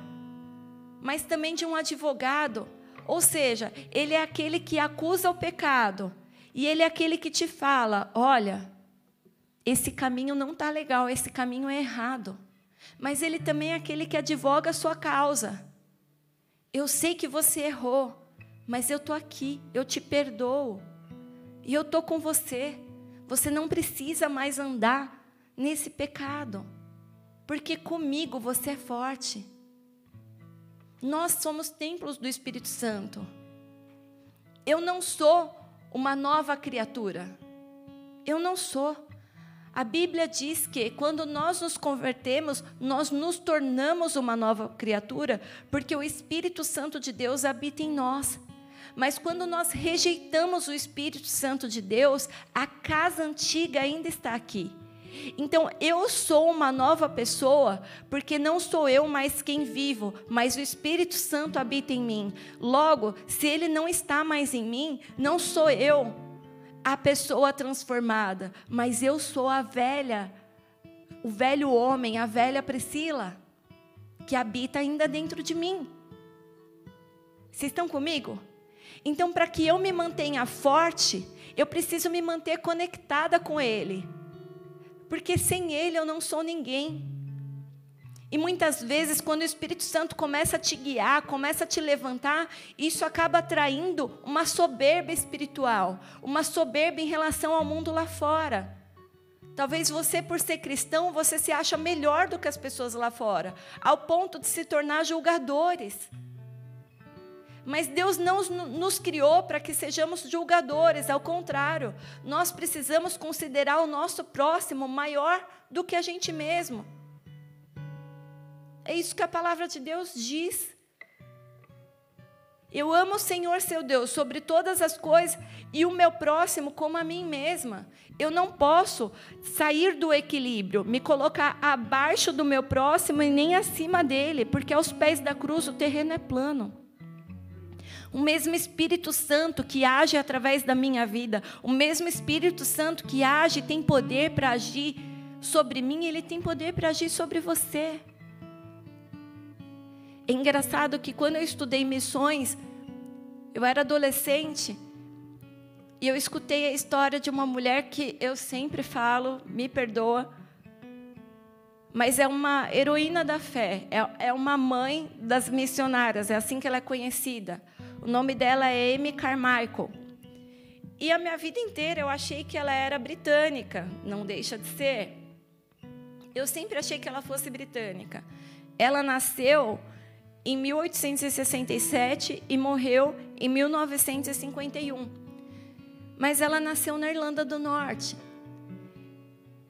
mas 1.02 1.24
também 1.24 1.56
de 1.56 1.66
um 1.66 1.76
advogado. 1.76 2.68
Ou 3.08 3.20
seja, 3.20 3.74
ele 3.91 4.14
é 4.14 4.22
aquele 4.22 4.60
que 4.60 4.80
acusa 4.80 5.30
o 5.30 5.36
pecado, 5.36 6.14
e 6.54 6.68
ele 6.68 6.84
é 6.84 6.86
aquele 6.86 7.18
que 7.18 7.32
te 7.32 7.47
fala: 7.47 8.12
olha, 8.14 8.72
esse 9.66 9.91
caminho 9.91 10.34
não 10.34 10.54
está 10.54 10.70
legal, 10.70 11.10
esse 11.10 11.30
caminho 11.30 11.70
é 11.70 11.80
errado. 11.80 12.38
Mas 12.99 13.22
Ele 13.22 13.39
também 13.39 13.72
é 13.72 13.76
aquele 13.76 14.06
que 14.06 14.18
advoga 14.18 14.70
a 14.70 14.74
sua 14.74 14.95
causa. 14.95 15.66
Eu 16.74 16.88
sei 16.88 17.14
que 17.16 17.28
você 17.28 17.62
errou, 17.62 18.16
mas 18.66 18.89
eu 18.89 18.97
estou 18.97 19.16
aqui, 19.16 19.62
eu 19.74 19.84
te 19.86 19.99
perdoo. 19.99 20.82
E 21.64 21.74
eu 21.74 21.82
estou 21.82 22.02
com 22.02 22.20
você. 22.20 22.80
Você 23.28 23.52
não 23.52 23.68
precisa 23.68 24.28
mais 24.28 24.58
andar 24.58 25.24
nesse 25.56 25.89
pecado, 25.89 26.66
porque 27.45 27.78
comigo 27.78 28.39
você 28.39 28.72
é 28.72 28.76
forte. 28.76 29.45
Nós 31.02 31.38
somos 31.41 31.70
templos 31.70 32.18
do 32.18 32.28
Espírito 32.28 32.68
Santo. 32.68 33.26
Eu 34.66 34.80
não 34.80 35.02
sou 35.02 35.56
uma 35.91 36.16
nova 36.16 36.56
criatura. 36.56 37.38
Eu 38.26 38.39
não 38.39 38.56
sou. 38.56 38.95
A 39.74 39.84
Bíblia 39.84 40.28
diz 40.28 40.68
que 40.68 40.91
quando 40.91 41.26
nós 41.26 41.62
nos 41.62 41.78
convertemos, 41.78 42.64
nós 42.80 43.10
nos 43.10 43.39
tornamos 43.39 44.16
uma 44.16 44.36
nova 44.36 44.70
criatura, 44.70 45.41
porque 45.72 45.95
o 45.95 46.04
Espírito 46.04 46.64
Santo 46.64 46.99
de 46.99 47.12
Deus 47.12 47.45
habita 47.45 47.82
em 47.82 47.89
nós. 47.89 48.39
Mas 48.95 49.18
quando 49.18 49.47
nós 49.47 49.72
rejeitamos 49.72 50.68
o 50.68 50.74
Espírito 50.74 51.28
Santo 51.28 51.68
de 51.68 51.82
Deus, 51.82 52.28
a 52.54 52.68
casa 52.68 53.24
antiga 53.24 53.80
ainda 53.80 54.08
está 54.08 54.36
aqui. 54.36 54.72
Então 55.38 55.70
eu 55.80 56.07
sou 56.07 56.49
uma 56.49 56.72
nova 56.72 57.09
pessoa, 57.09 57.82
porque 58.09 58.39
não 58.39 58.59
sou 58.59 58.88
eu 58.88 59.07
mais 59.07 59.41
quem 59.41 59.64
vivo, 59.64 60.14
mas 60.30 60.55
o 60.55 60.59
Espírito 60.59 61.16
Santo 61.16 61.59
habita 61.59 61.93
em 61.93 62.01
mim. 62.01 62.34
Logo, 62.59 63.16
se 63.28 63.47
ele 63.47 63.68
não 63.68 63.88
está 63.88 64.24
mais 64.24 64.53
em 64.53 64.64
mim, 64.64 64.99
não 65.18 65.38
sou 65.38 65.70
eu 65.70 66.14
a 66.84 66.97
pessoa 66.97 67.53
transformada, 67.53 68.51
mas 68.68 69.03
eu 69.03 69.20
sou 69.20 69.47
a 69.47 69.62
velha, 69.62 70.32
o 71.24 71.30
velho 71.30 71.72
homem, 71.72 72.18
a 72.18 72.26
velha 72.26 72.64
Priscila, 72.64 73.38
que 74.26 74.36
habita 74.36 74.80
ainda 74.80 75.07
dentro 75.07 75.43
de 75.43 75.53
mim. 75.53 75.88
Vocês 77.51 77.72
estão 77.72 77.88
comigo? 77.88 78.39
Então, 79.03 79.32
para 79.32 79.47
que 79.47 79.66
eu 79.66 79.78
me 79.78 79.91
mantenha 79.91 80.45
forte, 80.45 81.28
eu 81.55 81.66
preciso 81.66 82.09
me 82.09 82.22
manter 82.22 82.57
conectada 82.59 83.39
com 83.39 83.59
Ele 83.59 84.07
porque 85.12 85.38
sem 85.38 85.74
Ele 85.74 85.97
eu 85.97 86.05
não 86.05 86.22
sou 86.22 86.41
ninguém. 86.41 87.05
E 88.32 88.38
muitas 88.38 88.82
vezes, 88.82 89.20
quando 89.20 89.41
o 89.41 89.43
Espírito 89.43 89.84
Santo 89.84 90.16
começa 90.16 90.55
a 90.55 90.59
te 90.59 90.74
guiar, 90.74 91.24
começa 91.24 91.66
a 91.66 91.68
te 91.68 91.82
levantar, 91.82 92.49
isso 92.78 93.03
acaba 93.03 93.39
atraindo 93.39 94.18
uma 94.24 94.45
soberba 94.45 95.12
espiritual, 95.12 95.99
uma 96.22 96.43
soberba 96.43 97.01
em 97.01 97.07
relação 97.07 97.53
ao 97.53 97.66
mundo 97.66 97.91
lá 97.91 98.07
fora. 98.07 98.74
Talvez 99.53 99.89
você, 99.89 100.22
por 100.22 100.39
ser 100.39 100.59
cristão, 100.59 101.12
você 101.12 101.38
se 101.38 101.51
acha 101.51 101.76
melhor 101.76 102.30
do 102.30 102.39
que 102.39 102.47
as 102.47 102.55
pessoas 102.55 102.93
lá 102.93 103.12
fora, 103.12 103.53
ao 103.82 103.97
ponto 103.97 104.39
de 104.39 104.47
se 104.47 104.64
tornar 104.64 105.03
julgadores. 105.03 106.09
Mas 107.66 107.88
Deus 107.88 108.18
não 108.18 108.41
nos 108.43 108.97
criou 108.97 109.43
para 109.43 109.59
que 109.59 109.74
sejamos 109.74 110.22
julgadores, 110.22 111.09
ao 111.09 111.20
contrário, 111.20 111.93
nós 112.24 112.51
precisamos 112.51 113.18
considerar 113.18 113.82
o 113.82 113.88
nosso 113.88 114.24
próximo 114.24 114.88
maior 114.88 115.45
do 115.70 115.84
que 115.84 115.95
a 115.95 116.01
gente 116.01 116.32
mesmo. 116.32 116.86
É 118.84 118.95
isso 118.95 119.16
que 119.16 119.22
a 119.22 119.28
palavra 119.28 119.68
de 119.68 119.80
Deus 119.80 120.14
diz. 120.14 120.76
Eu 122.72 122.93
amo 122.93 123.16
o 123.16 123.20
Senhor 123.20 123.62
seu 123.62 123.84
Deus 123.84 124.09
sobre 124.09 124.39
todas 124.39 124.82
as 124.82 124.97
coisas 124.97 125.38
e 125.74 125.86
o 125.86 125.91
meu 125.91 126.12
próximo 126.12 126.72
como 126.72 126.97
a 126.97 127.03
mim 127.03 127.26
mesma. 127.26 127.88
Eu 128.18 128.32
não 128.32 128.51
posso 128.51 129.12
sair 129.43 129.95
do 129.95 130.14
equilíbrio, 130.14 130.84
me 130.84 130.99
colocar 130.99 131.59
abaixo 131.62 132.32
do 132.32 132.45
meu 132.45 132.64
próximo 132.64 133.22
e 133.22 133.30
nem 133.30 133.55
acima 133.55 134.03
dele, 134.03 134.45
porque 134.45 134.74
aos 134.74 134.91
pés 134.91 135.20
da 135.20 135.36
cruz 135.36 135.68
o 135.68 135.74
terreno 135.74 136.14
é 136.14 136.18
plano. 136.18 136.80
O 138.14 138.20
mesmo 138.20 138.53
Espírito 138.53 139.14
Santo 139.14 139.64
que 139.64 139.86
age 139.86 140.18
através 140.18 140.64
da 140.64 140.76
minha 140.76 141.05
vida, 141.05 141.41
o 141.64 141.72
mesmo 141.72 142.07
Espírito 142.07 142.66
Santo 142.66 143.05
que 143.05 143.24
age 143.24 143.62
tem 143.62 143.82
poder 143.82 144.32
para 144.32 144.49
agir 144.49 144.95
sobre 145.39 145.82
mim, 145.82 146.05
ele 146.05 146.22
tem 146.22 146.41
poder 146.41 146.74
para 146.74 146.89
agir 146.89 147.09
sobre 147.09 147.39
você. 147.39 147.99
É 150.28 150.34
engraçado 150.34 150.99
que 150.99 151.14
quando 151.14 151.38
eu 151.38 151.43
estudei 151.43 151.84
missões, 151.86 152.57
eu 153.53 153.66
era 153.66 153.82
adolescente, 153.82 154.78
e 156.01 156.07
eu 156.07 156.16
escutei 156.16 156.66
a 156.66 156.72
história 156.72 157.20
de 157.20 157.30
uma 157.30 157.45
mulher 157.45 157.84
que 157.84 158.18
eu 158.20 158.36
sempre 158.36 158.82
falo, 158.82 159.39
me 159.45 159.70
perdoa, 159.70 160.34
mas 161.93 162.18
é 162.18 162.28
uma 162.28 162.74
heroína 162.74 163.24
da 163.24 163.38
fé, 163.38 163.84
é, 163.91 164.28
é 164.28 164.34
uma 164.34 164.57
mãe 164.57 165.12
das 165.20 165.47
missionárias, 165.47 166.32
é 166.32 166.36
assim 166.36 166.59
que 166.59 166.66
ela 166.66 166.78
é 166.78 166.82
conhecida. 166.82 167.62
O 168.02 168.08
nome 168.08 168.34
dela 168.34 168.68
é 168.68 168.95
Amy 168.95 169.12
Carmichael. 169.12 169.91
E 170.99 171.12
a 171.12 171.20
minha 171.20 171.38
vida 171.38 171.60
inteira 171.60 172.02
eu 172.02 172.10
achei 172.10 172.43
que 172.43 172.58
ela 172.58 172.74
era 172.74 172.97
britânica, 172.97 173.88
não 174.04 174.26
deixa 174.26 174.58
de 174.58 174.68
ser. 174.68 175.18
Eu 176.34 176.47
sempre 176.47 176.80
achei 176.80 176.97
que 176.97 177.08
ela 177.08 177.22
fosse 177.22 177.49
britânica. 177.49 178.24
Ela 178.78 179.04
nasceu 179.04 179.80
em 180.43 180.58
1867 180.58 182.41
e 182.49 182.58
morreu 182.58 183.16
em 183.39 183.47
1951. 183.47 185.08
Mas 186.18 186.41
ela 186.41 186.60
nasceu 186.60 186.97
na 186.97 187.10
Irlanda 187.10 187.45
do 187.45 187.60
Norte. 187.60 188.16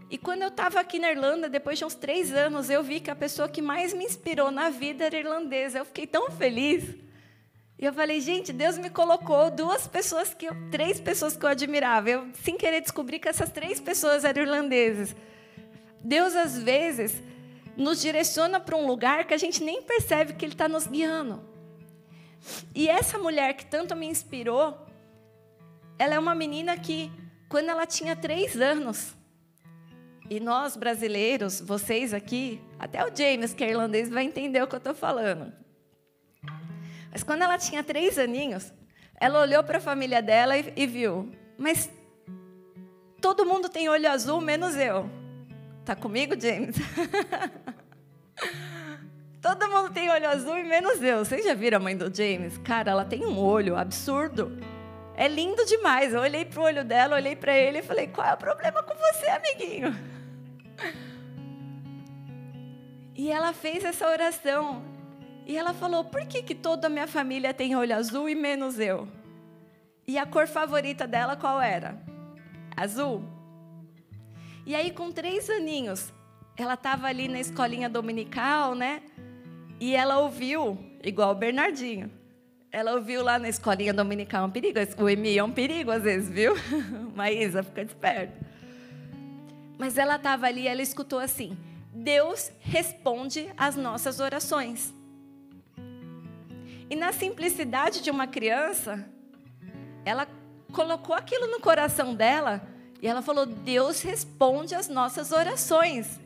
E 0.10 0.18
quando 0.18 0.42
eu 0.42 0.50
estava 0.50 0.80
aqui 0.80 1.00
na 1.00 1.12
Irlanda, 1.12 1.50
depois 1.50 1.78
de 1.78 1.84
uns 1.84 1.96
três 1.96 2.34
anos, 2.34 2.70
eu 2.70 2.82
vi 2.82 3.02
que 3.02 3.12
a 3.12 3.16
pessoa 3.16 3.50
que 3.50 3.62
mais 3.62 3.94
me 3.94 4.06
inspirou 4.06 4.52
na 4.52 4.70
vida 4.70 5.06
era 5.06 5.18
irlandesa. 5.18 5.80
Eu 5.80 5.86
fiquei 5.86 6.08
tão 6.08 6.32
feliz. 6.32 6.96
E 7.82 7.86
eu 7.86 7.92
falei, 7.92 8.22
gente, 8.22 8.54
Deus 8.54 8.78
me 8.78 8.92
colocou 8.92 9.50
duas 9.50 9.88
pessoas 9.88 10.36
que 10.36 10.46
eu, 10.46 10.56
três 10.70 11.00
pessoas 11.00 11.36
que 11.36 11.44
eu 11.44 11.50
admirava. 11.50 12.12
Eu 12.12 12.30
sem 12.44 12.56
querer 12.56 12.80
descobri 12.80 13.18
que 13.18 13.28
essas 13.28 13.50
três 13.50 13.80
pessoas 13.80 14.24
eram 14.24 14.44
irlandeses. 14.44 15.16
Deus 16.00 16.36
às 16.36 16.62
vezes 16.62 17.20
nos 17.76 18.00
direciona 18.00 18.60
para 18.60 18.78
um 18.78 18.86
lugar 18.86 19.26
que 19.26 19.34
a 19.34 19.38
gente 19.38 19.64
nem 19.64 19.82
percebe 19.82 20.34
que 20.34 20.46
Ele 20.46 20.54
está 20.54 20.70
nos 20.70 20.86
guiando. 20.86 21.44
E 22.76 22.88
essa 22.88 23.18
mulher 23.18 23.56
que 23.56 23.66
tanto 23.66 23.96
me 23.96 24.06
inspirou, 24.06 24.78
ela 25.98 26.14
é 26.14 26.20
uma 26.20 26.36
menina 26.36 26.78
que, 26.78 27.12
quando 27.50 27.70
ela 27.70 27.88
tinha 27.88 28.16
três 28.16 28.60
anos, 28.62 29.16
e 30.30 30.40
nós 30.40 30.76
brasileiros, 30.76 31.60
vocês 31.60 32.14
aqui, 32.14 32.62
até 32.78 33.04
o 33.04 33.16
James, 33.16 33.56
que 33.56 33.64
é 33.64 33.72
irlandês, 33.72 34.08
vai 34.08 34.24
entender 34.24 34.62
o 34.62 34.68
que 34.68 34.76
eu 34.76 34.78
estou 34.78 34.94
falando. 34.94 35.52
Mas 37.12 37.24
quando 37.24 37.42
ela 37.42 37.58
tinha 37.58 37.84
três 37.84 38.18
aninhos, 38.18 38.74
ela 39.20 39.42
olhou 39.42 39.64
para 39.64 39.78
a 39.78 39.82
família 39.82 40.22
dela 40.22 40.58
e, 40.58 40.74
e 40.76 40.88
viu, 40.88 41.32
mas 41.58 41.90
todo 43.22 43.46
mundo 43.46 43.70
tem 43.70 43.90
olho 43.90 44.10
azul, 44.10 44.42
menos 44.42 44.76
eu. 44.76 45.10
Tá 45.86 45.96
comigo, 45.96 46.40
James? 46.40 46.76
todo 49.42 49.68
mundo 49.68 49.92
tem 49.92 50.10
olho 50.10 50.30
azul 50.30 50.58
e 50.58 50.64
menos 50.64 51.02
eu. 51.04 51.26
Vocês 51.26 51.44
já 51.44 51.54
viram 51.54 51.78
a 51.78 51.82
mãe 51.82 51.98
do 51.98 52.16
James? 52.16 52.58
Cara, 52.60 52.92
ela 52.92 53.06
tem 53.06 53.26
um 53.26 53.38
olho 53.38 53.76
absurdo. 53.76 54.58
É 55.16 55.28
lindo 55.28 55.66
demais. 55.66 56.14
Eu 56.14 56.22
olhei 56.22 56.46
para 56.46 56.60
o 56.60 56.64
olho 56.64 56.84
dela, 56.84 57.16
olhei 57.16 57.36
para 57.36 57.56
ele 57.56 57.80
e 57.80 57.84
falei: 57.84 58.08
qual 58.08 58.28
é 58.28 58.34
o 58.34 58.38
problema 58.38 58.82
com 58.84 58.96
você, 58.96 59.28
amiguinho? 59.28 59.96
E 63.14 63.30
ela 63.30 63.54
fez 63.54 63.84
essa 63.84 64.08
oração. 64.08 64.82
E 65.46 65.58
ela 65.58 65.74
falou: 65.74 66.04
por 66.06 66.26
que, 66.26 66.42
que 66.44 66.56
toda 66.56 66.88
a 66.88 66.90
minha 66.90 67.08
família 67.08 67.54
tem 67.54 67.76
olho 67.76 67.96
azul 67.96 68.30
e 68.30 68.36
menos 68.36 68.80
eu? 68.80 69.08
E 70.08 70.18
a 70.18 70.26
cor 70.26 70.48
favorita 70.48 71.08
dela 71.08 71.36
qual 71.36 71.62
era? 71.62 72.02
Azul. 72.76 73.24
E 74.66 74.76
aí, 74.76 74.92
com 74.92 75.12
três 75.12 75.50
aninhos, 75.50 76.12
ela 76.56 76.76
estava 76.76 77.08
ali 77.08 77.28
na 77.28 77.40
escolinha 77.40 77.90
dominical, 77.90 78.76
né? 78.76 79.02
E 79.80 79.96
ela 79.96 80.20
ouviu, 80.20 80.78
igual 81.04 81.32
o 81.32 81.36
Bernardinho. 81.36 82.12
Ela 82.72 82.94
ouviu 82.94 83.24
lá 83.24 83.38
na 83.38 83.50
escolinha 83.50 83.94
dominical 83.94 84.46
um 84.46 84.52
perigo. 84.52 84.80
O 84.98 85.10
Emi 85.10 85.38
é 85.38 85.44
um 85.44 85.52
perigo 85.52 85.92
às 85.92 86.04
vezes, 86.04 86.30
viu? 86.30 86.54
Maísa, 87.16 87.64
fica 87.64 87.84
desperto. 87.84 88.34
Mas 89.78 89.98
ela 89.98 90.16
estava 90.16 90.46
ali, 90.46 90.68
ela 90.68 90.82
escutou 90.82 91.20
assim: 91.20 91.58
Deus 91.94 92.52
responde 92.60 93.50
às 93.58 93.76
nossas 93.76 94.20
orações. 94.20 94.94
E 96.92 96.96
na 96.96 97.14
simplicidade 97.14 98.02
de 98.02 98.12
uma 98.12 98.28
criança, 98.28 99.08
ela 100.04 100.28
colocou 100.74 101.16
aquilo 101.16 101.48
no 101.48 101.62
coração 101.62 102.14
dela 102.14 102.68
e 103.02 103.08
ela 103.08 103.22
falou: 103.22 103.46
Deus 103.46 104.02
responde 104.02 104.76
às 104.76 104.90
nossas 104.90 105.32
orações. 105.32 106.20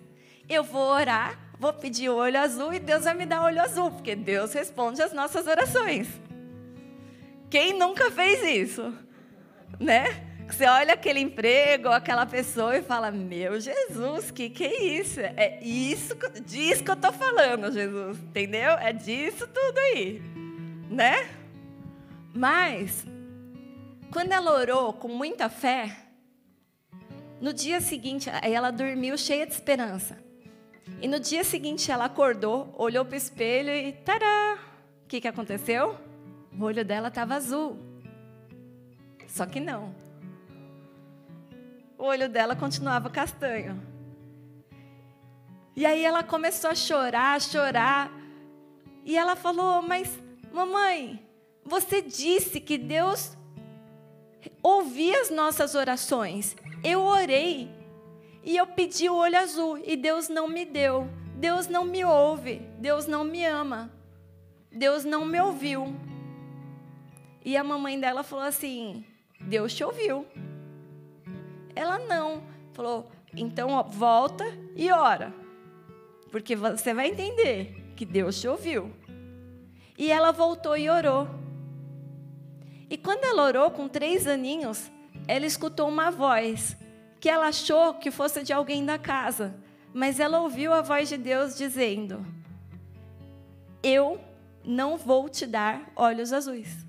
Eu 0.50 0.64
vou 0.64 0.82
orar, 0.82 1.38
vou 1.60 1.72
pedir 1.72 2.10
olho 2.10 2.40
azul 2.40 2.74
e 2.74 2.80
Deus 2.80 3.04
vai 3.04 3.14
me 3.14 3.28
dar 3.28 3.44
olho 3.44 3.62
azul, 3.62 3.92
porque 3.92 4.16
Deus 4.16 4.54
responde 4.54 5.04
às 5.04 5.14
nossas 5.14 5.46
orações. 5.46 6.08
Quem 7.48 7.78
nunca 7.78 8.10
fez 8.10 8.42
isso? 8.42 8.92
Né? 9.80 10.26
Você 10.50 10.66
olha 10.66 10.96
aquele 10.96 11.20
emprego, 11.20 11.90
aquela 11.90 12.26
pessoa 12.26 12.76
e 12.76 12.82
fala: 12.82 13.12
Meu 13.12 13.60
Jesus, 13.60 14.32
que 14.32 14.50
que 14.50 14.64
é 14.64 14.84
isso? 14.84 15.20
É 15.20 15.60
isso 15.62 16.16
disso 16.44 16.84
que 16.84 16.90
eu 16.90 16.96
estou 16.96 17.12
falando, 17.12 17.72
Jesus, 17.72 18.18
entendeu? 18.18 18.72
É 18.72 18.92
disso 18.92 19.48
tudo 19.48 19.78
aí, 19.78 20.22
né? 20.90 21.30
Mas 22.34 23.06
quando 24.12 24.32
ela 24.32 24.52
orou 24.52 24.94
com 24.94 25.08
muita 25.08 25.50
fé, 25.50 25.96
no 27.42 27.54
dia 27.54 27.82
seguinte, 27.82 28.30
ela 28.42 28.72
dormiu 28.72 29.18
cheia 29.18 29.46
de 29.46 29.54
esperança. 29.54 30.18
E 31.02 31.08
no 31.08 31.20
dia 31.20 31.44
seguinte 31.44 31.92
ela 31.92 32.06
acordou, 32.06 32.74
olhou 32.78 33.04
para 33.04 33.14
o 33.14 33.18
espelho 33.18 33.70
e 33.70 33.92
tará! 33.92 34.58
O 35.04 35.08
que, 35.08 35.22
que 35.22 35.28
aconteceu? 35.28 35.98
O 36.58 36.64
olho 36.64 36.86
dela 36.86 37.10
estava 37.10 37.36
azul. 37.36 37.78
Só 39.28 39.46
que 39.46 39.60
não. 39.60 39.94
O 41.98 42.06
olho 42.06 42.30
dela 42.30 42.56
continuava 42.56 43.10
castanho. 43.10 43.82
E 45.76 45.86
aí 45.86 46.06
ela 46.06 46.24
começou 46.24 46.70
a 46.70 46.76
chorar, 46.76 47.36
a 47.36 47.40
chorar. 47.40 48.12
E 49.04 49.18
ela 49.18 49.36
falou: 49.36 49.82
Mas, 49.82 50.18
mamãe, 50.56 51.22
você 51.66 52.02
disse 52.02 52.62
que 52.62 52.78
Deus 52.78 53.38
ouvia 54.64 55.20
as 55.20 55.30
nossas 55.30 55.76
orações. 55.76 56.56
Eu 56.82 57.02
orei 57.02 57.70
e 58.42 58.56
eu 58.56 58.66
pedi 58.66 59.10
o 59.10 59.16
olho 59.16 59.38
azul 59.38 59.78
e 59.84 59.98
Deus 59.98 60.30
não 60.30 60.48
me 60.48 60.64
deu. 60.64 61.10
Deus 61.36 61.68
não 61.68 61.84
me 61.84 62.06
ouve. 62.06 62.60
Deus 62.80 63.06
não 63.06 63.26
me 63.26 63.46
ama. 63.46 63.92
Deus 64.72 65.04
não 65.04 65.26
me 65.26 65.42
ouviu. 65.42 65.94
E 67.44 67.58
a 67.58 67.64
mamãe 67.64 68.00
dela 68.00 68.24
falou 68.24 68.46
assim: 68.46 69.06
Deus 69.42 69.74
te 69.74 69.84
ouviu. 69.84 70.26
Ela 71.76 72.00
não. 72.00 72.42
Falou: 72.72 73.12
então 73.36 73.72
ó, 73.72 73.84
volta 73.84 74.46
e 74.74 74.90
ora. 74.90 75.34
Porque 76.32 76.56
você 76.56 76.94
vai 76.94 77.10
entender 77.10 77.94
que 77.96 78.06
Deus 78.06 78.40
te 78.40 78.48
ouviu. 78.48 78.94
E 79.98 80.12
ela 80.12 80.32
voltou 80.32 80.76
e 80.78 80.90
orou. 80.90 81.28
E 82.90 82.98
quando 82.98 83.24
ela 83.24 83.44
orou 83.44 83.72
com 83.72 83.88
três 83.88 84.28
aninhos, 84.28 84.92
ela 85.28 85.46
escutou 85.46 85.88
uma 85.88 86.12
voz 86.12 86.78
que 87.20 87.30
ela 87.30 87.48
achou 87.48 87.96
que 87.96 88.12
fosse 88.12 88.44
de 88.44 88.54
alguém 88.54 88.86
da 88.86 89.00
casa, 89.00 89.56
mas 89.94 90.20
ela 90.20 90.42
ouviu 90.42 90.74
a 90.74 90.82
voz 90.82 91.10
de 91.10 91.18
Deus 91.18 91.58
dizendo: 91.58 92.26
Eu 93.82 94.20
não 94.64 94.98
vou 94.98 95.30
te 95.30 95.46
dar 95.46 95.92
olhos 95.96 96.34
azuis. 96.34 96.86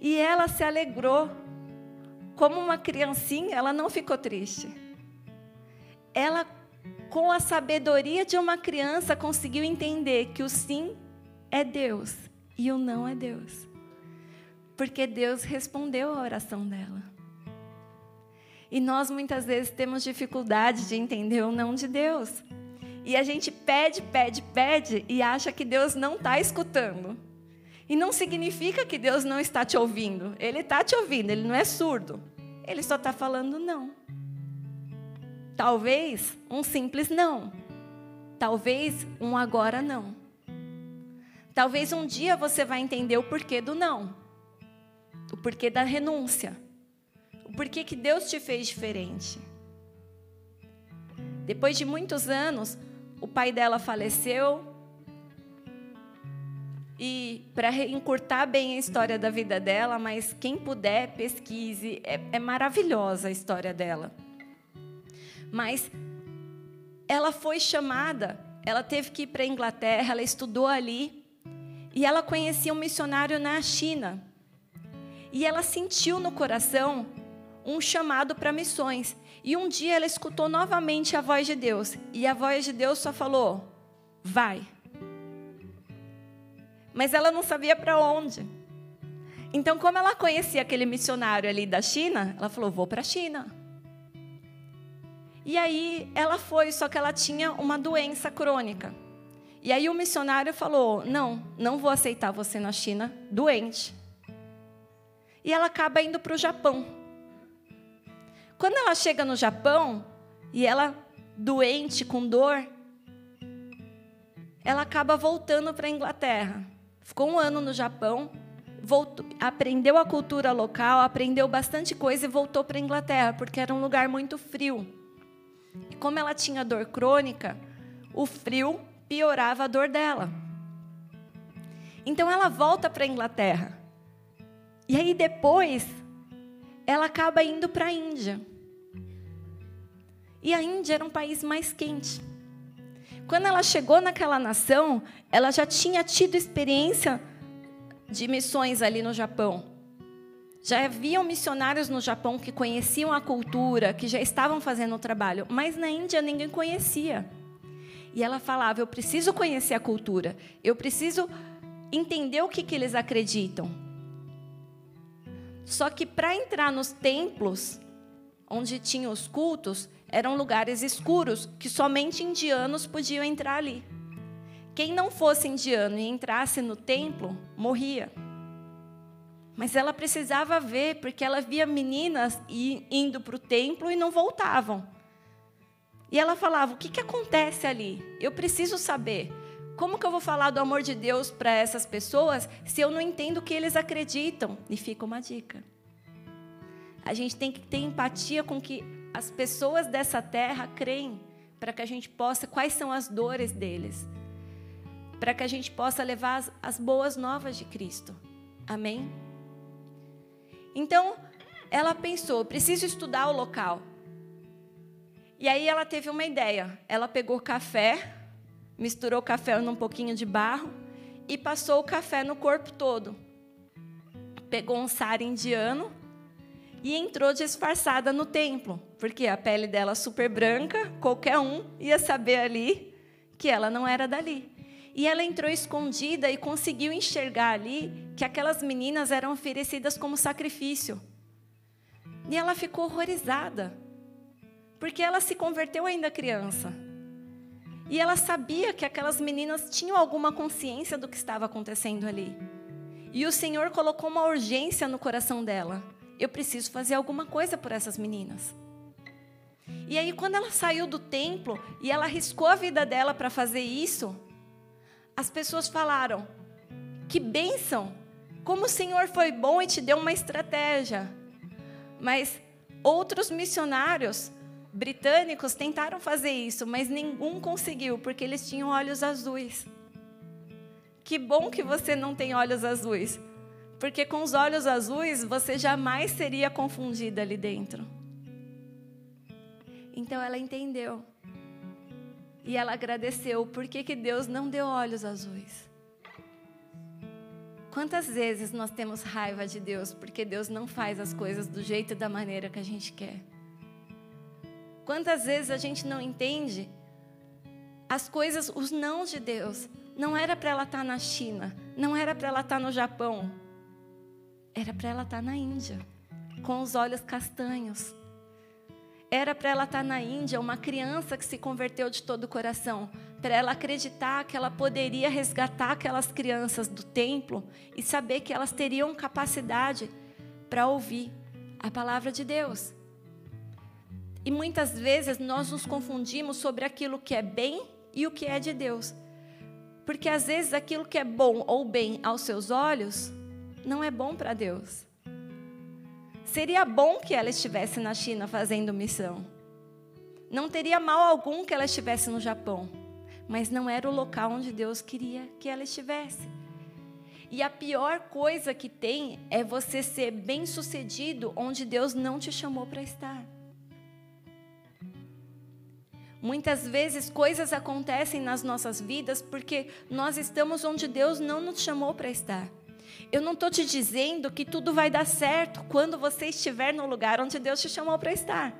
E 0.00 0.16
ela 0.16 0.48
se 0.48 0.62
alegrou, 0.62 1.30
como 2.36 2.60
uma 2.60 2.76
criancinha, 2.76 3.56
ela 3.56 3.72
não 3.72 3.88
ficou 3.88 4.18
triste. 4.18 4.68
Ela, 6.12 6.46
com 7.14 7.30
a 7.30 7.38
sabedoria 7.38 8.26
de 8.26 8.36
uma 8.36 8.58
criança, 8.58 9.14
conseguiu 9.14 9.62
entender 9.62 10.32
que 10.34 10.42
o 10.42 10.48
sim 10.48 10.96
é 11.48 11.62
Deus 11.62 12.12
e 12.58 12.72
o 12.72 12.76
não 12.76 13.06
é 13.06 13.14
Deus. 13.14 13.68
Porque 14.76 15.06
Deus 15.06 15.44
respondeu 15.44 16.12
a 16.12 16.20
oração 16.20 16.66
dela. 16.66 17.00
E 18.68 18.80
nós 18.80 19.12
muitas 19.12 19.44
vezes 19.44 19.70
temos 19.70 20.02
dificuldade 20.02 20.88
de 20.88 20.96
entender 20.96 21.44
o 21.44 21.52
não 21.52 21.72
de 21.72 21.86
Deus. 21.86 22.42
E 23.04 23.14
a 23.14 23.22
gente 23.22 23.52
pede, 23.52 24.02
pede, 24.02 24.42
pede 24.52 25.04
e 25.08 25.22
acha 25.22 25.52
que 25.52 25.64
Deus 25.64 25.94
não 25.94 26.16
está 26.16 26.40
escutando. 26.40 27.16
E 27.88 27.94
não 27.94 28.10
significa 28.10 28.84
que 28.84 28.98
Deus 28.98 29.22
não 29.22 29.38
está 29.38 29.64
te 29.64 29.76
ouvindo. 29.76 30.34
Ele 30.40 30.58
está 30.58 30.82
te 30.82 30.96
ouvindo, 30.96 31.30
ele 31.30 31.46
não 31.46 31.54
é 31.54 31.64
surdo. 31.64 32.20
Ele 32.66 32.82
só 32.82 32.96
está 32.96 33.12
falando 33.12 33.60
não. 33.60 33.92
Talvez 35.56 36.36
um 36.50 36.62
simples 36.62 37.08
não. 37.08 37.52
Talvez 38.38 39.06
um 39.20 39.36
agora 39.36 39.80
não. 39.80 40.14
Talvez 41.54 41.92
um 41.92 42.04
dia 42.04 42.36
você 42.36 42.64
vai 42.64 42.80
entender 42.80 43.16
o 43.16 43.22
porquê 43.22 43.60
do 43.60 43.76
não, 43.76 44.12
o 45.32 45.36
porquê 45.36 45.70
da 45.70 45.84
renúncia, 45.84 46.56
o 47.44 47.52
porquê 47.52 47.84
que 47.84 47.94
Deus 47.94 48.28
te 48.28 48.40
fez 48.40 48.66
diferente. 48.66 49.38
Depois 51.46 51.78
de 51.78 51.84
muitos 51.84 52.28
anos, 52.28 52.76
o 53.20 53.28
pai 53.28 53.52
dela 53.52 53.78
faleceu. 53.78 54.64
E 56.98 57.50
para 57.54 57.72
encurtar 57.72 58.46
bem 58.46 58.74
a 58.74 58.78
história 58.78 59.18
da 59.18 59.30
vida 59.30 59.60
dela, 59.60 59.98
mas 59.98 60.34
quem 60.40 60.56
puder, 60.56 61.14
pesquise. 61.14 62.00
É, 62.02 62.20
é 62.32 62.38
maravilhosa 62.38 63.28
a 63.28 63.30
história 63.30 63.74
dela. 63.74 64.12
Mas 65.54 65.88
ela 67.06 67.30
foi 67.30 67.60
chamada, 67.60 68.40
ela 68.64 68.82
teve 68.82 69.12
que 69.12 69.22
ir 69.22 69.28
para 69.28 69.44
a 69.44 69.46
Inglaterra, 69.46 70.10
ela 70.10 70.20
estudou 70.20 70.66
ali. 70.66 71.24
E 71.94 72.04
ela 72.04 72.24
conhecia 72.24 72.72
um 72.72 72.76
missionário 72.76 73.38
na 73.38 73.62
China. 73.62 74.20
E 75.32 75.46
ela 75.46 75.62
sentiu 75.62 76.18
no 76.18 76.32
coração 76.32 77.06
um 77.64 77.80
chamado 77.80 78.34
para 78.34 78.50
missões. 78.50 79.16
E 79.44 79.56
um 79.56 79.68
dia 79.68 79.94
ela 79.94 80.04
escutou 80.04 80.48
novamente 80.48 81.16
a 81.16 81.20
voz 81.20 81.46
de 81.46 81.54
Deus. 81.54 81.96
E 82.12 82.26
a 82.26 82.34
voz 82.34 82.64
de 82.64 82.72
Deus 82.72 82.98
só 82.98 83.12
falou: 83.12 83.72
vai. 84.24 84.60
Mas 86.92 87.14
ela 87.14 87.30
não 87.30 87.44
sabia 87.44 87.76
para 87.76 87.96
onde. 87.96 88.44
Então, 89.52 89.78
como 89.78 89.98
ela 89.98 90.16
conhecia 90.16 90.62
aquele 90.62 90.84
missionário 90.84 91.48
ali 91.48 91.64
da 91.64 91.80
China, 91.80 92.34
ela 92.36 92.48
falou: 92.48 92.72
vou 92.72 92.88
para 92.88 93.02
a 93.02 93.04
China. 93.04 93.63
E 95.44 95.58
aí 95.58 96.10
ela 96.14 96.38
foi, 96.38 96.72
só 96.72 96.88
que 96.88 96.96
ela 96.96 97.12
tinha 97.12 97.52
uma 97.52 97.78
doença 97.78 98.30
crônica. 98.30 98.94
E 99.62 99.72
aí 99.72 99.88
o 99.88 99.94
missionário 99.94 100.52
falou: 100.52 101.04
Não, 101.04 101.42
não 101.58 101.78
vou 101.78 101.90
aceitar 101.90 102.30
você 102.30 102.58
na 102.58 102.72
China 102.72 103.12
doente. 103.30 103.94
E 105.44 105.52
ela 105.52 105.66
acaba 105.66 106.00
indo 106.00 106.18
para 106.18 106.34
o 106.34 106.38
Japão. 106.38 106.86
Quando 108.56 108.76
ela 108.76 108.94
chega 108.94 109.24
no 109.24 109.36
Japão, 109.36 110.04
e 110.52 110.64
ela 110.66 110.94
doente, 111.36 112.04
com 112.04 112.26
dor, 112.26 112.66
ela 114.64 114.82
acaba 114.82 115.16
voltando 115.16 115.74
para 115.74 115.86
a 115.86 115.90
Inglaterra. 115.90 116.64
Ficou 117.02 117.28
um 117.28 117.38
ano 117.38 117.60
no 117.60 117.72
Japão, 117.72 118.30
voltou, 118.82 119.26
aprendeu 119.38 119.98
a 119.98 120.06
cultura 120.06 120.52
local, 120.52 121.00
aprendeu 121.00 121.46
bastante 121.46 121.94
coisa 121.94 122.24
e 122.24 122.28
voltou 122.28 122.64
para 122.64 122.78
a 122.78 122.80
Inglaterra, 122.80 123.34
porque 123.34 123.60
era 123.60 123.74
um 123.74 123.80
lugar 123.80 124.08
muito 124.08 124.38
frio. 124.38 125.03
E 125.90 125.96
como 125.96 126.18
ela 126.18 126.34
tinha 126.34 126.64
dor 126.64 126.86
crônica, 126.86 127.56
o 128.12 128.26
frio 128.26 128.80
piorava 129.08 129.64
a 129.64 129.66
dor 129.66 129.88
dela. 129.88 130.30
Então 132.06 132.30
ela 132.30 132.48
volta 132.48 132.88
para 132.90 133.04
a 133.04 133.06
Inglaterra. 133.06 133.78
E 134.88 134.96
aí 134.96 135.14
depois 135.14 135.86
ela 136.86 137.06
acaba 137.06 137.42
indo 137.42 137.68
para 137.68 137.86
a 137.86 137.92
Índia. 137.92 138.40
E 140.42 140.52
a 140.52 140.62
Índia 140.62 140.94
era 140.94 141.04
um 141.04 141.10
país 141.10 141.42
mais 141.42 141.72
quente. 141.72 142.20
Quando 143.26 143.46
ela 143.46 143.62
chegou 143.62 144.00
naquela 144.00 144.38
nação, 144.38 145.02
ela 145.32 145.50
já 145.50 145.64
tinha 145.64 146.04
tido 146.04 146.34
experiência 146.34 147.20
de 148.08 148.28
missões 148.28 148.82
ali 148.82 149.02
no 149.02 149.14
Japão. 149.14 149.73
Já 150.66 150.82
haviam 150.82 151.22
missionários 151.22 151.90
no 151.90 152.00
Japão 152.00 152.38
que 152.38 152.50
conheciam 152.50 153.12
a 153.12 153.20
cultura, 153.20 153.92
que 153.92 154.08
já 154.08 154.18
estavam 154.18 154.62
fazendo 154.62 154.94
o 154.94 154.98
trabalho, 154.98 155.46
mas 155.50 155.76
na 155.76 155.90
Índia 155.90 156.22
ninguém 156.22 156.48
conhecia. 156.48 157.30
E 158.14 158.24
ela 158.24 158.38
falava: 158.38 158.80
Eu 158.80 158.86
preciso 158.86 159.34
conhecer 159.34 159.74
a 159.74 159.80
cultura, 159.80 160.34
eu 160.64 160.74
preciso 160.74 161.28
entender 161.92 162.40
o 162.40 162.48
que, 162.48 162.62
que 162.62 162.74
eles 162.74 162.94
acreditam. 162.94 163.70
Só 165.66 165.90
que 165.90 166.06
para 166.06 166.34
entrar 166.34 166.72
nos 166.72 166.92
templos, 166.92 167.78
onde 168.48 168.78
tinham 168.78 169.12
os 169.12 169.28
cultos, 169.28 169.86
eram 170.08 170.34
lugares 170.34 170.80
escuros 170.80 171.46
que 171.58 171.68
somente 171.68 172.22
indianos 172.22 172.86
podiam 172.86 173.22
entrar 173.22 173.56
ali. 173.56 173.84
Quem 174.74 174.94
não 174.94 175.10
fosse 175.10 175.46
indiano 175.46 175.98
e 175.98 176.08
entrasse 176.08 176.62
no 176.62 176.74
templo, 176.74 177.36
morria. 177.54 178.10
Mas 179.56 179.76
ela 179.76 179.92
precisava 179.92 180.58
ver, 180.58 180.96
porque 180.96 181.24
ela 181.24 181.40
via 181.40 181.64
meninas 181.64 182.38
indo 182.48 183.20
para 183.20 183.36
o 183.36 183.38
templo 183.38 183.90
e 183.90 183.96
não 183.96 184.10
voltavam. 184.10 184.86
E 186.10 186.18
ela 186.18 186.34
falava: 186.34 186.74
O 186.74 186.76
que, 186.76 186.88
que 186.88 187.00
acontece 187.00 187.66
ali? 187.66 188.04
Eu 188.20 188.32
preciso 188.32 188.76
saber. 188.78 189.32
Como 189.76 189.98
que 189.98 190.06
eu 190.06 190.10
vou 190.10 190.20
falar 190.20 190.50
do 190.50 190.60
amor 190.60 190.82
de 190.82 190.94
Deus 190.94 191.30
para 191.30 191.50
essas 191.50 191.84
pessoas 191.84 192.48
se 192.64 192.80
eu 192.80 192.90
não 192.90 193.00
entendo 193.00 193.38
o 193.38 193.42
que 193.42 193.54
eles 193.54 193.74
acreditam? 193.74 194.56
E 194.70 194.76
fica 194.76 195.04
uma 195.04 195.20
dica. 195.20 195.62
A 197.04 197.12
gente 197.12 197.36
tem 197.36 197.50
que 197.50 197.60
ter 197.60 197.78
empatia 197.78 198.42
com 198.42 198.60
que 198.60 198.84
as 199.12 199.30
pessoas 199.30 199.86
dessa 199.86 200.22
terra 200.22 200.68
creem, 200.74 201.20
para 201.60 201.72
que 201.72 201.82
a 201.82 201.86
gente 201.86 202.08
possa, 202.08 202.46
quais 202.46 202.72
são 202.72 202.90
as 202.90 203.08
dores 203.08 203.52
deles, 203.52 204.06
para 205.20 205.34
que 205.34 205.42
a 205.42 205.46
gente 205.46 205.70
possa 205.70 206.02
levar 206.02 206.36
as, 206.36 206.52
as 206.62 206.78
boas 206.78 207.16
novas 207.16 207.56
de 207.56 207.64
Cristo. 207.64 208.14
Amém? 208.66 209.10
Então, 210.74 211.14
ela 211.70 211.94
pensou: 211.94 212.44
preciso 212.44 212.84
estudar 212.84 213.28
o 213.28 213.32
local. 213.32 213.82
E 215.38 215.48
aí 215.48 215.68
ela 215.68 215.84
teve 215.84 216.08
uma 216.08 216.24
ideia. 216.24 216.78
Ela 216.88 217.06
pegou 217.06 217.40
café, 217.40 218.14
misturou 218.78 219.20
café 219.20 219.58
num 219.58 219.76
pouquinho 219.76 220.14
de 220.14 220.24
barro 220.24 220.70
e 221.28 221.36
passou 221.36 221.80
o 221.80 221.84
café 221.84 222.24
no 222.24 222.36
corpo 222.36 222.72
todo. 222.72 223.16
Pegou 224.48 224.76
um 224.76 224.88
sara 224.88 225.22
indiano 225.22 225.92
e 226.82 226.94
entrou 226.94 227.32
disfarçada 227.32 228.12
no 228.12 228.26
templo, 228.26 228.80
porque 228.98 229.26
a 229.26 229.36
pele 229.36 229.66
dela 229.66 229.94
super 229.94 230.28
branca, 230.28 230.92
qualquer 231.00 231.38
um 231.38 231.64
ia 231.80 231.98
saber 231.98 232.36
ali 232.36 232.94
que 233.36 233.48
ela 233.48 233.68
não 233.68 233.88
era 233.88 234.06
dali. 234.06 234.53
E 234.94 235.06
ela 235.08 235.24
entrou 235.24 235.50
escondida 235.50 236.30
e 236.30 236.36
conseguiu 236.36 236.92
enxergar 236.92 237.50
ali 237.50 237.92
que 238.16 238.24
aquelas 238.24 238.62
meninas 238.62 239.10
eram 239.10 239.32
oferecidas 239.32 239.98
como 239.98 240.16
sacrifício. 240.16 241.00
E 242.30 242.36
ela 242.36 242.54
ficou 242.54 242.84
horrorizada, 242.84 243.76
porque 244.78 245.02
ela 245.02 245.20
se 245.20 245.34
converteu 245.34 245.84
ainda 245.84 246.10
criança. 246.10 246.72
E 247.90 248.00
ela 248.00 248.16
sabia 248.16 248.72
que 248.72 248.84
aquelas 248.84 249.20
meninas 249.20 249.68
tinham 249.68 249.96
alguma 249.96 250.32
consciência 250.32 250.96
do 250.96 251.08
que 251.08 251.16
estava 251.16 251.44
acontecendo 251.44 252.06
ali. 252.06 252.34
E 253.12 253.26
o 253.26 253.32
Senhor 253.32 253.70
colocou 253.70 254.08
uma 254.08 254.24
urgência 254.24 254.88
no 254.88 254.98
coração 254.98 255.44
dela. 255.44 255.82
Eu 256.18 256.28
preciso 256.28 256.70
fazer 256.70 256.94
alguma 256.94 257.26
coisa 257.26 257.58
por 257.58 257.72
essas 257.72 257.98
meninas. 257.98 258.54
E 259.88 259.98
aí, 259.98 260.12
quando 260.12 260.36
ela 260.36 260.50
saiu 260.50 260.86
do 260.86 260.98
templo 260.98 261.62
e 261.82 261.90
ela 261.90 262.04
arriscou 262.04 262.46
a 262.46 262.54
vida 262.54 262.86
dela 262.86 263.12
para 263.12 263.28
fazer 263.28 263.60
isso, 263.60 264.16
as 265.16 265.30
pessoas 265.30 265.68
falaram: 265.68 266.26
Que 267.08 267.20
bênção! 267.20 267.92
Como 268.44 268.66
o 268.66 268.68
Senhor 268.68 269.08
foi 269.08 269.32
bom 269.32 269.62
e 269.62 269.66
te 269.66 269.80
deu 269.80 269.96
uma 269.96 270.12
estratégia. 270.12 271.10
Mas 271.98 272.38
outros 272.82 273.30
missionários 273.30 274.30
britânicos 274.72 275.54
tentaram 275.54 275.98
fazer 275.98 276.32
isso, 276.32 276.66
mas 276.66 276.88
nenhum 276.88 277.40
conseguiu, 277.40 277.98
porque 277.98 278.24
eles 278.24 278.48
tinham 278.48 278.68
olhos 278.68 279.02
azuis. 279.02 279.66
Que 281.02 281.18
bom 281.18 281.50
que 281.50 281.62
você 281.62 281.94
não 281.94 282.14
tem 282.14 282.34
olhos 282.34 282.64
azuis, 282.64 283.18
porque 283.78 284.04
com 284.04 284.22
os 284.22 284.34
olhos 284.34 284.66
azuis 284.66 285.22
você 285.22 285.56
jamais 285.56 286.10
seria 286.10 286.50
confundida 286.50 287.22
ali 287.22 287.36
dentro. 287.36 287.86
Então 289.94 290.20
ela 290.20 290.36
entendeu. 290.36 291.04
E 292.44 292.56
ela 292.56 292.72
agradeceu. 292.72 293.46
Por 293.46 293.66
que, 293.66 293.82
que 293.82 293.96
Deus 293.96 294.26
não 294.26 294.48
deu 294.48 294.66
olhos 294.66 295.04
azuis? 295.04 295.68
Quantas 297.74 298.06
vezes 298.06 298.52
nós 298.52 298.70
temos 298.70 299.02
raiva 299.02 299.48
de 299.48 299.58
Deus 299.58 299.92
porque 299.92 300.24
Deus 300.24 300.48
não 300.48 300.64
faz 300.64 301.00
as 301.00 301.12
coisas 301.12 301.48
do 301.48 301.60
jeito 301.60 301.92
e 301.92 301.96
da 301.96 302.08
maneira 302.08 302.48
que 302.48 302.58
a 302.58 302.62
gente 302.62 302.92
quer? 302.92 303.18
Quantas 304.84 305.24
vezes 305.24 305.50
a 305.50 305.56
gente 305.56 305.86
não 305.86 306.00
entende 306.00 306.68
as 307.88 308.08
coisas, 308.08 308.48
os 308.54 308.70
não 308.70 309.04
de 309.04 309.18
Deus? 309.18 309.68
Não 309.96 310.16
era 310.16 310.36
para 310.36 310.50
ela 310.50 310.62
estar 310.62 310.78
tá 310.78 310.84
na 310.84 310.98
China, 310.98 311.56
não 311.76 311.96
era 311.96 312.14
para 312.14 312.28
ela 312.28 312.40
estar 312.40 312.58
tá 312.58 312.62
no 312.62 312.70
Japão, 312.70 313.30
era 314.54 314.72
para 314.72 314.90
ela 314.90 315.02
estar 315.02 315.16
tá 315.16 315.22
na 315.22 315.36
Índia, 315.36 315.78
com 316.42 316.62
os 316.62 316.76
olhos 316.76 317.00
castanhos. 317.00 317.92
Era 319.14 319.32
para 319.32 319.50
ela 319.50 319.62
estar 319.62 319.84
na 319.84 320.02
Índia, 320.02 320.40
uma 320.40 320.56
criança 320.56 321.16
que 321.16 321.24
se 321.24 321.38
converteu 321.38 321.88
de 321.88 322.02
todo 322.02 322.24
o 322.24 322.28
coração, 322.28 322.90
para 323.22 323.32
ela 323.32 323.52
acreditar 323.52 324.24
que 324.24 324.36
ela 324.36 324.50
poderia 324.50 325.08
resgatar 325.08 325.70
aquelas 325.70 326.08
crianças 326.08 326.66
do 326.66 326.82
templo 326.82 327.44
e 327.76 327.80
saber 327.80 328.22
que 328.22 328.32
elas 328.32 328.50
teriam 328.50 328.92
capacidade 328.92 329.88
para 330.50 330.66
ouvir 330.66 331.12
a 331.60 331.70
palavra 331.70 332.10
de 332.10 332.24
Deus. 332.24 332.74
E 334.24 334.32
muitas 334.32 334.76
vezes 334.76 335.20
nós 335.20 335.48
nos 335.52 335.64
confundimos 335.64 336.38
sobre 336.38 336.64
aquilo 336.64 336.98
que 336.98 337.14
é 337.14 337.22
bem 337.22 337.64
e 337.94 338.08
o 338.08 338.10
que 338.10 338.26
é 338.26 338.40
de 338.40 338.52
Deus. 338.52 338.92
Porque 339.86 340.08
às 340.08 340.26
vezes 340.26 340.52
aquilo 340.52 340.84
que 340.84 340.98
é 340.98 341.04
bom 341.04 341.44
ou 341.46 341.64
bem 341.64 342.00
aos 342.02 342.22
seus 342.22 342.50
olhos 342.50 343.12
não 343.64 343.84
é 343.84 343.92
bom 343.92 344.16
para 344.16 344.34
Deus. 344.34 344.84
Seria 346.34 346.64
bom 346.64 346.98
que 346.98 347.14
ela 347.14 347.30
estivesse 347.30 347.78
na 347.78 347.94
China 347.94 348.26
fazendo 348.26 348.74
missão. 348.74 349.24
Não 350.28 350.50
teria 350.50 350.80
mal 350.80 350.98
algum 351.04 351.44
que 351.44 351.54
ela 351.54 351.64
estivesse 351.64 352.10
no 352.10 352.18
Japão. 352.18 352.68
Mas 353.28 353.50
não 353.50 353.70
era 353.70 353.88
o 353.88 353.94
local 353.94 354.32
onde 354.32 354.50
Deus 354.50 354.82
queria 354.82 355.30
que 355.38 355.48
ela 355.48 355.62
estivesse. 355.62 356.28
E 357.30 357.40
a 357.40 357.48
pior 357.48 358.00
coisa 358.10 358.52
que 358.52 358.68
tem 358.68 359.20
é 359.30 359.44
você 359.44 359.80
ser 359.80 360.10
bem-sucedido 360.10 361.32
onde 361.36 361.64
Deus 361.64 361.94
não 361.94 362.18
te 362.18 362.32
chamou 362.32 362.66
para 362.66 362.82
estar. 362.82 363.24
Muitas 366.20 366.66
vezes 366.66 367.08
coisas 367.08 367.52
acontecem 367.52 368.20
nas 368.20 368.42
nossas 368.42 368.80
vidas 368.80 369.22
porque 369.22 369.68
nós 369.88 370.18
estamos 370.18 370.64
onde 370.64 370.88
Deus 370.88 371.20
não 371.20 371.40
nos 371.40 371.60
chamou 371.60 371.94
para 371.94 372.10
estar. 372.10 372.50
Eu 373.10 373.20
não 373.20 373.32
estou 373.32 373.50
te 373.50 373.64
dizendo 373.64 374.30
que 374.30 374.44
tudo 374.44 374.72
vai 374.72 374.90
dar 374.90 375.06
certo 375.06 375.64
quando 375.68 375.98
você 375.98 376.26
estiver 376.26 376.72
no 376.72 376.86
lugar 376.86 377.20
onde 377.20 377.38
Deus 377.38 377.60
te 377.60 377.68
chamou 377.68 377.98
para 377.98 378.12
estar. 378.12 378.52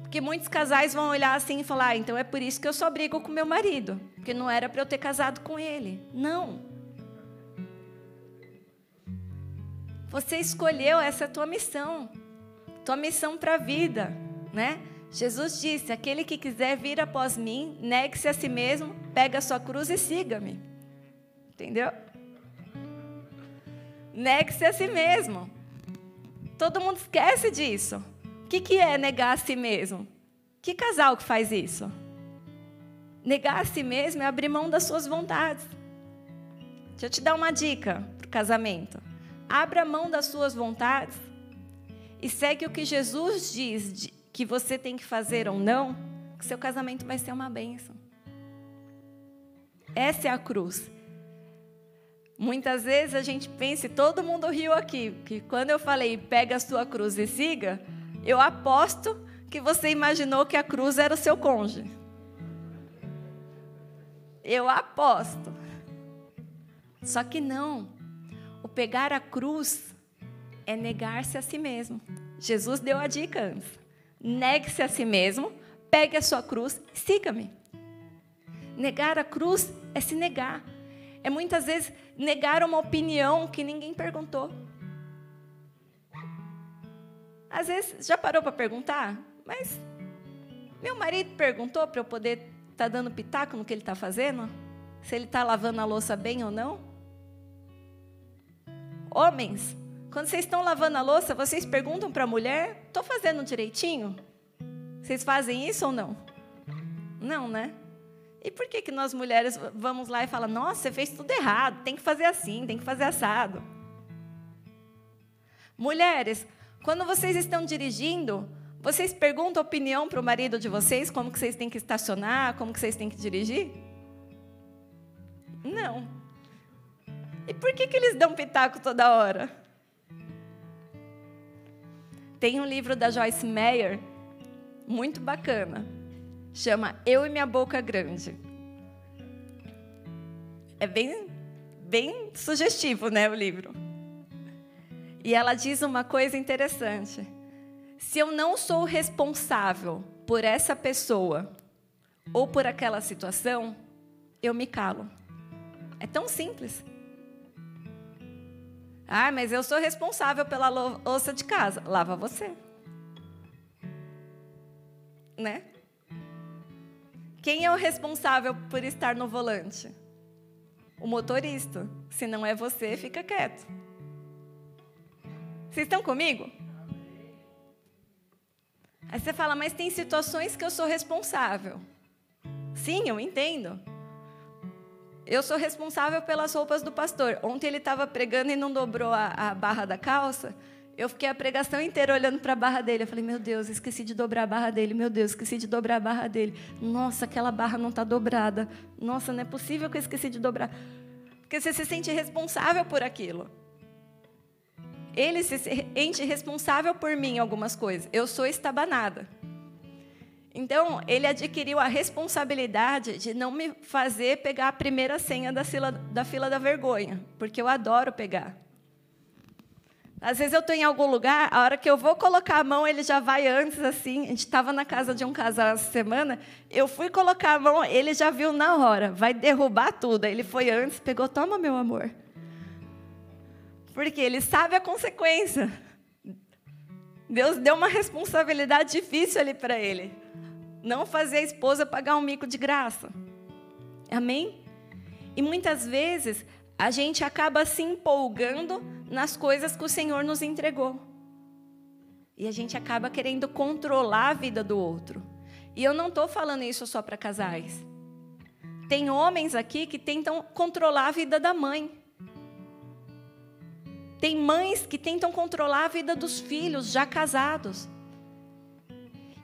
Porque 0.00 0.20
muitos 0.20 0.48
casais 0.48 0.92
vão 0.92 1.08
olhar 1.08 1.36
assim 1.36 1.60
e 1.60 1.64
falar: 1.64 1.88
ah, 1.88 1.96
então 1.96 2.18
é 2.18 2.24
por 2.24 2.42
isso 2.42 2.60
que 2.60 2.66
eu 2.66 2.72
só 2.72 2.90
brigo 2.90 3.20
com 3.20 3.30
meu 3.30 3.46
marido, 3.46 4.00
porque 4.16 4.34
não 4.34 4.50
era 4.50 4.68
para 4.68 4.82
eu 4.82 4.86
ter 4.86 4.98
casado 4.98 5.40
com 5.40 5.58
ele. 5.58 6.04
Não. 6.12 6.68
Você 10.08 10.38
escolheu, 10.38 10.98
essa 10.98 11.28
tua 11.28 11.46
missão. 11.46 12.10
Tua 12.84 12.96
missão 12.96 13.38
para 13.38 13.54
a 13.54 13.58
vida, 13.58 14.12
né? 14.52 14.80
Jesus 15.12 15.60
disse: 15.60 15.92
aquele 15.92 16.24
que 16.24 16.36
quiser 16.36 16.76
vir 16.76 17.00
após 17.00 17.36
mim, 17.36 17.78
negue-se 17.80 18.26
a 18.26 18.32
si 18.32 18.48
mesmo, 18.48 18.96
pega 19.14 19.38
a 19.38 19.40
sua 19.40 19.60
cruz 19.60 19.90
e 19.90 19.96
siga-me. 19.96 20.60
Entendeu? 21.52 21.92
Negue-se 24.12 24.64
a 24.64 24.72
si 24.72 24.86
mesmo. 24.86 25.50
Todo 26.58 26.80
mundo 26.80 26.96
esquece 26.96 27.50
disso. 27.50 28.04
O 28.44 28.48
que, 28.48 28.60
que 28.60 28.76
é 28.76 28.98
negar 28.98 29.34
a 29.34 29.36
si 29.36 29.56
mesmo? 29.56 30.06
Que 30.60 30.74
casal 30.74 31.16
que 31.16 31.22
faz 31.22 31.52
isso? 31.52 31.90
Negar 33.24 33.60
a 33.60 33.64
si 33.64 33.82
mesmo 33.82 34.22
é 34.22 34.26
abrir 34.26 34.48
mão 34.48 34.68
das 34.68 34.84
suas 34.84 35.06
vontades. 35.06 35.64
Deixa 36.90 37.06
eu 37.06 37.10
te 37.10 37.20
dar 37.20 37.34
uma 37.34 37.50
dica 37.50 38.06
para 38.18 38.26
o 38.26 38.30
casamento. 38.30 39.00
Abra 39.48 39.84
mão 39.84 40.10
das 40.10 40.26
suas 40.26 40.54
vontades 40.54 41.16
e 42.20 42.28
segue 42.28 42.66
o 42.66 42.70
que 42.70 42.84
Jesus 42.84 43.52
diz 43.52 44.08
que 44.32 44.44
você 44.44 44.78
tem 44.78 44.96
que 44.96 45.04
fazer 45.04 45.48
ou 45.48 45.58
não, 45.58 45.96
que 46.38 46.44
seu 46.44 46.58
casamento 46.58 47.06
vai 47.06 47.18
ser 47.18 47.32
uma 47.32 47.48
bênção. 47.48 47.94
Essa 49.94 50.28
é 50.28 50.30
a 50.30 50.38
cruz. 50.38 50.90
Muitas 52.40 52.84
vezes 52.84 53.14
a 53.14 53.20
gente 53.20 53.50
pensa, 53.50 53.84
e 53.84 53.90
todo 53.90 54.22
mundo 54.22 54.46
riu 54.46 54.72
aqui, 54.72 55.14
que 55.26 55.42
quando 55.42 55.68
eu 55.68 55.78
falei 55.78 56.16
pega 56.16 56.56
a 56.56 56.58
sua 56.58 56.86
cruz 56.86 57.18
e 57.18 57.26
siga, 57.26 57.78
eu 58.24 58.40
aposto 58.40 59.14
que 59.50 59.60
você 59.60 59.90
imaginou 59.90 60.46
que 60.46 60.56
a 60.56 60.62
cruz 60.62 60.96
era 60.96 61.12
o 61.12 61.18
seu 61.18 61.36
cônjuge. 61.36 61.90
Eu 64.42 64.70
aposto. 64.70 65.54
Só 67.02 67.22
que 67.22 67.42
não. 67.42 67.90
O 68.62 68.68
pegar 68.68 69.12
a 69.12 69.20
cruz 69.20 69.94
é 70.64 70.74
negar-se 70.74 71.36
a 71.36 71.42
si 71.42 71.58
mesmo. 71.58 72.00
Jesus 72.38 72.80
deu 72.80 72.96
a 72.96 73.06
dica 73.06 73.38
antes. 73.38 73.68
Negue-se 74.18 74.82
a 74.82 74.88
si 74.88 75.04
mesmo, 75.04 75.52
pegue 75.90 76.16
a 76.16 76.22
sua 76.22 76.42
cruz 76.42 76.80
e 76.94 76.98
siga-me. 76.98 77.50
Negar 78.78 79.18
a 79.18 79.24
cruz 79.24 79.70
é 79.94 80.00
se 80.00 80.14
negar. 80.14 80.64
É 81.22 81.30
muitas 81.30 81.66
vezes 81.66 81.92
negar 82.16 82.62
uma 82.62 82.78
opinião 82.78 83.46
que 83.46 83.62
ninguém 83.62 83.92
perguntou. 83.94 84.50
Às 87.48 87.66
vezes, 87.66 88.06
já 88.06 88.16
parou 88.16 88.42
para 88.42 88.52
perguntar? 88.52 89.18
Mas 89.44 89.78
meu 90.80 90.96
marido 90.96 91.34
perguntou 91.36 91.86
para 91.86 92.00
eu 92.00 92.04
poder 92.04 92.38
estar 92.70 92.84
tá 92.84 92.88
dando 92.88 93.10
pitaco 93.10 93.56
no 93.56 93.64
que 93.64 93.74
ele 93.74 93.82
está 93.82 93.94
fazendo? 93.94 94.48
Se 95.02 95.14
ele 95.14 95.24
está 95.24 95.42
lavando 95.42 95.80
a 95.80 95.84
louça 95.84 96.16
bem 96.16 96.44
ou 96.44 96.50
não? 96.50 96.80
Homens, 99.12 99.76
quando 100.12 100.26
vocês 100.26 100.44
estão 100.44 100.62
lavando 100.62 100.96
a 100.98 101.02
louça, 101.02 101.34
vocês 101.34 101.64
perguntam 101.64 102.12
para 102.12 102.24
a 102.24 102.26
mulher: 102.26 102.84
estou 102.86 103.02
fazendo 103.02 103.44
direitinho? 103.44 104.16
Vocês 105.02 105.24
fazem 105.24 105.68
isso 105.68 105.86
ou 105.86 105.92
não? 105.92 106.16
Não, 107.20 107.48
né? 107.48 107.74
E 108.42 108.50
por 108.50 108.66
que, 108.68 108.80
que 108.80 108.90
nós 108.90 109.12
mulheres 109.12 109.58
vamos 109.74 110.08
lá 110.08 110.24
e 110.24 110.26
falamos, 110.26 110.54
nossa, 110.54 110.82
você 110.82 110.92
fez 110.92 111.10
tudo 111.10 111.30
errado, 111.30 111.82
tem 111.84 111.94
que 111.94 112.02
fazer 112.02 112.24
assim, 112.24 112.66
tem 112.66 112.78
que 112.78 112.84
fazer 112.84 113.04
assado? 113.04 113.62
Mulheres, 115.76 116.46
quando 116.82 117.04
vocês 117.04 117.36
estão 117.36 117.64
dirigindo, 117.64 118.48
vocês 118.80 119.12
perguntam 119.12 119.62
opinião 119.62 120.08
para 120.08 120.20
o 120.20 120.22
marido 120.22 120.58
de 120.58 120.68
vocês, 120.68 121.10
como 121.10 121.30
que 121.30 121.38
vocês 121.38 121.54
têm 121.54 121.68
que 121.68 121.76
estacionar, 121.76 122.56
como 122.56 122.72
que 122.72 122.80
vocês 122.80 122.96
têm 122.96 123.10
que 123.10 123.16
dirigir? 123.16 123.70
Não. 125.62 126.08
E 127.46 127.52
por 127.52 127.74
que, 127.74 127.86
que 127.86 127.96
eles 127.96 128.16
dão 128.16 128.34
pitaco 128.34 128.80
toda 128.80 129.12
hora? 129.16 129.50
Tem 132.38 132.58
um 132.58 132.64
livro 132.64 132.96
da 132.96 133.10
Joyce 133.10 133.44
Meyer, 133.44 134.00
muito 134.86 135.20
bacana. 135.20 135.99
Chama 136.52 137.00
Eu 137.06 137.24
e 137.24 137.28
Minha 137.28 137.46
Boca 137.46 137.80
Grande. 137.80 138.36
É 140.78 140.86
bem, 140.86 141.28
bem 141.82 142.30
sugestivo, 142.34 143.08
né, 143.08 143.28
o 143.28 143.34
livro. 143.34 143.72
E 145.22 145.34
ela 145.34 145.54
diz 145.54 145.82
uma 145.82 146.02
coisa 146.02 146.36
interessante. 146.36 147.26
Se 147.98 148.18
eu 148.18 148.32
não 148.32 148.56
sou 148.56 148.84
responsável 148.84 150.02
por 150.26 150.42
essa 150.42 150.74
pessoa 150.74 151.54
ou 152.32 152.48
por 152.48 152.66
aquela 152.66 153.00
situação, 153.00 153.76
eu 154.42 154.54
me 154.54 154.66
calo. 154.66 155.08
É 156.00 156.06
tão 156.06 156.26
simples. 156.26 156.82
Ah, 159.06 159.30
mas 159.30 159.52
eu 159.52 159.62
sou 159.62 159.78
responsável 159.78 160.46
pela 160.46 160.68
louça 160.68 161.32
de 161.32 161.44
casa. 161.44 161.82
Lava 161.84 162.16
você. 162.16 162.52
Né? 165.36 165.62
Quem 167.42 167.64
é 167.64 167.70
o 167.70 167.76
responsável 167.76 168.54
por 168.68 168.84
estar 168.84 169.14
no 169.14 169.26
volante? 169.26 169.94
O 171.00 171.06
motorista. 171.06 171.88
Se 172.10 172.26
não 172.26 172.44
é 172.44 172.54
você, 172.54 172.96
fica 172.96 173.22
quieto. 173.22 173.66
Vocês 175.70 175.86
estão 175.86 176.02
comigo? 176.02 176.50
Aí 179.08 179.18
você 179.18 179.32
fala, 179.32 179.54
mas 179.54 179.72
tem 179.72 179.90
situações 179.90 180.54
que 180.54 180.64
eu 180.64 180.70
sou 180.70 180.86
responsável. 180.86 181.80
Sim, 182.74 183.08
eu 183.08 183.18
entendo. 183.18 183.80
Eu 185.26 185.42
sou 185.42 185.56
responsável 185.56 186.20
pelas 186.22 186.54
roupas 186.54 186.82
do 186.82 186.92
pastor. 186.92 187.38
Ontem 187.42 187.68
ele 187.68 187.76
estava 187.76 188.06
pregando 188.06 188.50
e 188.50 188.56
não 188.56 188.72
dobrou 188.72 189.12
a, 189.12 189.28
a, 189.28 189.54
barra 189.54 189.84
da 189.84 189.96
calça. 189.96 190.54
Eu 191.00 191.08
fiquei 191.08 191.30
a 191.30 191.34
pregação 191.34 191.80
inteira 191.80 192.12
olhando 192.12 192.38
para 192.38 192.52
a 192.52 192.56
barra 192.56 192.82
dele. 192.82 193.04
Eu 193.04 193.06
falei, 193.06 193.24
meu 193.24 193.38
Deus, 193.38 193.70
esqueci 193.70 194.04
de 194.04 194.12
dobrar 194.12 194.42
a 194.42 194.46
barra 194.46 194.68
dele. 194.68 194.92
Meu 194.92 195.08
Deus, 195.08 195.30
esqueci 195.30 195.56
de 195.56 195.66
dobrar 195.66 195.96
a 195.96 196.00
barra 196.00 196.28
dele. 196.28 196.54
Nossa, 196.78 197.24
aquela 197.24 197.50
barra 197.50 197.78
não 197.78 197.88
está 197.88 198.04
dobrada. 198.04 198.68
Nossa, 199.00 199.32
não 199.32 199.40
é 199.40 199.46
possível 199.46 199.88
que 199.88 199.96
eu 199.96 200.00
esqueci 200.00 200.28
de 200.28 200.38
dobrar. 200.38 200.70
Porque 201.40 201.58
você 201.58 201.72
se 201.72 201.86
sente 201.86 202.12
responsável 202.12 202.84
por 202.84 203.02
aquilo. 203.02 203.50
Ele 205.16 205.42
se 205.42 205.56
sente 205.58 206.22
responsável 206.22 206.94
por 206.94 207.16
mim 207.16 207.36
em 207.36 207.38
algumas 207.38 207.74
coisas. 207.74 208.06
Eu 208.12 208.26
sou 208.26 208.44
estabanada. 208.44 209.26
Então, 210.54 211.00
ele 211.08 211.26
adquiriu 211.26 211.78
a 211.78 211.86
responsabilidade 211.86 213.16
de 213.16 213.32
não 213.32 213.50
me 213.50 213.72
fazer 213.84 214.42
pegar 214.42 214.68
a 214.68 214.72
primeira 214.72 215.18
senha 215.18 215.50
da 215.50 215.64
fila 215.64 215.92
da, 215.92 216.26
fila 216.26 216.50
da 216.50 216.58
vergonha, 216.58 217.18
porque 217.38 217.62
eu 217.62 217.68
adoro 217.68 218.12
pegar. 218.12 218.54
Às 220.20 220.38
vezes 220.38 220.52
eu 220.52 220.60
estou 220.60 220.76
em 220.76 220.84
algum 220.84 221.06
lugar, 221.10 221.48
a 221.50 221.62
hora 221.62 221.78
que 221.78 221.88
eu 221.88 221.96
vou 221.96 222.14
colocar 222.14 222.58
a 222.58 222.64
mão, 222.64 222.86
ele 222.86 223.02
já 223.02 223.20
vai 223.20 223.46
antes, 223.46 223.78
assim. 223.78 224.24
A 224.24 224.26
gente 224.26 224.40
estava 224.40 224.70
na 224.70 224.84
casa 224.84 225.14
de 225.14 225.24
um 225.24 225.32
casal 225.32 225.68
essa 225.68 225.90
semana, 225.90 226.38
eu 226.70 226.86
fui 226.86 227.08
colocar 227.08 227.54
a 227.54 227.58
mão, 227.58 227.82
ele 227.82 228.12
já 228.12 228.30
viu 228.30 228.52
na 228.52 228.76
hora, 228.76 229.10
vai 229.10 229.32
derrubar 229.32 229.92
tudo. 229.92 230.26
Ele 230.26 230.42
foi 230.42 230.68
antes, 230.68 231.00
pegou, 231.00 231.26
toma, 231.26 231.58
meu 231.58 231.74
amor. 231.74 232.10
Porque 233.94 234.20
ele 234.20 234.42
sabe 234.42 234.76
a 234.76 234.80
consequência. 234.80 235.72
Deus 237.28 237.56
deu 237.56 237.74
uma 237.74 237.88
responsabilidade 237.88 238.92
difícil 238.92 239.40
ali 239.40 239.54
para 239.54 239.78
ele. 239.78 240.12
Não 240.82 241.06
fazer 241.06 241.38
a 241.38 241.42
esposa 241.42 241.86
pagar 241.86 242.16
um 242.16 242.20
mico 242.20 242.46
de 242.46 242.58
graça. 242.58 243.08
Amém? 244.10 244.62
E 245.34 245.40
muitas 245.40 245.86
vezes 245.86 246.44
a 246.78 246.90
gente 246.90 247.22
acaba 247.22 247.64
se 247.64 247.82
empolgando 247.82 248.82
nas 249.10 249.36
coisas 249.36 249.76
que 249.76 249.84
o 249.84 249.88
Senhor 249.88 250.22
nos 250.22 250.40
entregou. 250.40 250.98
E 252.38 252.46
a 252.46 252.52
gente 252.52 252.76
acaba 252.76 253.10
querendo 253.10 253.48
controlar 253.48 254.30
a 254.30 254.34
vida 254.34 254.64
do 254.64 254.78
outro. 254.78 255.22
E 255.74 255.84
eu 255.84 255.92
não 255.92 256.08
estou 256.08 256.28
falando 256.28 256.62
isso 256.62 256.86
só 256.86 257.02
para 257.02 257.16
casais. 257.16 257.84
Tem 258.88 259.10
homens 259.10 259.54
aqui 259.54 259.86
que 259.86 259.98
tentam 259.98 260.42
controlar 260.54 261.08
a 261.08 261.10
vida 261.10 261.38
da 261.38 261.52
mãe. 261.52 261.90
Tem 264.18 264.36
mães 264.36 264.86
que 264.86 264.96
tentam 264.96 265.32
controlar 265.32 265.86
a 265.86 265.88
vida 265.88 266.14
dos 266.14 266.40
filhos 266.40 266.90
já 266.90 267.04
casados. 267.04 267.88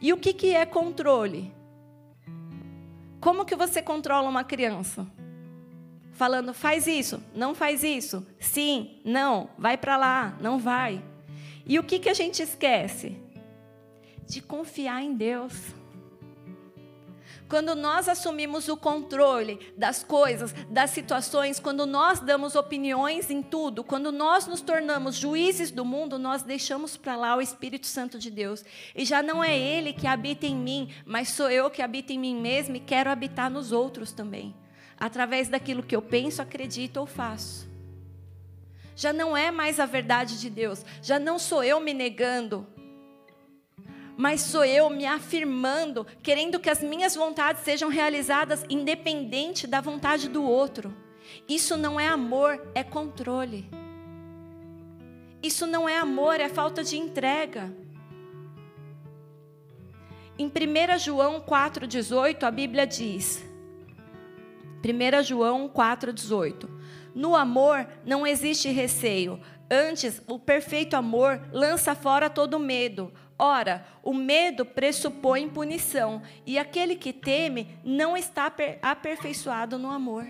E 0.01 0.13
o 0.13 0.17
que, 0.17 0.33
que 0.33 0.55
é 0.55 0.65
controle? 0.65 1.53
Como 3.21 3.45
que 3.45 3.57
você 3.57 3.83
controla 3.83 4.29
uma 4.29 4.45
criança? 4.45 5.07
Falando, 6.17 6.55
faz 6.55 6.87
isso, 6.87 7.23
não 7.35 7.55
faz 7.55 7.83
isso, 7.83 8.27
sim, 8.41 9.03
não, 9.05 9.51
vai 9.59 9.77
para 9.77 9.99
lá, 9.99 10.35
não 10.41 10.59
vai. 10.59 11.05
E 11.67 11.79
o 11.79 11.85
que, 11.85 11.99
que 11.99 12.09
a 12.09 12.15
gente 12.15 12.43
esquece? 12.43 13.19
De 14.27 14.41
confiar 14.41 15.03
em 15.03 15.15
Deus. 15.15 15.53
Quando 17.49 17.77
nós 17.77 18.09
assumimos 18.09 18.67
o 18.67 18.79
controle 18.79 19.73
das 19.77 20.03
coisas, 20.03 20.53
das 20.71 20.91
situações, 20.91 21.61
quando 21.61 21.85
nós 21.85 22.19
damos 22.19 22.57
opiniões 22.57 23.31
em 23.31 23.43
tudo, 23.43 23.85
quando 23.85 24.11
nós 24.11 24.47
nos 24.47 24.63
tornamos 24.63 25.17
juízes 25.17 25.71
do 25.71 25.85
mundo, 25.85 26.19
nós 26.19 26.43
deixamos 26.43 26.97
para 26.97 27.15
lá 27.15 27.37
o 27.37 27.43
Espírito 27.43 27.87
Santo 27.87 28.19
de 28.19 28.31
Deus. 28.31 28.65
E 28.95 29.05
já 29.05 29.23
não 29.23 29.45
é 29.45 29.57
Ele 29.57 29.93
que 29.93 30.07
habita 30.07 30.47
em 30.47 30.57
mim, 30.57 30.91
mas 31.05 31.29
sou 31.29 31.51
eu 31.51 31.71
que 31.71 31.83
habito 31.83 32.11
em 32.11 32.19
mim 32.19 32.41
mesmo 32.41 32.77
e 32.77 32.81
quero 32.81 33.11
habitar 33.11 33.51
nos 33.51 33.71
outros 33.71 34.13
também, 34.13 34.55
através 34.99 35.49
daquilo 35.49 35.83
que 35.83 35.95
eu 35.95 36.03
penso, 36.03 36.41
acredito 36.41 36.99
ou 36.99 37.07
faço. 37.07 37.69
Já 38.95 39.13
não 39.13 39.37
é 39.37 39.51
mais 39.51 39.79
a 39.79 39.87
verdade 39.87 40.41
de 40.41 40.49
Deus, 40.49 40.85
já 41.03 41.19
não 41.19 41.39
sou 41.39 41.63
eu 41.63 41.79
me 41.81 41.93
negando, 41.93 42.67
mas 44.17 44.41
sou 44.41 44.65
eu 44.65 44.89
me 44.89 45.05
afirmando, 45.05 46.07
querendo 46.23 46.59
que 46.59 46.71
as 46.71 46.83
minhas 46.83 47.15
vontades 47.15 47.63
sejam 47.63 47.91
realizadas 47.91 48.65
independente 48.71 49.67
da 49.67 49.81
vontade 49.81 50.29
do 50.29 50.43
outro. 50.43 50.97
Isso 51.47 51.77
não 51.77 52.01
é 52.01 52.09
amor, 52.09 52.67
é 52.75 52.83
controle. 52.83 53.69
Isso 55.43 55.67
não 55.67 55.87
é 55.87 55.99
amor, 55.99 56.41
é 56.41 56.49
falta 56.49 56.83
de 56.83 56.97
entrega. 56.97 57.73
Em 60.39 60.47
1 60.47 60.99
João 60.99 61.41
4,18, 61.41 62.43
a 62.45 62.51
Bíblia 62.51 62.87
diz: 62.87 63.45
1 64.85 65.23
João 65.23 65.69
4,18: 65.69 66.69
No 67.15 67.35
amor 67.35 67.87
não 68.05 68.27
existe 68.27 68.69
receio, 68.71 69.41
antes 69.71 70.23
o 70.27 70.39
perfeito 70.39 70.95
amor 70.95 71.41
lança 71.53 71.95
fora 71.95 72.31
todo 72.31 72.59
medo 72.59 73.13
Ora, 73.39 73.85
o 74.03 74.15
medo 74.15 74.65
pressupõe 74.65 75.49
punição, 75.49 76.23
e 76.47 76.59
aquele 76.59 76.97
que 76.97 77.13
teme 77.13 77.79
não 77.85 78.17
está 78.17 78.51
aperfeiçoado 78.81 79.79
no 79.79 79.91
amor. 79.91 80.27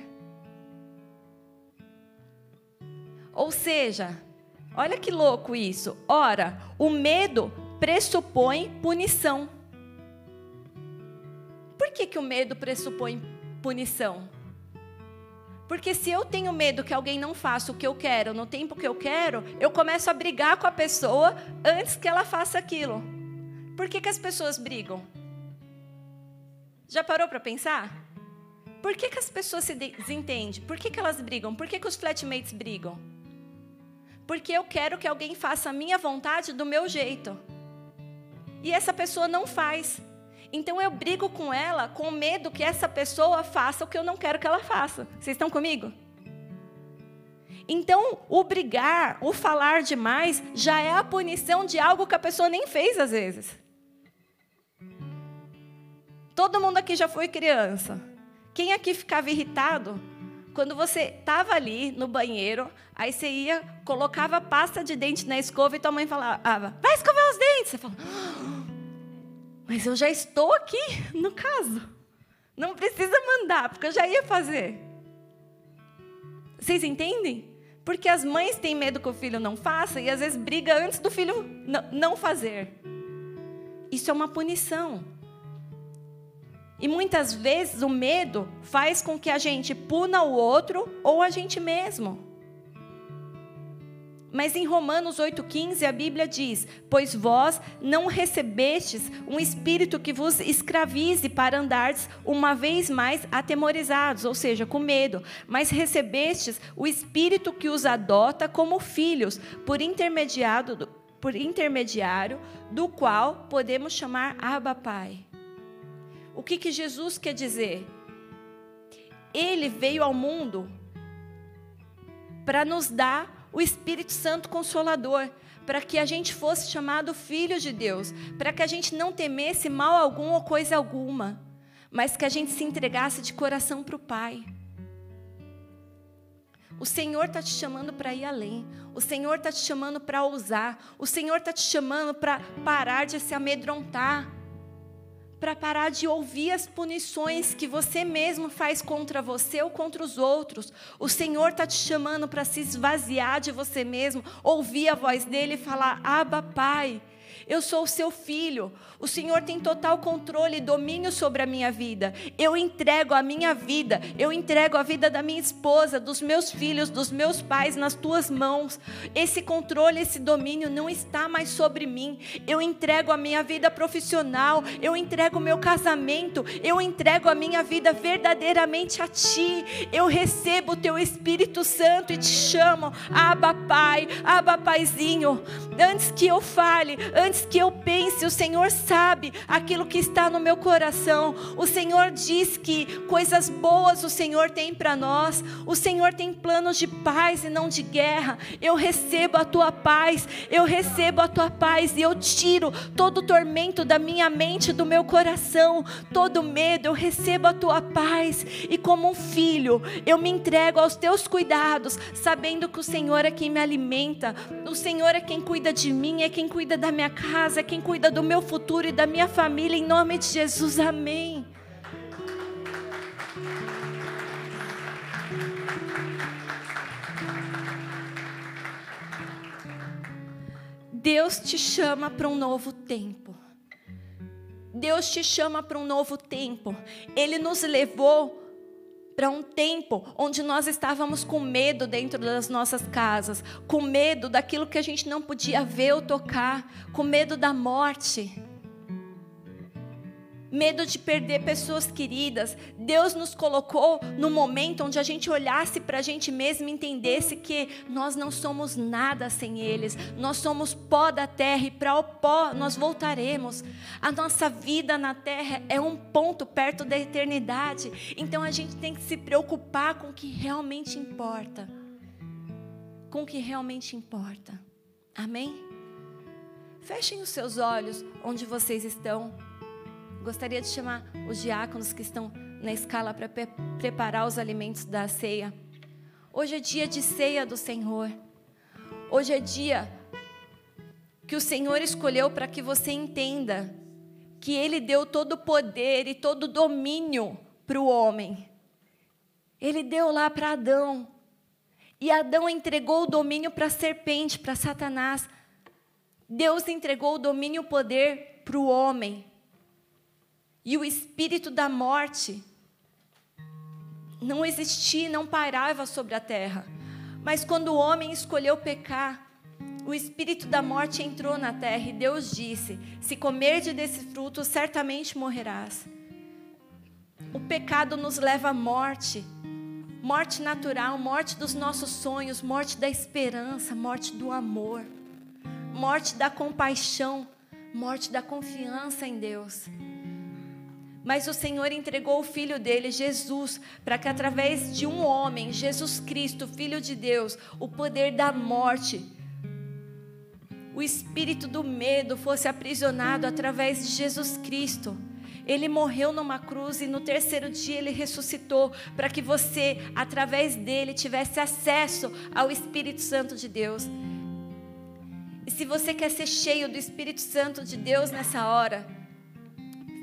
Ou 3.33 3.53
seja, 3.53 4.21
olha 4.75 4.99
que 4.99 5.11
louco 5.11 5.55
isso. 5.55 5.97
Ora, 6.09 6.61
o 6.77 6.91
medo 6.91 7.53
pressupõe 7.79 8.71
punição. 8.83 9.49
Por 11.79 11.93
que, 11.93 12.07
que 12.07 12.19
o 12.19 12.23
medo 12.23 12.57
pressupõe 12.57 13.23
punição? 13.63 14.29
Porque 15.69 15.95
se 15.95 16.11
eu 16.11 16.25
tenho 16.25 16.53
medo 16.53 16.85
que 16.85 16.95
alguém 16.95 17.19
não 17.19 17.35
faça 17.35 17.73
o 17.73 17.75
que 17.75 17.87
eu 17.87 17.95
quero 17.95 18.33
no 18.33 18.47
tempo 18.47 18.77
que 18.77 18.87
eu 18.87 18.95
quero, 18.95 19.43
eu 19.59 19.71
começo 19.71 20.09
a 20.09 20.15
brigar 20.15 20.57
com 20.57 20.67
a 20.67 20.73
pessoa 20.73 21.37
antes 21.65 21.97
que 21.97 22.07
ela 22.07 22.25
faça 22.25 22.59
aquilo. 22.59 23.03
Por 23.77 23.89
que, 23.89 24.01
que 24.01 24.09
as 24.09 24.19
pessoas 24.19 24.59
brigam? 24.59 25.05
Já 26.89 27.03
parou 27.03 27.29
para 27.29 27.41
pensar? 27.41 27.91
Por 28.81 28.95
que, 28.95 29.09
que 29.09 29.19
as 29.19 29.29
pessoas 29.29 29.65
se 29.65 29.75
desentendem? 29.75 30.63
Por 30.63 30.77
que, 30.77 30.91
que 30.91 31.01
elas 31.01 31.21
brigam? 31.21 31.55
Por 31.55 31.67
que, 31.67 31.81
que 31.81 31.89
os 31.89 31.97
flatmates 31.97 32.53
brigam? 32.53 32.99
Porque 34.27 34.53
eu 34.53 34.63
quero 34.63 34.99
que 34.99 35.09
alguém 35.09 35.35
faça 35.35 35.71
a 35.71 35.73
minha 35.73 35.99
vontade 35.99 36.53
do 36.53 36.65
meu 36.65 36.89
jeito. 36.89 37.37
E 38.63 38.73
essa 38.73 38.93
pessoa 38.93 39.27
não 39.27 39.47
faz. 39.47 40.01
Então 40.53 40.81
eu 40.81 40.91
brigo 40.91 41.29
com 41.29 41.53
ela 41.53 41.89
com 41.89 42.11
medo 42.11 42.51
que 42.51 42.63
essa 42.63 42.89
pessoa 42.89 43.43
faça 43.43 43.85
o 43.85 43.87
que 43.87 43.99
eu 43.99 44.05
não 44.05 44.17
quero 44.17 44.39
que 44.39 44.47
ela 44.47 44.61
faça. 44.61 45.07
Vocês 45.21 45.35
estão 45.35 45.51
comigo? 45.51 45.93
Então, 47.69 48.19
o 48.29 48.45
brigar, 48.45 49.19
o 49.21 49.33
falar 49.33 49.83
demais, 49.83 50.43
já 50.55 50.81
é 50.81 50.93
a 50.93 51.03
punição 51.03 51.65
de 51.65 51.79
algo 51.79 52.07
que 52.07 52.15
a 52.15 52.19
pessoa 52.19 52.49
nem 52.49 52.67
fez 52.67 52.99
às 52.99 53.11
vezes. 53.11 53.59
Todo 56.35 56.61
mundo 56.61 56.77
aqui 56.77 56.95
já 56.95 57.09
foi 57.09 57.27
criança. 57.27 58.01
Quem 58.55 58.73
aqui 58.73 58.95
ficava 58.95 59.31
irritado 59.31 60.01
quando 60.55 60.75
você 60.75 61.15
estava 61.19 61.55
ali 61.55 61.93
no 61.93 62.09
banheiro, 62.09 62.71
aí 62.95 63.13
você 63.13 63.29
ia, 63.29 63.63
colocava 63.85 64.41
pasta 64.41 64.83
de 64.83 64.97
dente 64.97 65.27
na 65.27 65.39
escova 65.39 65.77
e 65.77 65.79
tua 65.79 65.93
mãe 65.93 66.07
falava, 66.07 66.75
vai 66.81 66.95
escovar 66.95 67.31
os 67.31 67.39
dentes. 67.39 67.71
Você 67.73 67.79
fala, 67.79 67.95
mas 69.67 69.85
eu 69.85 69.97
já 69.97 70.09
estou 70.09 70.53
aqui, 70.55 70.79
no 71.15 71.33
caso. 71.33 71.83
Não 72.57 72.75
precisa 72.75 73.17
mandar, 73.27 73.69
porque 73.69 73.87
eu 73.87 73.93
já 73.93 74.07
ia 74.07 74.23
fazer. 74.23 74.79
Vocês 76.59 76.83
entendem? 76.83 77.55
Porque 77.85 78.09
as 78.09 78.25
mães 78.25 78.57
têm 78.57 78.75
medo 78.75 78.99
que 78.99 79.09
o 79.09 79.15
filho 79.15 79.39
não 79.39 79.57
faça 79.57 80.01
e 80.01 80.09
às 80.11 80.21
vezes 80.21 80.37
briga 80.37 80.77
antes 80.85 80.99
do 80.99 81.11
filho 81.11 81.45
não 81.93 82.17
fazer. 82.17 82.73
Isso 83.91 84.11
é 84.11 84.15
uma 84.15 84.27
punição. 84.27 85.05
E 86.79 86.89
muitas 86.89 87.33
vezes 87.33 87.83
o 87.83 87.89
medo 87.89 88.49
faz 88.63 89.01
com 89.01 89.19
que 89.19 89.31
a 89.31 89.39
gente 89.39 89.75
puna 89.75 90.23
o 90.23 90.33
outro 90.33 90.89
ou 91.03 91.23
a 91.23 91.31
gente 91.31 91.61
mesmo. 91.61 92.36
Mas 94.37 94.55
em 94.55 94.67
Romanos 94.67 95.17
8,15 95.17 95.83
a 95.83 95.91
Bíblia 95.91 96.29
diz: 96.29 96.69
Pois 96.91 97.15
vós 97.15 97.59
não 97.81 98.05
recebestes 98.05 99.11
um 99.27 99.41
espírito 99.41 99.99
que 99.99 100.13
vos 100.13 100.41
escravize 100.41 101.27
para 101.31 101.59
andardes 101.59 102.07
uma 102.23 102.55
vez 102.55 102.91
mais 102.91 103.27
atemorizados, 103.33 104.27
ou 104.27 104.35
seja, 104.35 104.67
com 104.67 104.79
medo, 104.79 105.23
mas 105.47 105.71
recebestes 105.71 106.61
o 106.77 106.87
espírito 106.87 107.51
que 107.51 107.71
os 107.71 107.87
adota 107.87 108.47
como 108.47 108.79
filhos, 108.79 109.41
por 109.65 109.81
intermediário, 109.81 110.87
por 111.19 111.35
intermediário 111.35 112.39
do 112.71 112.89
qual 112.89 113.47
podemos 113.49 113.95
chamar 113.95 114.37
Abba 114.39 114.75
Pai. 114.75 115.25
O 116.35 116.43
que, 116.43 116.59
que 116.59 116.71
Jesus 116.71 117.17
quer 117.17 117.33
dizer? 117.33 117.87
Ele 119.33 119.71
veio 119.71 120.05
ao 120.05 120.13
mundo 120.13 120.71
para 122.45 122.67
nos 122.67 122.91
dar 122.91 123.36
o 123.57 123.61
Espírito 123.63 124.13
Santo 124.13 124.51
Consolador, 124.51 125.31
para 125.65 125.81
que 125.81 125.99
a 125.99 126.05
gente 126.05 126.35
fosse 126.35 126.71
chamado 126.71 127.15
filho 127.15 127.59
de 127.59 127.73
Deus, 127.73 128.13
para 128.37 128.53
que 128.53 128.63
a 128.63 128.67
gente 128.67 128.95
não 128.95 129.11
temesse 129.11 129.71
mal 129.71 129.97
algum 129.97 130.33
ou 130.33 130.43
coisa 130.43 130.77
alguma, 130.77 131.41
mas 131.91 132.19
que 132.19 132.27
a 132.27 132.29
gente 132.29 132.51
se 132.51 132.63
entregasse 132.63 133.23
de 133.23 133.33
coração 133.33 133.83
para 133.83 133.97
o 133.97 133.99
Pai. 133.99 134.45
O 136.79 136.85
Senhor 136.85 137.25
está 137.25 137.41
te 137.41 137.49
chamando 137.49 137.95
para 137.95 138.13
ir 138.13 138.27
além. 138.27 138.67
O 138.95 139.01
Senhor 139.01 139.37
está 139.37 139.51
te 139.51 139.61
chamando 139.61 139.99
para 140.01 140.23
ousar. 140.23 140.79
O 140.99 141.07
Senhor 141.07 141.39
está 141.39 141.51
te 141.51 141.63
chamando 141.63 142.13
para 142.13 142.41
parar 142.63 143.07
de 143.07 143.19
se 143.19 143.33
amedrontar 143.33 144.36
para 145.39 145.55
parar 145.55 145.91
de 145.91 146.09
ouvir 146.09 146.51
as 146.51 146.67
punições 146.67 147.55
que 147.55 147.67
você 147.67 148.05
mesmo 148.05 148.49
faz 148.49 148.81
contra 148.81 149.21
você 149.21 149.63
ou 149.63 149.71
contra 149.71 150.03
os 150.03 150.17
outros. 150.19 150.73
O 150.99 151.09
Senhor 151.09 151.51
está 151.51 151.67
te 151.67 151.75
chamando 151.77 152.27
para 152.27 152.45
se 152.45 152.61
esvaziar 152.61 153.41
de 153.41 153.53
você 153.53 153.85
mesmo, 153.85 154.25
ouvir 154.43 154.89
a 154.89 154.95
voz 154.95 155.25
dele 155.25 155.55
e 155.55 155.59
falar: 155.59 156.01
Abba, 156.03 156.43
Pai. 156.43 157.03
Eu 157.47 157.63
sou 157.63 157.85
o 157.85 157.87
seu 157.87 158.11
filho. 158.11 158.73
O 158.99 159.07
Senhor 159.07 159.43
tem 159.43 159.61
total 159.61 159.99
controle 159.99 160.57
e 160.57 160.61
domínio 160.61 161.13
sobre 161.13 161.43
a 161.43 161.47
minha 161.47 161.71
vida. 161.71 162.13
Eu 162.37 162.57
entrego 162.57 163.15
a 163.15 163.23
minha 163.23 163.55
vida, 163.55 164.01
eu 164.19 164.33
entrego 164.33 164.77
a 164.77 164.83
vida 164.83 165.11
da 165.11 165.23
minha 165.23 165.39
esposa, 165.39 166.01
dos 166.01 166.21
meus 166.21 166.51
filhos, 166.51 166.89
dos 166.89 167.13
meus 167.13 167.43
pais 167.43 167.77
nas 167.77 167.95
tuas 167.95 168.31
mãos. 168.31 168.81
Esse 169.15 169.43
controle, 169.43 170.01
esse 170.01 170.19
domínio 170.19 170.71
não 170.71 170.89
está 170.89 171.29
mais 171.29 171.51
sobre 171.51 171.87
mim. 171.87 172.19
Eu 172.47 172.61
entrego 172.61 173.13
a 173.13 173.17
minha 173.17 173.43
vida 173.43 173.71
profissional, 173.71 174.65
eu 174.81 174.97
entrego 174.97 175.39
o 175.39 175.43
meu 175.43 175.59
casamento, 175.59 176.45
eu 176.65 176.81
entrego 176.81 177.29
a 177.29 177.35
minha 177.35 177.63
vida 177.63 177.93
verdadeiramente 177.93 179.03
a 179.03 179.07
ti. 179.07 179.65
Eu 179.93 180.07
recebo 180.07 180.73
o 180.73 180.77
teu 180.77 180.99
Espírito 180.99 181.63
Santo 181.63 182.13
e 182.13 182.17
te 182.17 182.27
chamo, 182.27 182.93
Abba 183.11 183.55
Pai, 183.55 184.09
Abba 184.25 184.59
Paizinho. 184.59 185.43
Antes 185.79 186.11
que 186.11 186.27
eu 186.27 186.41
fale, 186.41 186.97
antes 187.15 187.36
que 187.43 187.59
eu 187.59 187.71
pense, 187.71 188.25
o 188.25 188.31
Senhor 188.31 188.71
sabe 188.71 189.33
aquilo 189.47 189.87
que 189.87 189.99
está 189.99 190.31
no 190.31 190.41
meu 190.41 190.57
coração. 190.57 191.35
O 191.57 191.67
Senhor 191.67 192.11
diz 192.11 192.57
que 192.57 192.87
coisas 193.03 193.49
boas 193.49 194.05
o 194.05 194.11
Senhor 194.11 194.51
tem 194.51 194.75
para 194.75 194.97
nós. 194.97 195.43
O 195.67 195.75
Senhor 195.75 196.15
tem 196.15 196.33
planos 196.33 196.79
de 196.79 196.87
paz 196.87 197.45
e 197.45 197.51
não 197.51 197.69
de 197.69 197.83
guerra. 197.83 198.39
Eu 198.61 198.75
recebo 198.75 199.37
a 199.37 199.45
tua 199.45 199.71
paz, 199.71 200.29
eu 200.51 200.65
recebo 200.65 201.21
a 201.21 201.29
tua 201.29 201.51
paz 201.51 201.97
e 201.97 202.03
eu 202.03 202.15
tiro 202.15 202.73
todo 202.97 203.19
o 203.19 203.27
tormento 203.27 203.85
da 203.85 203.99
minha 203.99 204.31
mente, 204.31 204.73
do 204.73 204.87
meu 204.87 205.05
coração, 205.05 205.85
todo 206.13 206.43
medo. 206.43 206.87
Eu 206.87 206.93
recebo 206.93 207.49
a 207.49 207.53
tua 207.53 207.83
paz 207.83 208.45
e 208.71 208.79
como 208.79 209.11
um 209.11 209.15
filho, 209.15 209.83
eu 210.05 210.19
me 210.19 210.31
entrego 210.31 210.79
aos 210.79 210.97
teus 210.97 211.27
cuidados, 211.27 211.99
sabendo 212.15 212.69
que 212.69 212.79
o 212.79 212.83
Senhor 212.83 213.25
é 213.25 213.31
quem 213.31 213.51
me 213.51 213.61
alimenta, 213.61 214.35
o 214.69 214.75
Senhor 214.75 215.15
é 215.15 215.21
quem 215.21 215.41
cuida 215.41 215.73
de 215.73 215.93
mim, 215.93 216.23
é 216.23 216.29
quem 216.29 216.49
cuida 216.49 216.77
da 216.77 216.93
minha 216.93 217.11
casa, 217.11 217.26
é 217.57 217.63
quem 217.63 217.81
cuida 217.81 218.11
do 218.11 218.23
meu 218.23 218.41
futuro 218.41 218.87
e 218.87 218.93
da 218.93 219.07
minha 219.07 219.29
família, 219.29 219.77
em 219.77 219.87
nome 219.87 220.19
de 220.19 220.27
Jesus, 220.27 220.79
amém. 220.79 221.47
Deus 230.93 231.39
te 231.39 231.57
chama 231.57 232.11
para 232.11 232.29
um 232.29 232.35
novo 232.35 232.73
tempo. 232.73 233.37
Deus 234.75 235.11
te 235.11 235.23
chama 235.23 235.63
para 235.63 235.79
um 235.79 235.87
novo 235.87 236.17
tempo. 236.17 236.75
Ele 237.15 237.39
nos 237.39 237.63
levou 237.63 238.46
para 239.17 239.31
um 239.31 239.43
tempo 239.43 240.05
onde 240.17 240.43
nós 240.43 240.67
estávamos 240.67 241.25
com 241.25 241.41
medo 241.41 241.87
dentro 241.87 242.21
das 242.21 242.51
nossas 242.51 242.83
casas, 242.83 243.43
com 243.67 243.81
medo 243.81 244.29
daquilo 244.29 244.67
que 244.67 244.77
a 244.77 244.83
gente 244.83 245.09
não 245.09 245.23
podia 245.23 245.65
ver 245.65 245.95
ou 245.95 246.03
tocar, 246.03 246.71
com 246.93 247.03
medo 247.03 247.37
da 247.37 247.53
morte 247.55 248.46
medo 250.57 250.87
de 250.87 250.99
perder 250.99 251.45
pessoas 251.45 251.87
queridas. 251.87 252.57
Deus 252.79 253.15
nos 253.15 253.35
colocou 253.35 254.01
no 254.17 254.31
momento 254.31 254.85
onde 254.85 254.99
a 254.99 255.03
gente 255.03 255.29
olhasse 255.31 255.79
para 255.79 255.99
a 255.99 256.03
gente 256.03 256.33
mesmo 256.33 256.67
e 256.69 256.73
entendesse 256.73 257.37
que 257.37 257.69
nós 257.89 258.17
não 258.17 258.31
somos 258.31 258.75
nada 258.75 259.29
sem 259.29 259.61
eles. 259.61 259.97
Nós 260.17 260.39
somos 260.39 260.73
pó 260.73 261.11
da 261.11 261.27
terra 261.27 261.67
e 261.67 261.71
para 261.71 261.99
o 261.99 262.03
pó 262.03 262.55
nós 262.55 262.75
voltaremos. 262.75 263.63
A 264.01 264.11
nossa 264.11 264.49
vida 264.49 264.97
na 264.97 265.15
terra 265.15 265.63
é 265.69 265.79
um 265.79 265.95
ponto 265.95 266.47
perto 266.47 266.85
da 266.85 266.99
eternidade. 266.99 268.15
Então 268.17 268.43
a 268.43 268.51
gente 268.51 268.75
tem 268.77 268.95
que 268.95 269.03
se 269.03 269.17
preocupar 269.17 269.97
com 269.97 270.09
o 270.09 270.15
que 270.15 270.29
realmente 270.29 270.99
importa. 270.99 271.69
Com 273.11 273.25
o 273.25 273.27
que 273.27 273.39
realmente 273.39 273.95
importa. 273.95 274.59
Amém? 275.15 275.55
Fechem 276.81 277.21
os 277.21 277.29
seus 277.29 277.59
olhos 277.59 278.03
onde 278.25 278.47
vocês 278.47 278.85
estão. 278.85 279.46
Gostaria 280.27 280.61
de 280.61 280.67
chamar 280.67 281.05
os 281.31 281.41
diáconos 281.41 281.93
que 281.93 282.03
estão 282.03 282.33
na 282.61 282.73
escala 282.73 283.15
para 283.15 283.29
pre 283.29 283.47
preparar 283.79 284.27
os 284.27 284.41
alimentos 284.41 284.85
da 284.85 285.07
ceia. 285.07 285.55
Hoje 286.33 286.57
é 286.57 286.59
dia 286.59 286.89
de 286.89 287.01
ceia 287.01 287.47
do 287.47 287.57
Senhor. 287.57 288.11
Hoje 289.09 289.33
é 289.33 289.39
dia 289.39 289.89
que 291.29 291.37
o 291.37 291.41
Senhor 291.41 291.81
escolheu 291.81 292.29
para 292.29 292.49
que 292.49 292.61
você 292.61 292.91
entenda 292.91 293.73
que 294.41 294.53
Ele 294.53 294.81
deu 294.81 295.07
todo 295.07 295.35
o 295.35 295.39
poder 295.39 296.09
e 296.09 296.15
todo 296.17 296.43
o 296.43 296.49
domínio 296.49 297.39
para 297.65 297.81
o 297.81 297.87
homem. 297.87 298.49
Ele 299.61 299.85
deu 299.85 300.11
lá 300.11 300.29
para 300.29 300.55
Adão. 300.55 301.07
E 302.01 302.11
Adão 302.11 302.49
entregou 302.49 303.05
o 303.05 303.07
domínio 303.07 303.53
para 303.53 303.67
a 303.67 303.71
serpente, 303.71 304.41
para 304.41 304.57
Satanás. 304.57 305.29
Deus 306.29 306.67
entregou 306.67 307.15
o 307.15 307.19
domínio 307.19 307.63
e 307.63 307.65
o 307.65 307.69
poder 307.69 308.43
para 308.45 308.59
o 308.59 308.67
homem 308.67 309.25
e 310.67 310.77
o 310.77 310.85
espírito 310.85 311.49
da 311.49 311.69
morte 311.69 312.43
não 314.21 314.45
existia, 314.45 315.09
não 315.09 315.25
pairava 315.25 315.87
sobre 315.87 316.13
a 316.13 316.19
terra. 316.19 316.67
Mas 317.23 317.45
quando 317.45 317.69
o 317.69 317.77
homem 317.77 318.11
escolheu 318.11 318.57
pecar, 318.57 319.31
o 319.87 319.95
espírito 319.95 320.49
da 320.49 320.61
morte 320.61 321.05
entrou 321.05 321.39
na 321.39 321.53
terra 321.53 321.89
e 321.89 321.93
Deus 321.93 322.33
disse: 322.33 322.81
Se 323.01 323.15
comerdes 323.15 323.75
desse 323.75 324.01
fruto, 324.07 324.43
certamente 324.43 325.17
morrerás. 325.17 325.87
O 327.33 327.39
pecado 327.39 327.97
nos 327.97 328.19
leva 328.19 328.49
à 328.49 328.53
morte, 328.53 329.25
morte 330.03 330.43
natural, 330.43 330.99
morte 330.99 331.37
dos 331.37 331.55
nossos 331.55 331.91
sonhos, 331.91 332.43
morte 332.43 332.77
da 332.77 332.89
esperança, 332.89 333.73
morte 333.73 334.13
do 334.13 334.33
amor, 334.33 334.85
morte 335.73 336.17
da 336.17 336.29
compaixão, 336.29 337.29
morte 337.73 338.11
da 338.11 338.21
confiança 338.21 339.07
em 339.07 339.21
Deus. 339.21 339.69
Mas 341.07 341.29
o 341.29 341.33
Senhor 341.33 341.71
entregou 341.71 342.19
o 342.19 342.25
filho 342.25 342.59
dele, 342.59 342.91
Jesus, 342.91 343.61
para 343.85 343.97
que 343.97 344.09
através 344.09 344.77
de 344.77 344.89
um 344.89 345.07
homem, 345.07 345.53
Jesus 345.53 346.01
Cristo, 346.01 346.49
filho 346.49 346.81
de 346.81 346.97
Deus, 346.97 347.39
o 347.61 347.69
poder 347.69 348.11
da 348.11 348.33
morte, 348.33 349.09
o 350.75 350.83
espírito 350.83 351.47
do 351.47 351.63
medo 351.63 352.17
fosse 352.17 352.49
aprisionado 352.49 353.25
através 353.25 353.87
de 353.87 353.93
Jesus 353.93 354.37
Cristo. 354.39 354.99
Ele 355.47 355.69
morreu 355.69 356.13
numa 356.13 356.41
cruz 356.41 356.81
e 356.81 356.89
no 356.89 356.99
terceiro 356.99 357.51
dia 357.51 357.79
ele 357.79 357.93
ressuscitou 357.93 358.73
para 358.97 359.09
que 359.09 359.23
você, 359.23 359.79
através 359.95 360.57
dele, 360.57 360.93
tivesse 360.93 361.39
acesso 361.39 362.13
ao 362.35 362.51
Espírito 362.51 363.01
Santo 363.01 363.37
de 363.37 363.47
Deus. 363.47 363.85
E 365.47 365.53
se 365.53 365.65
você 365.65 365.95
quer 365.95 366.11
ser 366.11 366.27
cheio 366.27 366.69
do 366.69 366.77
Espírito 366.77 367.21
Santo 367.21 367.65
de 367.65 367.77
Deus 367.77 368.11
nessa 368.11 368.49
hora, 368.49 369.06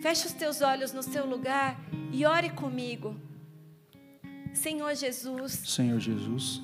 Feche 0.04 0.28
os 0.28 0.34
teus 0.34 0.62
olhos 0.62 0.92
no 0.92 1.02
seu 1.02 1.26
lugar 1.26 1.80
e 2.12 2.26
ore 2.26 2.50
comigo. 2.50 3.16
Senhor 4.54 4.94
Jesus. 4.96 5.54
Senhor 5.66 5.98
Jesus. 5.98 6.62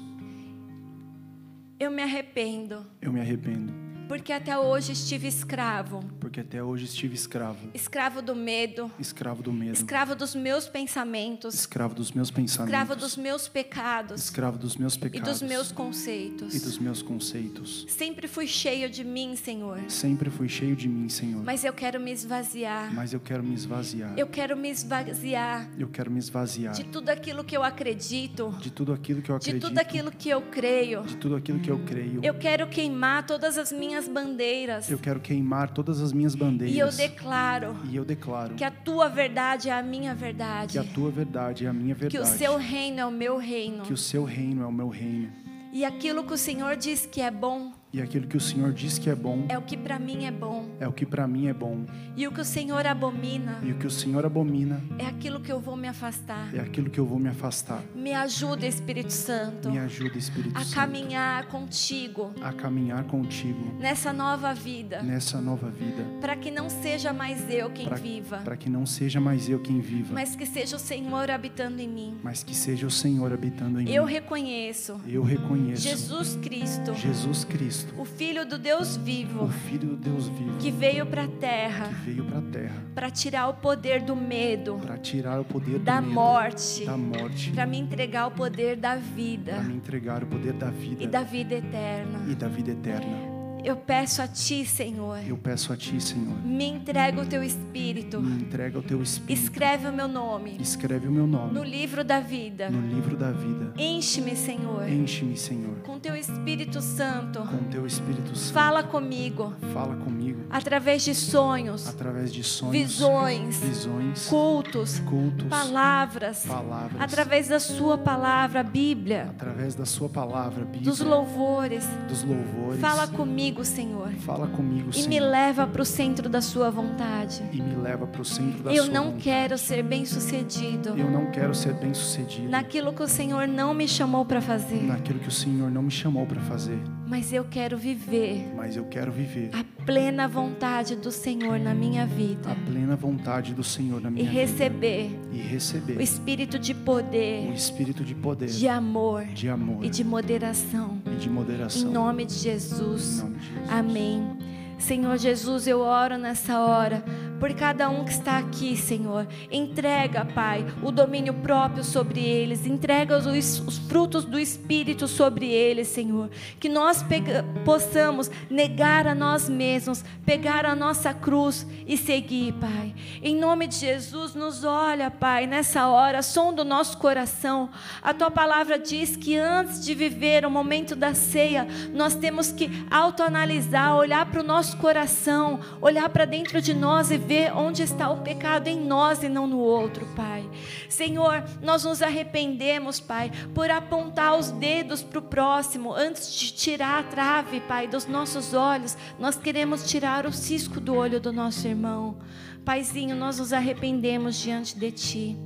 Eu 1.80 1.90
me 1.90 2.02
arrependo, 2.02 2.86
Eu 3.02 3.14
me 3.14 3.22
arrependo, 3.22 3.72
porque 4.10 4.34
até 4.34 4.60
hoje 4.60 4.92
estive 4.92 5.30
escravo 5.30 6.02
porque 6.30 6.42
até 6.42 6.64
hoje 6.64 6.86
estive 6.86 7.16
escravo, 7.16 7.58
escravo 7.74 8.22
do 8.22 8.36
medo, 8.36 8.92
escravo 9.00 9.42
do 9.42 9.52
medo, 9.52 9.74
escravo 9.74 10.14
dos 10.14 10.36
meus 10.36 10.68
pensamentos, 10.68 11.56
escravo 11.56 11.96
dos 11.96 12.12
meus 12.12 12.30
pensamentos, 12.30 12.72
escravo 12.72 12.96
dos 12.96 13.18
meus 13.18 13.48
pecados 13.48 14.22
escravo 14.22 14.58
dos 14.60 14.78
meus 14.78 14.94
e 14.94 15.00
pecados 15.00 15.40
dos 15.40 15.50
meus 15.50 15.72
conceitos. 15.72 16.54
e 16.54 16.60
dos 16.60 16.78
meus 16.78 17.02
conceitos. 17.02 17.88
Sempre 17.90 18.28
fui 18.28 18.46
cheio 18.46 18.92
de 18.92 19.04
mim, 19.04 19.36
Senhor, 19.36 19.80
Sempre 19.88 20.30
fui 20.30 20.48
cheio 20.48 20.76
de 20.76 20.88
mim, 20.88 21.10
Senhor, 21.10 21.44
mas 21.44 21.64
eu 21.64 21.74
quero 21.74 22.00
me 22.00 22.12
esvaziar. 22.12 22.94
mas 22.94 23.12
eu 23.12 23.20
quero 23.20 23.44
me 23.44 23.56
esvaziar. 23.56 24.14
Eu 24.16 24.28
quero 24.28 24.56
me 24.56 24.70
esvaziar 24.70 25.68
Eu 25.80 25.88
quero 25.88 26.12
me 26.12 26.20
esvaziar 26.20 26.76
de 26.76 26.84
tudo 26.84 27.10
aquilo 27.10 27.44
que 27.44 27.58
eu 27.58 27.64
acredito, 27.64 28.56
de 28.62 28.70
tudo 28.70 28.94
aquilo 28.94 29.24
que 29.24 29.32
eu 29.32 29.40
de 29.40 29.50
acredito, 29.50 29.68
tudo 29.68 29.80
aquilo 29.80 30.12
que 30.12 30.30
eu 30.30 30.42
creio. 30.44 31.02
de 31.02 31.18
tudo 31.18 31.36
aquilo 31.36 31.60
que 31.60 31.72
eu 31.72 31.80
creio. 31.80 32.20
Eu 32.24 32.36
quero 32.36 32.68
queimar 32.68 33.26
todas 33.26 33.58
as 33.58 33.72
minhas 33.72 34.08
bandeiras. 34.08 34.92
Eu 34.92 35.00
quero 35.00 35.20
queimar 35.20 35.72
todas 35.74 36.00
as 36.00 36.14
minhas 36.20 36.36
bandeiras. 36.36 36.76
E 36.76 36.80
eu 36.80 36.92
declaro 36.92 37.76
E 37.90 37.96
eu 37.96 38.06
declaro 38.06 38.56
que 38.56 38.64
a 38.64 38.72
tua 38.72 39.08
verdade 39.08 39.70
é 39.70 39.74
a 39.74 39.82
minha 39.82 40.14
verdade. 40.14 40.74
que 40.74 40.78
a 40.78 40.84
tua 40.84 41.10
verdade 41.10 41.66
é 41.66 41.70
a 41.70 41.74
minha 41.74 41.96
Que 41.96 42.02
verdade. 42.02 42.24
o 42.36 42.38
seu 42.38 42.58
reino 42.58 43.00
é 43.00 43.06
o 43.06 43.12
meu 43.12 43.38
reino. 43.38 43.84
que 43.84 43.94
o 43.94 43.98
seu 43.98 44.24
reino 44.24 44.64
é 44.64 44.68
o 44.68 44.72
meu 44.72 44.90
reino. 44.90 45.32
E 45.72 45.86
aquilo 45.86 46.24
que 46.24 46.34
o 46.34 46.38
Senhor 46.38 46.76
diz 46.76 47.06
que 47.06 47.22
é 47.22 47.30
bom 47.32 47.72
E 47.92 48.00
aquilo 48.02 48.28
que 48.28 48.38
o 48.38 48.40
Senhor 48.40 48.72
diz 48.72 49.00
que 49.00 49.10
é 49.10 49.16
bom 49.16 49.46
é 49.50 49.58
o 49.58 49.64
que 49.64 49.76
para 49.76 49.98
mim 49.98 50.26
é 50.26 50.32
bom. 50.32 50.70
é 50.80 50.88
o 50.88 50.94
que 50.94 51.06
para 51.08 51.28
mim 51.28 51.48
é 51.48 51.54
bom. 51.54 51.86
E 52.16 52.28
o 52.28 52.32
que 52.32 52.40
o 52.42 52.46
Senhor 52.46 52.86
abomina 52.86 53.60
E 53.64 53.72
o 53.72 53.76
que 53.80 53.88
o 53.88 53.92
Senhor 53.92 54.24
abomina 54.26 54.80
é 55.00 55.06
aquilo 55.08 55.40
que 55.40 55.52
eu 55.52 55.60
vou 55.60 55.76
me 55.76 55.88
afastar. 55.88 56.54
é 56.54 56.60
aquilo 56.60 56.90
que 56.90 57.00
eu 57.00 57.06
vou 57.06 57.18
me 57.18 57.30
afastar. 57.30 57.82
Me 57.96 58.14
ajuda, 58.14 58.68
Espírito 58.68 59.12
Santo, 59.12 59.72
Me 59.72 59.80
ajuda, 59.80 60.18
Espírito 60.20 60.56
a 60.56 60.62
Santo, 60.62 60.76
caminhar 60.76 61.46
contigo 61.48 62.32
a 62.42 62.54
caminhar 62.54 63.04
contigo 63.06 63.76
nessa 63.80 64.14
nova 64.14 64.54
vida, 64.54 65.02
nessa 65.02 65.42
nova 65.42 65.70
vida, 65.70 66.04
para 66.22 66.36
que 66.36 66.52
não 66.52 66.70
seja 66.70 67.12
mais 67.12 67.50
eu 67.50 67.72
quem 67.72 67.88
viva, 67.90 68.38
para 68.46 68.56
que 68.56 68.70
não 68.70 68.86
seja 68.86 69.20
mais 69.20 69.50
eu 69.50 69.60
quem 69.60 69.80
viva, 69.80 70.14
mas 70.14 70.36
que 70.36 70.46
seja 70.46 70.76
o 70.76 70.80
Senhor 70.80 71.32
habitando 71.32 71.82
em 71.82 71.88
mim. 71.88 72.18
mas 72.24 72.44
que 72.44 72.56
seja 72.56 72.86
o 72.86 72.92
Senhor 72.92 73.34
habitando 73.34 73.80
em 73.82 73.90
Eu 73.90 74.06
mim. 74.06 74.12
reconheço 74.12 75.00
Eu 75.08 75.24
reconheço 75.24 75.82
Jesus 75.82 76.36
Cristo, 76.42 76.94
Jesus 76.94 77.44
Cristo, 77.44 77.79
o 77.98 78.06
Filho 78.06 78.46
do 78.46 78.58
Deus 78.58 78.96
o 78.96 79.00
vivo, 79.00 79.48
Filho 79.50 79.90
do 79.90 79.98
Deus 79.98 80.28
vivo, 80.28 80.58
que 80.58 80.72
veio 80.72 81.06
para 81.06 81.24
a 81.24 81.28
terra. 81.28 81.88
Que 81.88 82.12
veio 82.12 82.26
para 82.26 82.42
terra. 82.42 82.84
Para 82.96 83.10
tirar 83.10 83.48
o 83.48 83.54
poder 83.54 84.02
do 84.02 84.16
medo, 84.16 84.80
para 84.82 84.98
tirar 84.98 85.40
o 85.40 85.46
poder 85.46 85.80
da 85.80 86.00
do 86.00 86.08
medo, 86.08 86.14
morte, 86.14 86.86
da 86.86 86.98
morte, 86.98 87.52
para 87.52 87.66
me 87.66 87.80
entregar 87.80 88.28
o 88.28 88.32
poder 88.32 88.76
da 88.76 88.90
para 88.92 89.00
vida 89.00 89.60
me 89.62 89.76
entregar 89.76 90.24
o 90.24 90.28
poder 90.28 90.54
da 90.54 90.70
vida. 90.70 91.04
E 91.04 91.08
da 91.08 91.22
vida 91.22 91.56
eterna. 91.56 92.20
e 92.28 92.36
da 92.36 92.48
vida 92.48 92.72
eterna. 92.72 93.29
Eu 93.64 93.76
peço 93.76 94.22
a 94.22 94.28
Ti, 94.28 94.66
Senhor, 94.66 95.20
Eu 95.28 95.38
peço 95.38 95.74
a 95.74 95.78
Ti, 95.78 96.00
Senhor, 96.00 96.34
me 96.46 96.66
entrega 96.66 97.22
o 97.22 97.26
Teu 97.26 97.44
Espírito, 97.44 98.22
me 98.22 98.42
entrega 98.44 98.80
o 98.80 98.82
Teu 98.82 99.02
Espírito, 99.02 99.44
escreve 99.44 99.88
o 99.88 99.92
meu 99.94 100.08
nome 100.08 100.58
escreve 100.60 101.08
o 101.08 101.12
meu 101.12 101.28
no 101.28 101.38
nome 101.54 101.70
livro 101.70 102.04
da 102.04 102.20
vida. 102.22 102.70
no 102.70 102.80
livro 102.96 103.18
da 103.18 103.32
vida. 103.32 103.74
Enche-me, 103.78 104.36
Senhor, 104.36 104.88
Enche-me, 104.90 105.36
Senhor, 105.36 105.76
com 105.84 106.00
Teu 106.00 106.16
Espírito 106.16 106.82
Santo. 106.82 107.40
com 107.42 107.64
Teu 107.70 107.86
Espírito 107.86 108.36
Santo. 108.36 108.54
Fala 108.54 108.82
comigo 108.84 109.54
Fala 109.74 109.96
comigo 109.98 110.40
através 110.50 111.04
de 111.04 111.14
sonhos, 111.14 111.88
através 111.88 112.34
de 112.34 112.44
sonhos, 112.44 112.72
visões, 112.72 113.58
visões, 113.58 114.28
cultos, 114.28 115.00
cultos, 115.02 115.48
palavras, 115.48 116.46
palavras, 116.46 117.02
através 117.02 117.48
da 117.50 117.60
Sua 117.60 117.98
palavra, 117.98 118.64
Bíblia, 118.64 119.28
através 119.32 119.76
da 119.76 119.86
Sua 119.86 120.08
palavra, 120.10 120.64
Bíblia, 120.64 120.84
dos 120.84 121.02
louvores. 121.02 121.86
dos 122.08 122.24
louvores. 122.24 122.80
Fala 122.80 123.08
comigo, 123.08 123.49
Senhor, 123.66 124.12
Fala 124.26 124.48
comigo, 124.48 124.90
e 124.90 124.94
Senhor, 124.94 125.10
me 125.10 125.20
leva 125.20 125.66
para 125.68 125.82
o 125.82 125.86
centro 125.86 126.30
da 126.30 126.42
Sua 126.42 126.70
vontade. 126.70 127.42
e 127.52 127.62
me 127.62 127.76
leva 127.76 128.06
para 128.08 128.22
o 128.22 128.26
centro 128.26 128.64
da 128.64 128.72
Eu 128.74 128.86
Sua 128.86 128.94
não 128.94 129.04
vontade. 129.06 129.24
quero 129.24 129.58
ser 129.58 129.84
bem-sucedido. 129.84 130.90
Eu 130.98 131.10
não 131.10 131.32
quero 131.32 131.54
ser 131.56 131.74
bem-sucedido. 131.74 132.50
Naquilo 132.50 132.94
que 132.94 133.04
o 133.04 133.08
Senhor 133.08 133.48
não 133.48 133.74
me 133.74 133.88
chamou 133.88 134.26
para 134.26 134.42
fazer, 134.42 134.84
naquilo 134.84 135.20
que 135.20 135.28
o 135.28 135.32
Senhor 135.32 135.70
não 135.72 135.84
me 135.84 135.92
chamou 135.92 136.26
para 136.26 136.42
fazer, 136.42 136.80
mas 137.10 137.34
eu 137.34 137.44
quero 137.44 137.78
viver 137.78 138.48
mas 138.56 138.76
eu 138.78 138.86
quero 138.86 139.12
viver 139.12 139.50
a 139.54 139.64
plena 139.86 140.28
vontade 140.28 140.96
do 140.96 141.12
Senhor 141.12 141.60
na 141.60 141.74
minha 141.74 142.06
vida 142.06 142.52
a 142.52 142.56
plena 142.56 142.96
vontade 142.96 143.54
do 143.54 143.64
Senhor 143.64 144.00
na 144.00 144.10
e 144.10 144.12
minha 144.12 144.30
vida 144.30 144.42
receber 144.42 145.10
e 145.34 145.38
receber 145.38 145.98
o 145.98 146.02
espírito 146.02 146.60
de 146.60 146.74
o 146.74 146.76
poder, 146.76 147.52
espírito 147.54 148.04
de 148.04 148.14
poder, 148.16 148.48
de 148.48 148.68
amor 148.68 149.26
de 149.26 149.50
amor 149.50 149.84
e 149.84 149.90
de 149.90 150.04
moderação. 150.04 151.02
e 151.12 151.16
de 151.16 151.28
Em 151.28 151.32
moderação. 151.32 151.92
nome 151.92 152.26
de 152.26 152.34
Em 152.36 152.38
Jesus. 152.38 153.18
nome 153.24 153.36
de 153.38 153.46
Jesus. 153.46 153.70
Amém. 153.72 154.49
Senhor 154.80 155.18
Jesus, 155.18 155.68
eu 155.68 155.82
oro 155.82 156.18
nessa 156.18 156.60
hora 156.60 157.04
por 157.40 157.54
cada 157.54 157.90
um 157.90 158.04
que 158.04 158.12
está 158.12 158.38
aqui, 158.38 158.76
Senhor. 158.76 159.26
Entrega, 159.50 160.26
Pai, 160.26 160.66
o 160.84 160.92
domínio 160.92 161.34
próprio 161.36 161.86
sobre 161.86 162.20
eles. 162.20 162.66
Entrega 162.66 163.18
os, 163.18 163.60
os 163.62 163.78
frutos 163.78 164.26
do 164.26 164.38
Espírito 164.38 165.08
sobre 165.08 165.48
eles, 165.48 165.88
Senhor. 165.88 166.30
Que 166.60 166.68
nós 166.68 167.02
pega- 167.02 167.46
possamos 167.64 168.30
negar 168.50 169.08
a 169.08 169.16
nós 169.16 169.48
mesmos, 169.48 170.04
pegar 170.26 170.66
a 170.66 170.76
nossa 170.76 171.14
cruz 171.14 171.66
e 171.88 171.96
seguir, 171.96 172.54
Pai. 172.54 172.94
Em 173.22 173.38
nome 173.38 173.68
de 173.68 173.76
Jesus, 173.76 174.36
nos 174.36 174.66
olha, 174.66 175.10
Pai, 175.10 175.48
nessa 175.48 175.88
hora, 175.88 176.22
som 176.22 176.54
do 176.54 176.66
nosso 176.66 176.98
coração. 176.98 177.70
A 178.02 178.14
tua 178.14 178.30
palavra 178.32 178.78
diz 178.78 179.16
que 179.16 179.38
antes 179.38 179.84
de 179.86 179.96
viver 179.96 180.46
o 180.46 180.52
momento 180.52 180.94
da 180.94 181.14
ceia, 181.14 181.66
nós 181.94 182.16
temos 182.16 182.52
que 182.52 182.70
autoanalisar, 182.92 183.96
olhar 183.96 184.26
para 184.26 184.42
o 184.42 184.46
nosso 184.46 184.69
coração, 184.74 185.60
olhar 185.82 186.10
para 186.10 186.26
dentro 186.26 186.62
de 186.62 186.74
nós 186.74 187.12
e 187.12 187.18
ver 187.18 187.56
onde 187.56 187.84
está 187.84 188.10
o 188.10 188.22
pecado 188.22 188.68
em 188.68 188.80
nós 188.80 189.24
e 189.24 189.30
não 189.30 189.48
no 189.48 189.60
outro, 189.60 190.06
Pai. 190.16 190.50
Senhor, 190.88 191.44
nós 191.62 191.84
nos 191.84 192.02
arrependemos, 192.02 193.00
Pai, 193.00 193.32
por 193.54 193.70
apontar 193.70 194.38
os 194.38 194.52
dedos 194.52 195.04
para 195.04 195.20
o 195.20 195.24
próximo 195.24 195.94
antes 195.94 196.34
de 196.34 196.54
tirar 196.54 197.00
a 197.00 197.04
trave, 197.04 197.60
Pai, 197.62 197.88
dos 197.88 198.06
nossos 198.06 198.54
olhos. 198.54 198.98
Nós 199.20 199.36
queremos 199.36 199.90
tirar 199.90 200.26
o 200.26 200.32
cisco 200.32 200.80
do 200.80 200.96
olho 200.96 201.20
do 201.20 201.34
nosso 201.34 201.68
irmão. 201.68 202.18
Paizinho, 202.64 203.16
nós 203.16 203.40
nos 203.40 203.54
arrependemos 203.54 204.38
diante 204.38 204.78
de 204.78 204.92
Ti. 204.92 205.38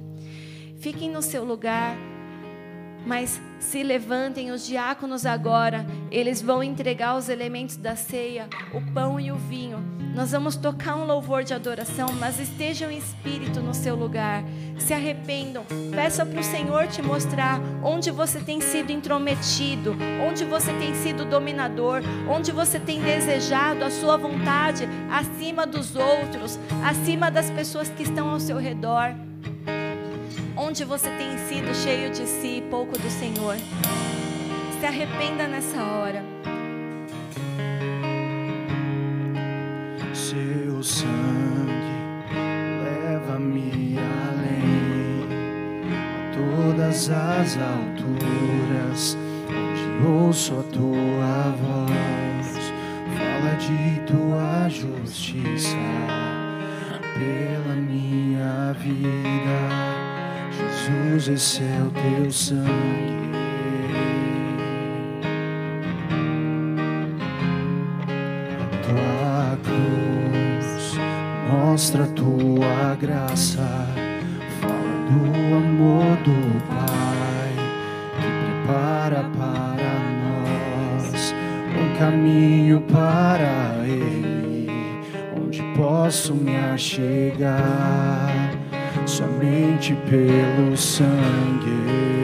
Fiquem 0.80 1.10
no 1.10 1.22
seu 1.22 1.44
lugar. 1.46 2.13
Mas 3.06 3.42
se 3.60 3.84
levantem 3.84 4.52
os 4.52 4.66
diáconos 4.66 5.26
agora, 5.26 5.86
eles 6.12 6.42
vão 6.42 6.64
entregar 6.64 7.16
os 7.16 7.30
elementos 7.30 7.76
da 7.76 7.96
ceia, 7.96 8.48
o 8.74 8.82
pão 8.94 9.20
e 9.20 9.32
o 9.32 9.36
vinho. 9.36 9.84
Nós 10.14 10.32
vamos 10.32 10.56
tocar 10.56 10.96
um 10.96 11.06
louvor 11.06 11.44
de 11.44 11.56
adoração, 11.56 12.08
mas 12.20 12.40
estejam 12.40 12.92
em 12.92 12.98
espírito 12.98 13.62
no 13.62 13.74
seu 13.74 13.96
lugar. 13.96 14.44
Se 14.78 14.94
arrependam, 14.94 15.66
peça 15.92 16.24
para 16.24 16.40
o 16.40 16.44
Senhor 16.44 16.88
te 16.88 17.02
mostrar 17.02 17.60
onde 17.84 18.12
você 18.12 18.40
tem 18.40 18.62
sido 18.62 18.92
intrometido, 18.92 19.96
onde 20.28 20.46
você 20.46 20.72
tem 20.74 20.94
sido 20.94 21.26
dominador, 21.26 22.02
onde 22.30 22.52
você 22.52 22.80
tem 22.80 23.02
desejado 23.02 23.84
a 23.84 23.90
sua 23.90 24.18
vontade 24.18 24.88
acima 25.12 25.66
dos 25.66 25.96
outros, 25.96 26.60
acima 26.86 27.32
das 27.32 27.50
pessoas 27.50 27.90
que 27.90 28.04
estão 28.04 28.30
ao 28.30 28.40
seu 28.40 28.58
redor 28.58 29.16
onde 30.56 30.84
você 30.84 31.10
tem 31.18 31.38
sido 31.38 31.74
cheio 31.76 32.12
de 32.12 32.26
si 32.28 32.58
e 32.58 32.62
pouco 32.70 32.98
do 32.98 33.10
Senhor. 33.10 33.58
Se 34.80 34.86
arrependa 34.86 35.48
nessa 35.48 35.82
hora. 35.84 36.24
Seu 40.14 40.84
sangue 40.84 41.14
leva-me 42.84 43.98
além 44.30 45.28
a 45.92 46.32
todas 46.34 47.10
as 47.10 47.58
alturas, 47.58 49.18
onde 49.50 50.08
ouço 50.08 50.60
a 50.60 50.64
tua 50.64 51.56
voz, 51.62 52.74
fala 53.18 53.56
de 53.58 54.02
tua 54.06 54.70
justiça 54.70 55.78
pela 57.16 57.76
minha 57.76 58.74
vida. 58.74 60.13
Jesus, 60.58 61.28
esse 61.30 61.64
é 61.64 61.82
o 61.82 61.90
teu 61.92 62.32
sangue. 62.32 63.24
tua 68.84 69.58
cruz 69.64 70.98
mostra 71.52 72.04
a 72.04 72.08
tua 72.08 72.96
graça, 73.00 73.88
fala 74.62 74.96
do 75.10 75.56
amor 75.56 76.18
do 76.18 76.36
Pai 76.68 77.54
que 78.20 78.28
prepara 78.66 79.22
para 79.38 79.94
nós 80.22 81.34
um 81.76 81.88
caminho 81.98 82.80
para 82.82 83.84
Ele, 83.86 84.70
onde 85.36 85.64
posso 85.76 86.36
me 86.36 86.56
achegar 86.56 88.52
somente 89.14 89.94
pelo 90.10 90.76
sangue. 90.76 92.23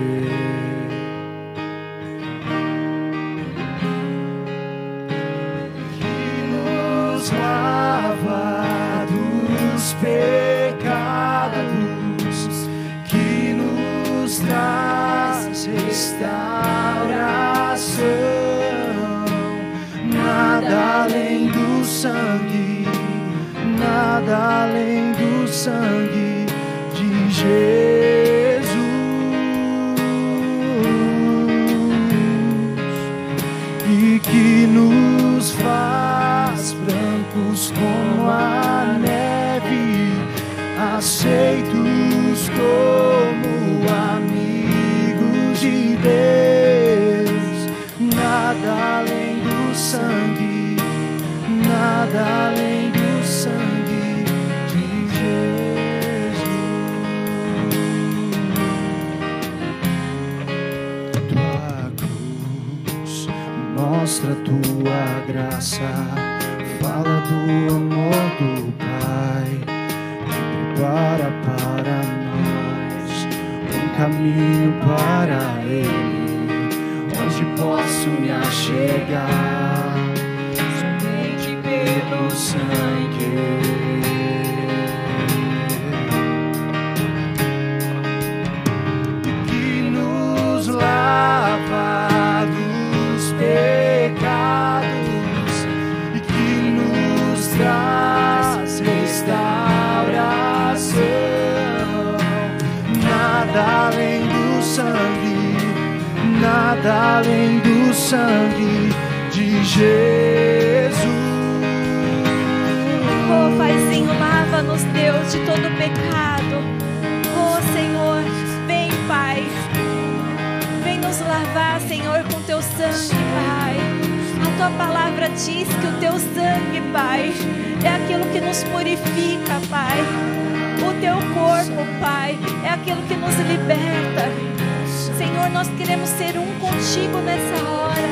Sangue 108.09 108.89
de 109.31 109.63
Jesus. 109.63 110.97
Oh, 113.29 113.55
Paizinho, 113.55 114.07
lava-nos, 114.19 114.81
Deus, 114.85 115.31
de 115.31 115.37
todo 115.45 115.69
pecado. 115.77 116.55
Oh, 117.37 117.61
Senhor, 117.71 118.23
vem, 118.65 118.89
Pai. 119.07 119.45
Vem 120.83 120.97
nos 120.97 121.19
lavar, 121.19 121.79
Senhor, 121.81 122.23
com 122.23 122.41
teu 122.41 122.63
sangue, 122.63 123.15
Pai. 123.35 123.77
A 124.41 124.57
tua 124.57 124.71
palavra 124.71 125.29
diz 125.29 125.67
que 125.67 125.87
o 125.87 125.99
teu 125.99 126.13
sangue, 126.13 126.81
Pai, 126.91 127.31
é 127.83 127.89
aquilo 127.89 128.25
que 128.31 128.41
nos 128.41 128.63
purifica, 128.63 129.61
Pai. 129.69 129.99
O 130.81 130.99
teu 130.99 131.15
corpo, 131.35 131.85
Pai, 132.01 132.39
é 132.63 132.69
aquilo 132.69 133.03
que 133.03 133.13
nos 133.13 133.35
liberta. 133.35 134.68
Senhor, 135.19 135.49
nós 135.49 135.67
queremos 135.77 136.07
ser 136.11 136.37
um 136.37 136.47
contigo 136.59 137.17
nessa 137.17 137.61
hora. 137.69 138.07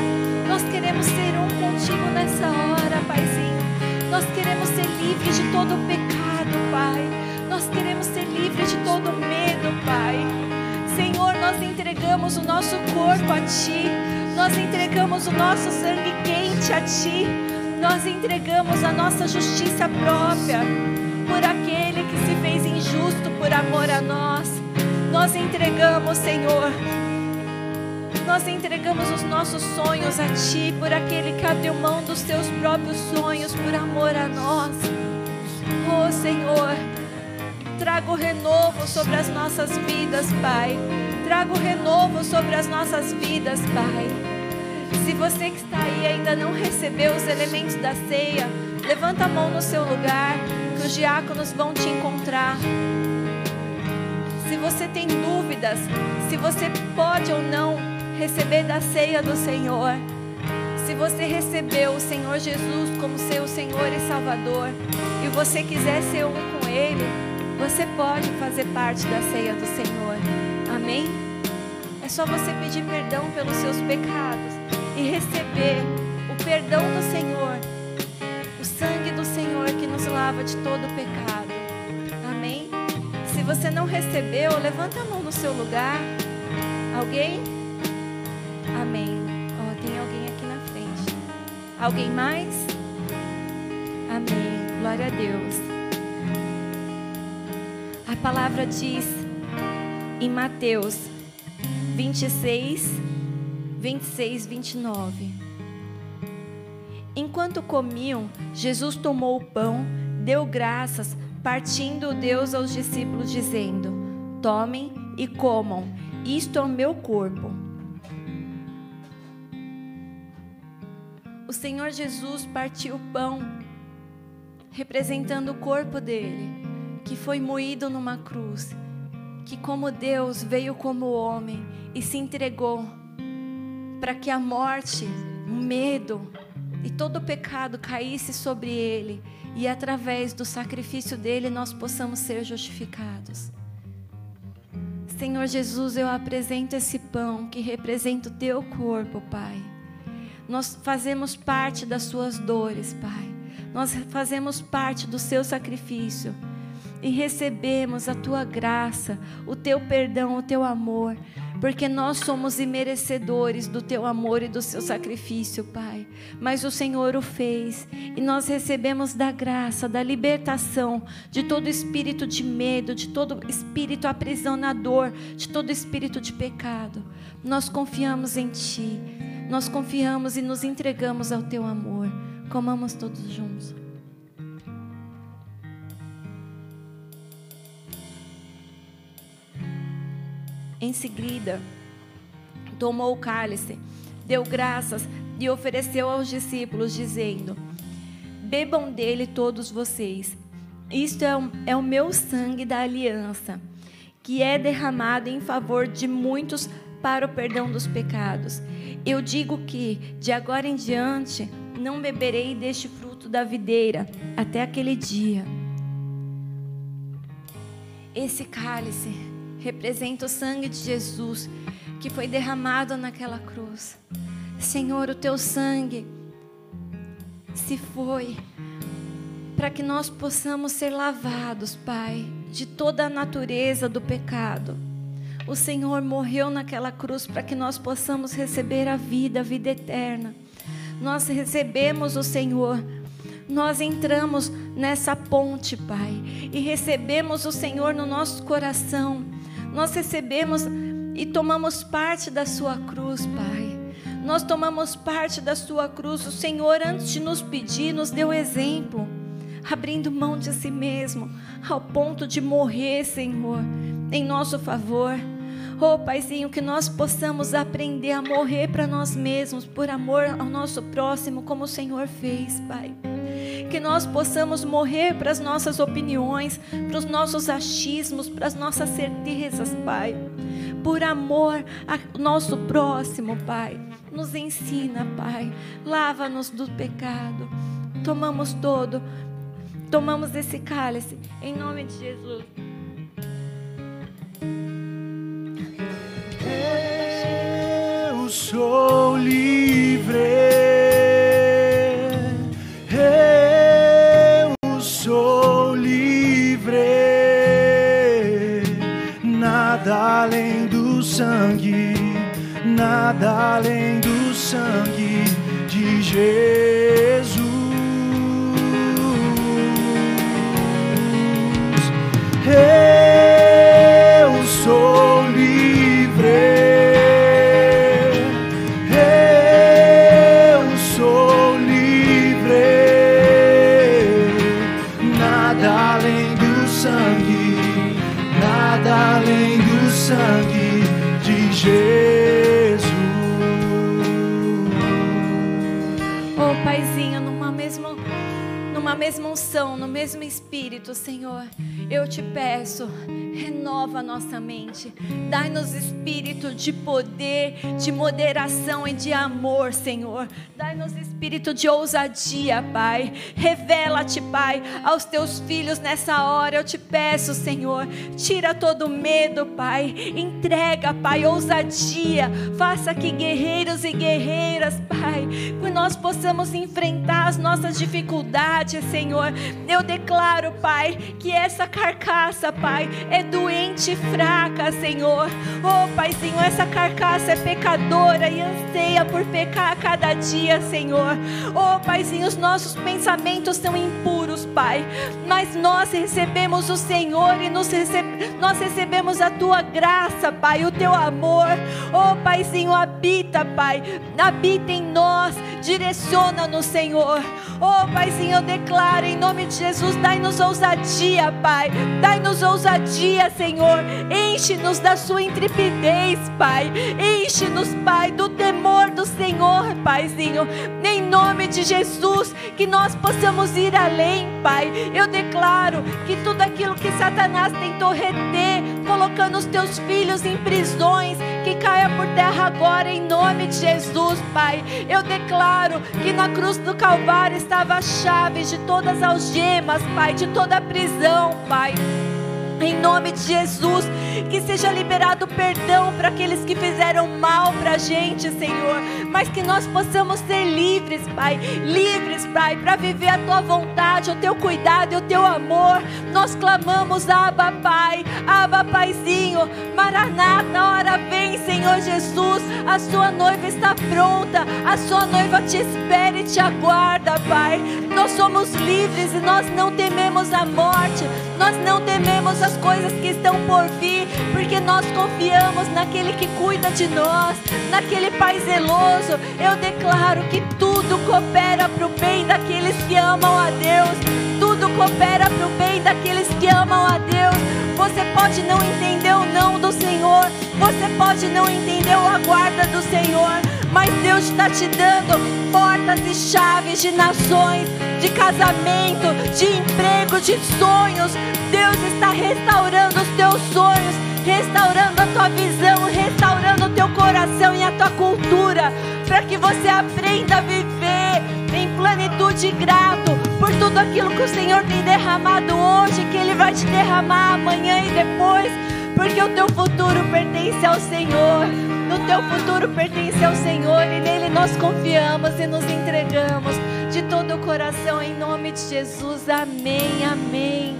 Nós 0.45 0.61
queremos 0.63 1.05
ser 1.05 1.33
um 1.39 1.47
contigo 1.61 2.05
nessa 2.13 2.47
hora, 2.47 3.01
Paizinho. 3.07 4.11
Nós 4.11 4.25
queremos 4.35 4.67
ser 4.67 4.85
livres 4.99 5.37
de 5.37 5.43
todo 5.53 5.87
pecado, 5.87 6.51
Pai. 6.69 7.07
Nós 7.49 7.65
queremos 7.69 8.07
ser 8.07 8.25
livres 8.25 8.71
de 8.71 8.77
todo 8.79 9.13
medo, 9.13 9.85
Pai. 9.85 10.17
Senhor, 10.97 11.33
nós 11.35 11.61
entregamos 11.61 12.35
o 12.35 12.41
nosso 12.41 12.75
corpo 12.93 13.31
a 13.31 13.39
Ti. 13.39 13.87
Nós 14.35 14.57
entregamos 14.57 15.27
o 15.27 15.31
nosso 15.31 15.71
sangue 15.71 16.11
quente 16.25 16.73
a 16.73 16.81
Ti. 16.81 17.25
Nós 17.79 18.05
entregamos 18.05 18.83
a 18.83 18.91
nossa 18.91 19.29
justiça 19.29 19.87
própria 19.87 20.59
por 21.25 21.41
aquele 21.41 22.03
que 22.03 22.17
se 22.25 22.35
fez 22.41 22.65
injusto 22.65 23.31
por 23.39 23.53
amor 23.53 23.89
a 23.89 24.01
nós. 24.01 24.51
Nós 25.09 25.33
entregamos, 25.35 26.17
Senhor. 26.17 26.96
Nós 28.27 28.45
entregamos 28.45 29.09
os 29.09 29.23
nossos 29.23 29.63
sonhos 29.63 30.19
a 30.19 30.27
Ti 30.27 30.73
por 30.77 30.91
aquele 30.91 31.39
que 31.39 31.45
abriu 31.45 31.73
mão 31.73 32.03
dos 32.03 32.19
seus 32.19 32.45
próprios 32.59 32.97
sonhos 33.15 33.55
por 33.55 33.73
amor 33.73 34.13
a 34.13 34.27
nós. 34.27 34.75
Oh 35.87 36.11
Senhor, 36.11 36.75
traga 37.79 38.11
o 38.11 38.15
renovo 38.15 38.85
sobre 38.85 39.15
as 39.15 39.29
nossas 39.29 39.77
vidas, 39.77 40.25
Pai. 40.41 40.77
Traga 41.23 41.53
o 41.53 41.57
renovo 41.57 42.21
sobre 42.21 42.53
as 42.53 42.67
nossas 42.67 43.13
vidas, 43.13 43.61
Pai. 43.61 44.07
Se 45.05 45.13
você 45.13 45.49
que 45.49 45.61
está 45.61 45.81
aí 45.81 46.07
ainda 46.07 46.35
não 46.35 46.51
recebeu 46.51 47.15
os 47.15 47.25
elementos 47.29 47.75
da 47.75 47.95
ceia, 48.09 48.45
levanta 48.85 49.23
a 49.23 49.29
mão 49.29 49.49
no 49.49 49.61
seu 49.61 49.83
lugar, 49.85 50.35
que 50.75 50.85
os 50.85 50.93
diáconos 50.93 51.53
vão 51.53 51.73
te 51.73 51.87
encontrar. 51.87 52.57
Se 54.49 54.57
você 54.57 54.85
tem 54.89 55.07
dúvidas, 55.07 55.79
se 56.29 56.35
você 56.35 56.69
pode 56.93 57.31
ou 57.31 57.41
não 57.41 57.96
receber 58.17 58.63
da 58.63 58.81
ceia 58.81 59.21
do 59.21 59.35
Senhor, 59.35 59.93
se 60.85 60.95
você 60.95 61.23
recebeu 61.25 61.91
o 61.91 61.99
Senhor 61.99 62.39
Jesus 62.39 62.97
como 62.99 63.17
seu 63.17 63.47
Senhor 63.47 63.87
e 63.93 64.07
Salvador 64.07 64.69
e 65.23 65.29
você 65.29 65.61
quiser 65.61 66.01
ser 66.01 66.25
um 66.25 66.33
com 66.33 66.67
Ele, 66.67 67.05
você 67.59 67.85
pode 67.95 68.27
fazer 68.39 68.65
parte 68.73 69.05
da 69.05 69.21
ceia 69.31 69.53
do 69.53 69.65
Senhor. 69.67 70.15
Amém? 70.75 71.05
É 72.03 72.09
só 72.09 72.25
você 72.25 72.51
pedir 72.53 72.83
perdão 72.85 73.29
pelos 73.31 73.55
seus 73.57 73.77
pecados 73.81 74.53
e 74.95 75.09
receber 75.09 75.77
o 76.31 76.43
perdão 76.43 76.81
do 76.81 77.11
Senhor, 77.11 77.59
o 78.59 78.65
sangue 78.65 79.11
do 79.11 79.23
Senhor 79.23 79.65
que 79.67 79.85
nos 79.85 80.07
lava 80.07 80.43
de 80.43 80.55
todo 80.57 80.87
pecado. 80.95 81.51
Amém? 82.31 82.67
Se 83.27 83.43
você 83.43 83.69
não 83.69 83.85
recebeu, 83.85 84.57
levanta 84.59 85.01
a 85.01 85.05
mão 85.05 85.21
no 85.21 85.31
seu 85.31 85.53
lugar. 85.53 85.99
Alguém? 86.97 87.56
Amém. 88.81 89.17
Oh, 89.59 89.81
tem 89.81 89.97
alguém 89.97 90.27
aqui 90.27 90.45
na 90.45 90.59
frente. 90.67 91.15
Alguém 91.79 92.11
mais? 92.11 92.53
Amém. 94.07 94.79
Glória 94.81 95.07
a 95.07 95.09
Deus. 95.09 95.55
A 98.07 98.15
palavra 98.17 98.67
diz 98.67 99.05
em 100.21 100.29
Mateus 100.29 101.09
26, 101.95 102.91
26, 103.79 104.45
29. 104.45 105.33
Enquanto 107.15 107.63
comiam, 107.63 108.29
Jesus 108.53 108.95
tomou 108.95 109.37
o 109.37 109.43
pão, 109.43 109.83
deu 110.23 110.45
graças, 110.45 111.17
partindo 111.41 112.13
Deus 112.13 112.53
aos 112.53 112.71
discípulos, 112.71 113.31
dizendo: 113.31 113.91
Tomem 114.39 114.93
e 115.17 115.27
comam, 115.27 115.83
isto 116.23 116.59
é 116.59 116.61
o 116.61 116.67
meu 116.67 116.93
corpo. 116.93 117.66
O 121.47 121.53
Senhor 121.53 121.91
Jesus 121.91 122.45
partiu 122.45 122.97
o 122.97 122.99
pão, 123.13 123.39
representando 124.69 125.53
o 125.53 125.55
corpo 125.55 126.01
dele, 126.01 126.49
que 127.05 127.15
foi 127.15 127.39
moído 127.39 127.89
numa 127.89 128.17
cruz, 128.17 128.75
que 129.45 129.55
como 129.55 129.89
Deus 129.89 130.43
veio 130.43 130.75
como 130.75 131.05
homem 131.05 131.65
e 131.95 132.01
se 132.01 132.17
entregou 132.17 132.85
para 134.01 134.13
que 134.13 134.29
a 134.29 134.37
morte, 134.37 135.05
o 135.47 135.53
medo 135.53 136.29
e 136.83 136.89
todo 136.89 137.15
o 137.15 137.23
pecado 137.23 137.79
caísse 137.79 138.33
sobre 138.33 138.69
ele 138.69 139.23
e 139.55 139.69
através 139.69 140.33
do 140.33 140.43
sacrifício 140.43 141.17
dele 141.17 141.49
nós 141.49 141.71
possamos 141.71 142.19
ser 142.19 142.43
justificados. 142.43 143.51
Senhor 145.17 145.47
Jesus, 145.47 145.95
eu 145.95 146.09
apresento 146.09 146.75
esse 146.75 146.99
pão 146.99 147.49
que 147.49 147.61
representa 147.61 148.27
o 148.27 148.33
teu 148.33 148.61
corpo, 148.61 149.21
Pai. 149.31 149.76
Nós 150.47 150.77
fazemos 150.81 151.35
parte 151.35 151.85
das 151.85 152.03
suas 152.03 152.39
dores, 152.39 152.95
Pai. 153.01 153.35
Nós 153.73 153.93
fazemos 154.09 154.61
parte 154.61 155.05
do 155.05 155.19
seu 155.19 155.43
sacrifício 155.43 156.33
e 157.01 157.09
recebemos 157.09 158.09
a 158.09 158.15
tua 158.15 158.43
graça, 158.43 159.19
o 159.45 159.55
teu 159.55 159.79
perdão, 159.79 160.37
o 160.37 160.41
teu 160.41 160.63
amor, 160.63 161.15
porque 161.61 161.87
nós 161.87 162.17
somos 162.17 162.59
imerecedores 162.59 163.67
do 163.67 163.81
teu 163.81 164.05
amor 164.05 164.41
e 164.41 164.47
do 164.47 164.61
seu 164.61 164.81
sacrifício, 164.81 165.63
Pai. 165.63 166.07
Mas 166.39 166.63
o 166.63 166.71
Senhor 166.71 167.15
o 167.15 167.21
fez 167.21 167.87
e 167.91 168.21
nós 168.21 168.47
recebemos 168.47 169.13
da 169.13 169.31
graça, 169.31 169.87
da 169.87 170.01
libertação 170.01 171.03
de 171.29 171.43
todo 171.43 171.67
espírito 171.67 172.25
de 172.25 172.43
medo, 172.43 172.95
de 172.95 173.09
todo 173.09 173.39
espírito 173.47 174.07
aprisionador, 174.07 175.11
de 175.35 175.49
todo 175.49 175.71
espírito 175.71 176.19
de 176.21 176.33
pecado. 176.33 177.03
Nós 177.43 177.69
confiamos 177.69 178.37
em 178.37 178.49
Ti, 178.49 178.99
nós 179.49 179.69
confiamos 179.69 180.35
e 180.35 180.41
nos 180.41 180.63
entregamos 180.63 181.31
ao 181.31 181.43
teu 181.43 181.63
amor. 181.63 182.09
Comamos 182.49 182.93
todos 182.93 183.19
juntos. 183.31 183.73
Em 190.79 190.93
seguida, 190.93 191.59
tomou 192.77 193.13
o 193.13 193.17
cálice, 193.17 193.79
deu 194.25 194.43
graças 194.43 195.07
e 195.39 195.49
ofereceu 195.49 196.09
aos 196.09 196.27
discípulos, 196.27 196.93
dizendo: 196.93 197.57
Bebam 198.43 198.91
dele 198.91 199.25
todos 199.25 199.71
vocês. 199.71 200.37
Isto 200.89 201.25
é 201.25 201.35
o, 201.35 201.51
é 201.65 201.75
o 201.75 201.81
meu 201.81 202.13
sangue 202.13 202.63
da 202.63 202.79
aliança, 202.79 203.59
que 204.23 204.41
é 204.41 204.57
derramado 204.57 205.29
em 205.29 205.41
favor 205.41 205.87
de 205.87 206.07
muitos 206.07 206.69
para 207.01 207.25
o 207.25 207.29
perdão 207.29 207.71
dos 207.71 207.87
pecados. 207.87 208.61
Eu 209.07 209.21
digo 209.21 209.59
que, 209.59 209.95
de 210.19 210.33
agora 210.33 210.67
em 210.67 210.75
diante, 210.75 211.49
não 211.79 212.01
beberei 212.01 212.53
deste 212.53 212.89
fruto 212.89 213.29
da 213.29 213.41
videira 213.41 214.05
até 214.35 214.61
aquele 214.61 214.97
dia. 214.97 215.45
Esse 218.13 218.43
cálice 218.43 219.09
representa 219.59 220.25
o 220.25 220.29
sangue 220.29 220.67
de 220.67 220.75
Jesus 220.75 221.49
que 222.01 222.09
foi 222.09 222.27
derramado 222.27 222.97
naquela 222.97 223.39
cruz. 223.39 223.97
Senhor, 224.59 225.09
o 225.09 225.15
teu 225.15 225.37
sangue 225.37 226.05
se 227.55 227.77
foi 227.77 228.35
para 229.55 229.69
que 229.69 229.81
nós 229.81 230.09
possamos 230.09 230.73
ser 230.73 230.89
lavados, 230.89 231.77
Pai, 231.77 232.27
de 232.51 232.65
toda 232.65 233.05
a 233.05 233.09
natureza 233.09 233.87
do 233.87 234.01
pecado. 234.01 234.86
O 235.47 235.55
Senhor 235.55 236.01
morreu 236.01 236.49
naquela 236.49 236.91
cruz 236.91 237.25
para 237.25 237.41
que 237.41 237.55
nós 237.55 237.77
possamos 237.77 238.33
receber 238.33 238.85
a 238.85 238.97
vida, 238.97 239.39
a 239.39 239.43
vida 239.43 239.69
eterna. 239.69 240.35
Nós 241.01 241.25
recebemos 241.29 242.17
o 242.17 242.23
Senhor. 242.23 242.83
Nós 243.47 243.79
entramos 243.79 244.49
nessa 244.75 245.15
ponte, 245.15 245.77
Pai, 245.77 246.21
e 246.51 246.59
recebemos 246.59 247.45
o 247.45 247.51
Senhor 247.51 247.93
no 247.93 248.05
nosso 248.05 248.43
coração. 248.43 249.23
Nós 249.73 249.95
recebemos 249.95 250.63
e 251.15 251.25
tomamos 251.25 251.81
parte 251.81 252.29
da 252.29 252.45
Sua 252.45 252.75
cruz, 252.75 253.25
Pai. 253.25 253.79
Nós 254.25 254.43
tomamos 254.43 254.97
parte 254.97 255.39
da 255.39 255.55
Sua 255.55 255.87
cruz. 255.87 256.27
O 256.27 256.31
Senhor, 256.31 256.81
antes 256.85 257.09
de 257.09 257.21
nos 257.21 257.41
pedir, 257.41 257.93
nos 257.93 258.11
deu 258.11 258.33
exemplo, 258.33 259.07
abrindo 259.71 260.11
mão 260.11 260.37
de 260.37 260.51
si 260.51 260.69
mesmo, 260.69 261.31
ao 261.69 261.79
ponto 261.79 262.27
de 262.27 262.41
morrer, 262.41 263.05
Senhor, 263.05 263.61
em 264.11 264.25
nosso 264.25 264.59
favor. 264.59 265.17
Oh, 265.79 265.99
Paizinho, 265.99 266.49
que 266.49 266.59
nós 266.59 266.89
possamos 266.89 267.53
aprender 267.53 268.11
a 268.11 268.21
morrer 268.21 268.67
para 268.67 268.87
nós 268.87 269.15
mesmos, 269.15 269.63
por 269.63 269.91
amor 269.91 270.23
ao 270.39 270.45
nosso 270.45 270.81
próximo, 270.81 271.43
como 271.43 271.65
o 271.65 271.67
Senhor 271.67 272.07
fez, 272.07 272.59
Pai. 272.61 272.95
Que 273.69 273.79
nós 273.79 274.03
possamos 274.03 274.65
morrer 274.65 275.13
para 275.13 275.29
as 275.29 275.39
nossas 275.39 275.79
opiniões, 275.79 276.59
para 276.87 276.97
os 276.97 277.05
nossos 277.05 277.47
achismos, 277.47 278.27
para 278.27 278.47
as 278.47 278.55
nossas 278.55 278.89
certezas, 278.89 279.71
Pai. 279.85 280.15
Por 280.83 281.03
amor 281.03 281.63
ao 281.87 282.19
nosso 282.19 282.57
próximo, 282.57 283.37
Pai. 283.45 283.79
Nos 284.11 284.33
ensina, 284.33 285.05
Pai. 285.15 285.53
Lava-nos 285.85 286.49
do 286.49 286.67
pecado. 286.71 287.47
Tomamos 288.03 288.51
todo, 288.53 288.99
tomamos 289.91 290.33
esse 290.33 290.57
cálice, 290.57 291.19
em 291.39 291.55
nome 291.55 291.83
de 291.83 291.99
Jesus. 291.99 292.66
Sou 298.49 299.17
livre. 299.17 300.15
Eu 304.63 304.79
sou 304.79 305.75
livre. 305.75 306.77
Nada 309.21 310.23
além 310.23 310.65
do 310.67 311.03
sangue, 311.03 311.93
nada 312.63 313.55
além 313.57 313.99
do 313.99 314.33
sangue 314.33 315.25
de 315.67 316.01
Jesus. 316.01 316.66
Espírito, 350.67 350.93
Senhor, 350.93 351.45
eu 351.89 352.05
te 352.09 352.21
peço, 352.21 352.89
renova 353.33 354.03
nossa 354.03 354.37
mente, 354.37 354.93
dai-nos 355.29 355.73
espírito 355.73 356.53
de 356.53 356.73
poder, 356.73 357.55
de 357.81 357.89
moderação 357.89 358.85
e 358.85 358.91
de 358.91 359.13
amor, 359.13 359.73
Senhor. 359.73 360.27
Dai-nos 360.57 360.91
espírito 360.91 361.06
de 361.53 361.67
ousadia, 361.67 362.63
Pai. 362.71 363.11
Revela-te, 363.35 364.21
Pai, 364.21 364.61
aos 364.83 365.03
teus 365.03 365.39
filhos 365.39 365.79
nessa 365.79 366.23
hora. 366.23 366.57
Eu 366.57 366.63
te 366.63 366.77
peço, 366.77 367.33
Senhor, 367.33 367.87
tira 368.15 368.53
todo 368.53 368.87
medo, 368.87 369.45
Pai. 369.45 369.93
Entrega, 370.15 370.93
Pai, 370.93 371.25
ousadia. 371.25 372.29
Faça 372.57 372.93
que 372.93 373.11
guerreiros 373.11 373.83
e 373.83 373.91
guerreiras, 373.93 374.75
Pai, 374.87 375.27
que 375.61 375.69
nós 375.71 375.95
possamos 375.95 376.53
enfrentar 376.53 377.27
as 377.27 377.37
nossas 377.37 377.77
dificuldades, 377.77 378.83
Senhor. 378.85 379.33
Eu 379.67 379.81
declaro, 379.81 380.51
Pai, 380.61 380.97
que 381.19 381.31
essa 381.31 381.67
carcaça, 381.67 382.51
Pai, 382.51 382.87
é 383.09 383.23
doente 383.23 383.91
e 383.91 383.95
fraca, 383.95 384.71
Senhor. 384.71 385.27
Oh, 385.63 385.95
Paizinho, 385.95 386.39
essa 386.39 386.65
carcaça 386.65 387.31
é 387.31 387.35
pecadora 387.35 388.29
e 388.29 388.39
anseia 388.39 389.03
por 389.05 389.25
pecar 389.25 389.71
a 389.71 389.75
cada 389.75 390.13
dia, 390.13 390.61
Senhor. 390.61 391.06
Oh, 391.55 391.79
Paizinho, 391.79 392.27
os 392.27 392.37
nossos 392.37 392.75
pensamentos 392.75 393.57
são 393.57 393.75
impuros, 393.75 394.45
Pai, 394.45 394.85
mas 395.27 395.55
nós 395.55 395.91
recebemos 395.91 396.69
o 396.69 396.77
Senhor 396.77 397.41
e 397.41 397.49
nos 397.49 397.67
recebe... 397.67 398.29
nós 398.39 398.59
recebemos 398.59 399.21
a 399.21 399.29
tua 399.29 399.61
graça, 399.61 400.31
Pai, 400.31 400.65
o 400.65 400.71
teu 400.71 400.93
amor. 400.93 401.47
Oh, 401.93 402.15
Paizinho, 402.23 402.73
habita, 402.73 403.45
Pai, 403.45 403.83
habita 404.17 404.71
em 404.71 404.81
nós, 404.81 405.35
direciona-nos, 405.61 406.65
Senhor. 406.65 407.21
Oh, 407.59 407.91
Paizinho, 407.91 408.35
eu 408.37 408.41
declaro 408.41 409.05
em 409.05 409.17
nome 409.17 409.45
de 409.45 409.55
Jesus, 409.55 409.95
dai-nos 409.95 410.39
ousadia, 410.39 411.31
Pai. 411.41 411.71
Dai-nos 412.01 412.43
ousadia, 412.43 413.31
Senhor. 413.31 413.79
Enche-nos 414.11 414.79
da 414.79 414.95
sua 414.95 415.23
intrepidez, 415.23 416.19
Pai. 416.37 416.71
Enche-nos, 416.99 417.69
Pai, 417.83 418.11
do 418.11 418.29
temor 418.29 418.91
do 418.91 419.05
Senhor, 419.05 419.75
Paizinho. 419.83 420.47
Em 420.97 421.01
nome 421.03 421.47
de 421.47 421.63
Jesus, 421.63 422.33
que 422.57 422.65
nós 422.65 422.95
possamos 422.95 423.55
ir 423.55 423.75
além, 423.75 424.27
Pai. 424.41 424.71
Eu 424.95 425.05
declaro 425.05 425.83
que 426.07 426.15
tudo 426.23 426.41
aquilo 426.41 426.73
que 426.73 426.91
Satanás 426.93 427.53
tentou 427.53 427.91
reter, 427.91 428.63
colocando 428.87 429.37
os 429.37 429.45
teus 429.45 429.77
filhos 429.77 430.25
em 430.25 430.35
prisões, 430.37 431.19
que 431.43 431.53
caia 431.57 431.87
por 431.87 432.07
terra 432.15 432.47
agora, 432.47 432.89
em 432.89 432.99
nome 432.99 433.45
de 433.45 433.57
Jesus, 433.57 434.19
Pai. 434.33 434.63
Eu 434.89 435.03
declaro 435.03 435.79
que 436.01 436.11
na 436.11 436.29
cruz 436.29 436.57
do 436.57 436.73
Calvário 436.73 437.37
estava 437.37 437.75
a 437.75 437.81
chave 437.83 438.43
de 438.43 438.57
todas 438.65 438.97
as 438.97 439.03
algemas, 439.03 439.83
Pai, 439.93 440.15
de 440.15 440.25
toda 440.29 440.57
a 440.57 440.61
prisão, 440.61 441.29
Pai. 441.47 441.75
Em 442.59 442.79
nome 442.79 443.11
de 443.11 443.19
Jesus, 443.19 443.85
que 444.29 444.41
seja 444.41 444.71
liberado 444.71 445.27
perdão 445.27 445.93
para 445.93 446.07
aqueles 446.07 446.43
que 446.43 446.55
fizeram 446.55 447.07
mal 447.07 447.53
para 447.53 447.73
a 447.73 447.77
gente, 447.77 448.31
Senhor. 448.31 448.81
Mas 449.11 449.29
que 449.29 449.43
nós 449.43 449.67
possamos 449.67 450.19
ser 450.21 450.45
livres, 450.45 451.01
Pai. 451.15 451.37
Livres, 451.37 452.25
Pai, 452.27 452.55
para 452.57 452.75
viver 452.75 453.09
a 453.09 453.17
tua 453.19 453.41
vontade, 453.41 454.09
o 454.09 454.15
teu 454.15 454.35
cuidado 454.35 454.93
e 454.93 454.95
o 454.95 455.01
teu 455.01 455.25
amor. 455.25 455.81
Nós 456.11 456.35
clamamos, 456.35 457.07
Abba, 457.09 457.51
Pai. 457.51 458.03
Abba, 458.25 458.63
Paizinho. 458.63 459.49
Maranata, 459.75 460.63
hora 460.63 460.97
vem, 461.09 461.37
Senhor 461.37 461.79
Jesus. 461.81 462.41
A 462.67 462.79
sua 462.79 463.11
noiva 463.11 463.47
está 463.47 463.75
pronta. 463.75 464.45
A 464.65 464.77
sua 464.77 465.05
noiva 465.05 465.41
te 465.43 465.57
espera 465.57 466.19
e 466.19 466.23
te 466.23 466.39
aguarda, 466.39 467.19
Pai. 467.29 467.61
Nós 467.93 468.11
somos 468.11 468.53
livres 468.53 469.13
e 469.13 469.19
nós 469.19 469.49
não 469.55 469.71
tememos 469.75 470.33
a 470.33 470.45
morte. 470.45 471.05
Nós 471.37 471.55
não 471.63 471.81
tememos 471.81 472.41
as 472.47 472.55
coisas 472.57 472.93
que 472.93 473.09
estão 473.09 473.35
por 473.45 473.67
vir, 473.77 474.07
porque 474.31 474.61
nós 474.61 474.85
confiamos 474.91 475.67
naquele 475.73 476.13
que 476.13 476.27
cuida 476.39 476.71
de 476.71 476.87
nós, 476.87 477.35
naquele 477.69 478.09
Pai 478.11 478.39
zeloso. 478.39 479.19
Eu 479.37 479.57
declaro 479.57 480.23
que 480.29 480.41
tudo 480.57 480.97
coopera 481.05 481.67
para 481.67 481.85
o 481.85 481.89
bem 481.89 482.25
daqueles 482.25 482.75
que 482.87 482.95
amam 482.95 483.37
a 483.37 483.49
Deus. 483.49 483.97
Tudo 484.39 484.69
coopera 484.77 485.29
para 485.29 485.45
o 485.45 485.49
bem 485.57 485.83
daqueles 485.83 486.27
que 486.39 486.47
amam 486.47 486.85
a 486.85 486.97
Deus. 486.97 487.66
Você 487.77 488.03
pode 488.15 488.41
não 488.41 488.57
entender 488.59 489.13
o 489.13 489.23
não 489.23 489.59
do 489.59 489.71
Senhor. 489.71 490.25
Você 490.57 490.89
pode 490.97 491.27
não 491.27 491.47
entender 491.47 491.95
o 491.95 492.07
aguarda 492.07 492.65
do 492.67 492.81
Senhor. 492.81 493.39
Mas 493.71 493.93
Deus 494.01 494.23
está 494.23 494.49
te 494.49 494.67
dando 494.67 495.51
portas 495.51 495.99
e 495.99 496.15
chaves 496.15 496.81
de 496.81 496.91
nações, 496.91 497.69
de 498.01 498.09
casamento, 498.09 499.13
de 499.37 499.57
emprego, 499.57 500.19
de 500.19 500.39
sonhos. 500.57 501.13
Deus 501.51 501.77
está 501.93 502.09
restaurando 502.09 502.99
os 502.99 503.07
teus 503.09 503.41
sonhos, 503.53 503.95
restaurando 504.25 504.99
a 504.99 505.05
tua 505.13 505.29
visão, 505.29 505.85
restaurando 505.85 506.65
o 506.65 506.69
teu 506.69 506.89
coração 506.89 507.53
e 507.53 507.61
a 507.61 507.71
tua 507.73 507.91
cultura, 507.91 508.73
para 509.07 509.21
que 509.21 509.37
você 509.37 509.67
aprenda 509.67 510.37
a 510.37 510.41
viver 510.41 511.36
plenitude 511.77 512.51
grato 512.53 513.11
por 513.39 513.49
tudo 513.51 513.77
aquilo 513.77 514.09
que 514.09 514.23
o 514.23 514.27
Senhor 514.27 514.63
tem 514.63 514.83
derramado 514.83 515.53
hoje, 515.53 516.03
que 516.11 516.17
Ele 516.17 516.33
vai 516.33 516.53
te 516.53 516.65
derramar 516.65 517.35
amanhã 517.35 517.79
e 517.79 517.91
depois, 517.91 518.51
porque 518.95 519.21
o 519.21 519.29
teu 519.29 519.47
futuro 519.49 520.03
pertence 520.11 520.65
ao 520.65 520.79
Senhor. 520.79 521.45
O 521.87 522.05
teu 522.05 522.21
futuro 522.23 522.69
pertence 522.73 523.23
ao 523.23 523.35
Senhor 523.35 523.83
e 523.83 524.01
nele 524.01 524.29
nós 524.29 524.57
confiamos 524.57 525.39
e 525.39 525.47
nos 525.47 525.63
entregamos 525.63 526.55
de 526.91 527.03
todo 527.03 527.35
o 527.35 527.39
coração 527.45 528.01
em 528.01 528.17
nome 528.17 528.51
de 528.51 528.59
Jesus. 528.59 529.29
Amém. 529.29 530.03
Amém. 530.03 530.75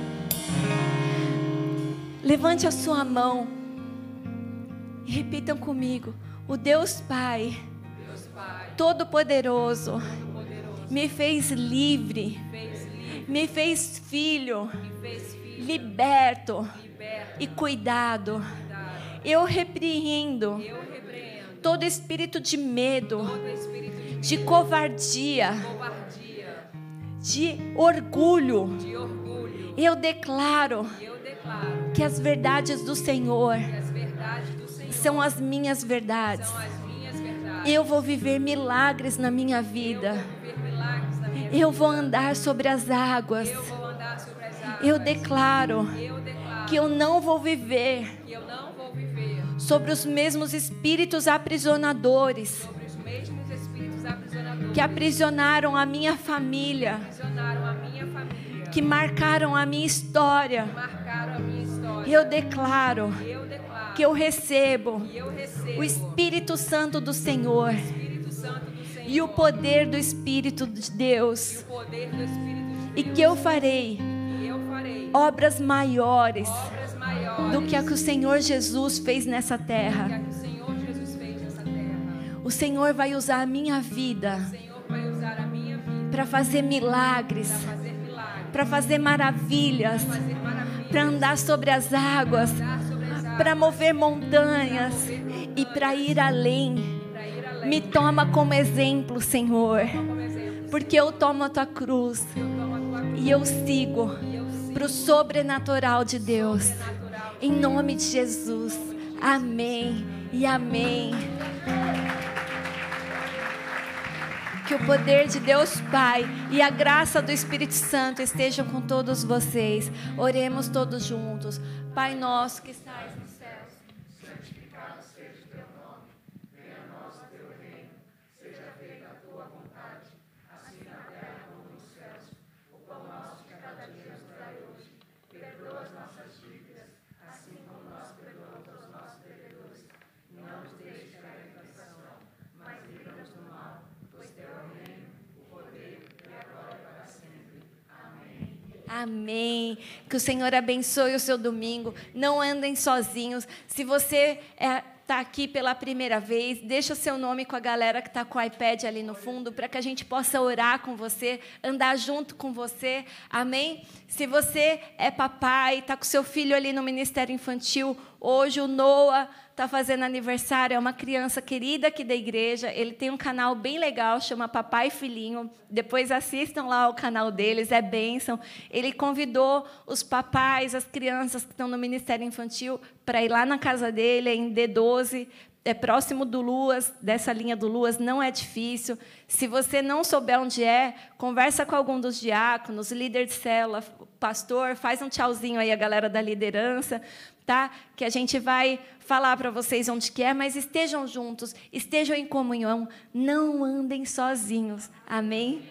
Levante 2.23 2.67
a 2.67 2.71
sua 2.71 3.05
mão 3.05 3.47
e 5.05 5.11
repitam 5.11 5.55
comigo: 5.55 6.13
O 6.47 6.57
Deus 6.57 6.99
Pai, 7.01 7.57
Todo-Poderoso, 8.75 10.01
me 10.89 11.09
fez 11.09 11.51
livre, 11.51 12.39
me 13.27 13.47
fez 13.47 13.99
filho, 13.99 14.69
liberto. 15.57 16.67
E 17.39 17.47
cuidado. 17.47 18.43
Eu 19.23 19.43
repreendo 19.43 20.59
todo 21.61 21.83
espírito 21.83 22.39
de 22.39 22.57
medo, 22.57 23.21
de 24.19 24.37
covardia, 24.39 25.51
de 27.19 27.57
orgulho. 27.75 28.69
Eu 29.77 29.95
declaro 29.95 30.87
que 31.93 32.03
as 32.03 32.19
verdades 32.19 32.83
do 32.83 32.95
Senhor 32.95 33.57
são 34.91 35.21
as 35.21 35.39
minhas 35.39 35.83
verdades. 35.83 36.49
Eu 37.65 37.83
vou 37.83 38.01
viver 38.01 38.39
milagres 38.39 39.17
na 39.17 39.29
minha 39.29 39.61
vida. 39.61 40.23
Eu 41.51 41.71
vou 41.71 41.87
andar 41.87 42.35
sobre 42.35 42.67
as 42.67 42.89
águas. 42.89 43.49
Eu 44.81 44.99
declaro 44.99 45.87
que 46.67 46.75
eu 46.75 46.87
não 46.87 47.21
vou 47.21 47.39
viver 47.39 48.07
sobre 49.57 49.91
os 49.91 50.05
mesmos 50.05 50.53
espíritos 50.53 51.27
aprisionadores 51.27 52.67
que 54.73 54.81
aprisionaram 54.81 55.75
a 55.75 55.85
minha 55.85 56.15
família, 56.15 56.99
que 58.71 58.81
marcaram 58.81 59.55
a 59.55 59.65
minha 59.65 59.85
história. 59.85 60.67
Eu 62.05 62.25
declaro 62.25 63.13
que 63.95 64.03
eu 64.03 64.11
recebo 64.11 65.01
o 65.77 65.83
Espírito 65.83 66.55
Santo 66.55 67.01
do 67.01 67.13
Senhor 67.13 67.73
e 69.07 69.21
o 69.21 69.27
poder 69.27 69.87
do 69.87 69.97
Espírito 69.97 70.67
de 70.67 70.91
Deus. 70.91 71.65
E 72.95 73.03
que 73.03 73.21
eu 73.21 73.35
farei? 73.35 73.99
Obras 75.13 75.59
maiores 75.59 76.49
do 77.51 77.61
que 77.61 77.75
a 77.75 77.81
que 77.81 77.93
o 77.93 77.97
Senhor 77.97 78.41
Jesus 78.41 78.99
fez 78.99 79.25
nessa 79.25 79.57
terra. 79.57 80.21
O 82.43 82.51
Senhor 82.51 82.93
vai 82.93 83.15
usar 83.15 83.41
a 83.41 83.45
minha 83.45 83.79
vida 83.79 84.39
para 86.11 86.25
fazer 86.25 86.61
milagres, 86.61 87.51
para 88.51 88.65
fazer 88.65 88.97
maravilhas, 88.97 90.05
para 90.89 91.03
andar 91.03 91.37
sobre 91.37 91.69
as 91.69 91.93
águas, 91.93 92.51
para 93.37 93.55
mover 93.55 93.93
montanhas 93.93 95.09
e 95.55 95.65
para 95.65 95.95
ir 95.95 96.19
além. 96.19 96.96
Me 97.67 97.81
toma 97.81 98.31
como 98.31 98.53
exemplo, 98.53 99.19
Senhor, 99.19 99.81
porque 100.71 100.95
eu 100.95 101.11
tomo 101.11 101.43
a 101.43 101.49
tua 101.49 101.65
cruz 101.65 102.25
e 103.17 103.29
eu 103.29 103.45
sigo 103.45 104.09
para 104.73 104.85
o 104.85 104.89
sobrenatural 104.89 106.05
de 106.05 106.17
Deus. 106.17 106.71
Em 107.41 107.51
nome 107.51 107.95
de 107.95 108.03
Jesus. 108.03 108.79
Amém 109.21 110.05
e 110.31 110.45
amém. 110.45 111.11
Que 114.65 114.73
o 114.73 114.85
poder 114.85 115.27
de 115.27 115.41
Deus 115.41 115.81
Pai 115.91 116.25
e 116.49 116.61
a 116.61 116.69
graça 116.69 117.21
do 117.21 117.33
Espírito 117.33 117.73
Santo 117.73 118.21
estejam 118.21 118.65
com 118.65 118.79
todos 118.79 119.25
vocês. 119.25 119.91
Oremos 120.17 120.69
todos 120.69 121.03
juntos. 121.03 121.59
Pai 121.93 122.15
nosso 122.15 122.61
que 122.61 122.71
estás 122.71 123.13
no 123.17 123.27
Amém. 149.01 149.77
Que 150.09 150.15
o 150.15 150.19
Senhor 150.19 150.53
abençoe 150.55 151.13
o 151.13 151.19
seu 151.19 151.37
domingo. 151.37 151.93
Não 152.15 152.41
andem 152.41 152.75
sozinhos. 152.75 153.47
Se 153.67 153.83
você 153.83 154.39
é, 154.57 154.81
está 155.01 155.19
aqui 155.19 155.47
pela 155.47 155.75
primeira 155.75 156.19
vez, 156.19 156.59
deixa 156.63 156.93
o 156.93 156.95
seu 156.95 157.15
nome 157.15 157.45
com 157.45 157.55
a 157.55 157.59
galera 157.59 158.01
que 158.01 158.07
está 158.07 158.25
com 158.25 158.39
o 158.39 158.41
iPad 158.41 158.85
ali 158.85 159.03
no 159.03 159.13
fundo, 159.13 159.53
para 159.53 159.67
que 159.67 159.77
a 159.77 159.81
gente 159.81 160.03
possa 160.03 160.41
orar 160.41 160.79
com 160.79 160.95
você, 160.95 161.39
andar 161.63 161.95
junto 161.95 162.33
com 162.33 162.51
você. 162.51 163.05
Amém? 163.29 163.85
Se 164.07 164.25
você 164.25 164.81
é 164.97 165.11
papai, 165.11 165.77
está 165.77 165.95
com 165.95 166.03
seu 166.03 166.23
filho 166.23 166.55
ali 166.55 166.73
no 166.73 166.81
Ministério 166.81 167.31
Infantil, 167.31 167.95
hoje 168.19 168.59
o 168.59 168.67
Noah 168.67 169.29
está 169.57 169.67
fazendo 169.67 170.03
aniversário, 170.03 170.75
é 170.75 170.79
uma 170.79 170.93
criança 170.93 171.41
querida 171.41 171.87
aqui 171.87 172.03
da 172.03 172.13
igreja. 172.13 172.71
Ele 172.71 172.93
tem 172.93 173.09
um 173.09 173.17
canal 173.17 173.55
bem 173.55 173.79
legal, 173.79 174.21
chama 174.21 174.47
Papai 174.47 174.91
Filhinho. 174.91 175.49
Depois 175.67 176.11
assistam 176.11 176.67
lá 176.67 176.87
o 176.87 176.93
canal 176.93 177.31
deles, 177.31 177.71
é 177.71 177.81
bênção. 177.81 178.39
Ele 178.69 178.93
convidou 178.93 179.65
os 179.87 180.03
papais, 180.03 180.75
as 180.75 180.85
crianças 180.85 181.43
que 181.43 181.49
estão 181.49 181.67
no 181.67 181.75
Ministério 181.75 182.23
Infantil, 182.23 182.79
para 183.03 183.23
ir 183.23 183.29
lá 183.29 183.47
na 183.47 183.57
casa 183.57 183.91
dele, 183.91 184.29
em 184.29 184.53
D12, 184.53 185.27
é 185.65 185.73
próximo 185.73 186.23
do 186.23 186.39
Luas, 186.39 186.93
dessa 187.01 187.33
linha 187.33 187.55
do 187.55 187.67
Luas, 187.67 187.97
não 187.97 188.21
é 188.21 188.29
difícil. 188.29 188.95
Se 189.27 189.47
você 189.47 189.81
não 189.81 190.03
souber 190.03 190.39
onde 190.39 190.63
é, 190.63 190.93
conversa 191.17 191.65
com 191.65 191.75
algum 191.75 191.99
dos 191.99 192.21
diáconos, 192.21 192.91
líder 192.91 193.25
de 193.25 193.33
célula, 193.33 193.83
pastor, 194.19 194.75
faz 194.75 195.01
um 195.01 195.09
tchauzinho 195.09 195.59
aí 195.59 195.71
a 195.71 195.75
galera 195.75 196.07
da 196.07 196.21
liderança, 196.21 197.01
tá? 197.45 197.71
Que 197.95 198.05
a 198.05 198.09
gente 198.09 198.37
vai 198.37 198.79
falar 199.07 199.37
para 199.37 199.49
vocês 199.49 199.87
onde 199.87 200.11
que 200.11 200.21
é, 200.21 200.33
mas 200.33 200.57
estejam 200.57 201.07
juntos, 201.07 201.55
estejam 201.71 202.15
em 202.15 202.27
comunhão, 202.27 202.89
não 203.13 203.63
andem 203.63 204.03
sozinhos. 204.03 204.89
Amém? 205.07 205.61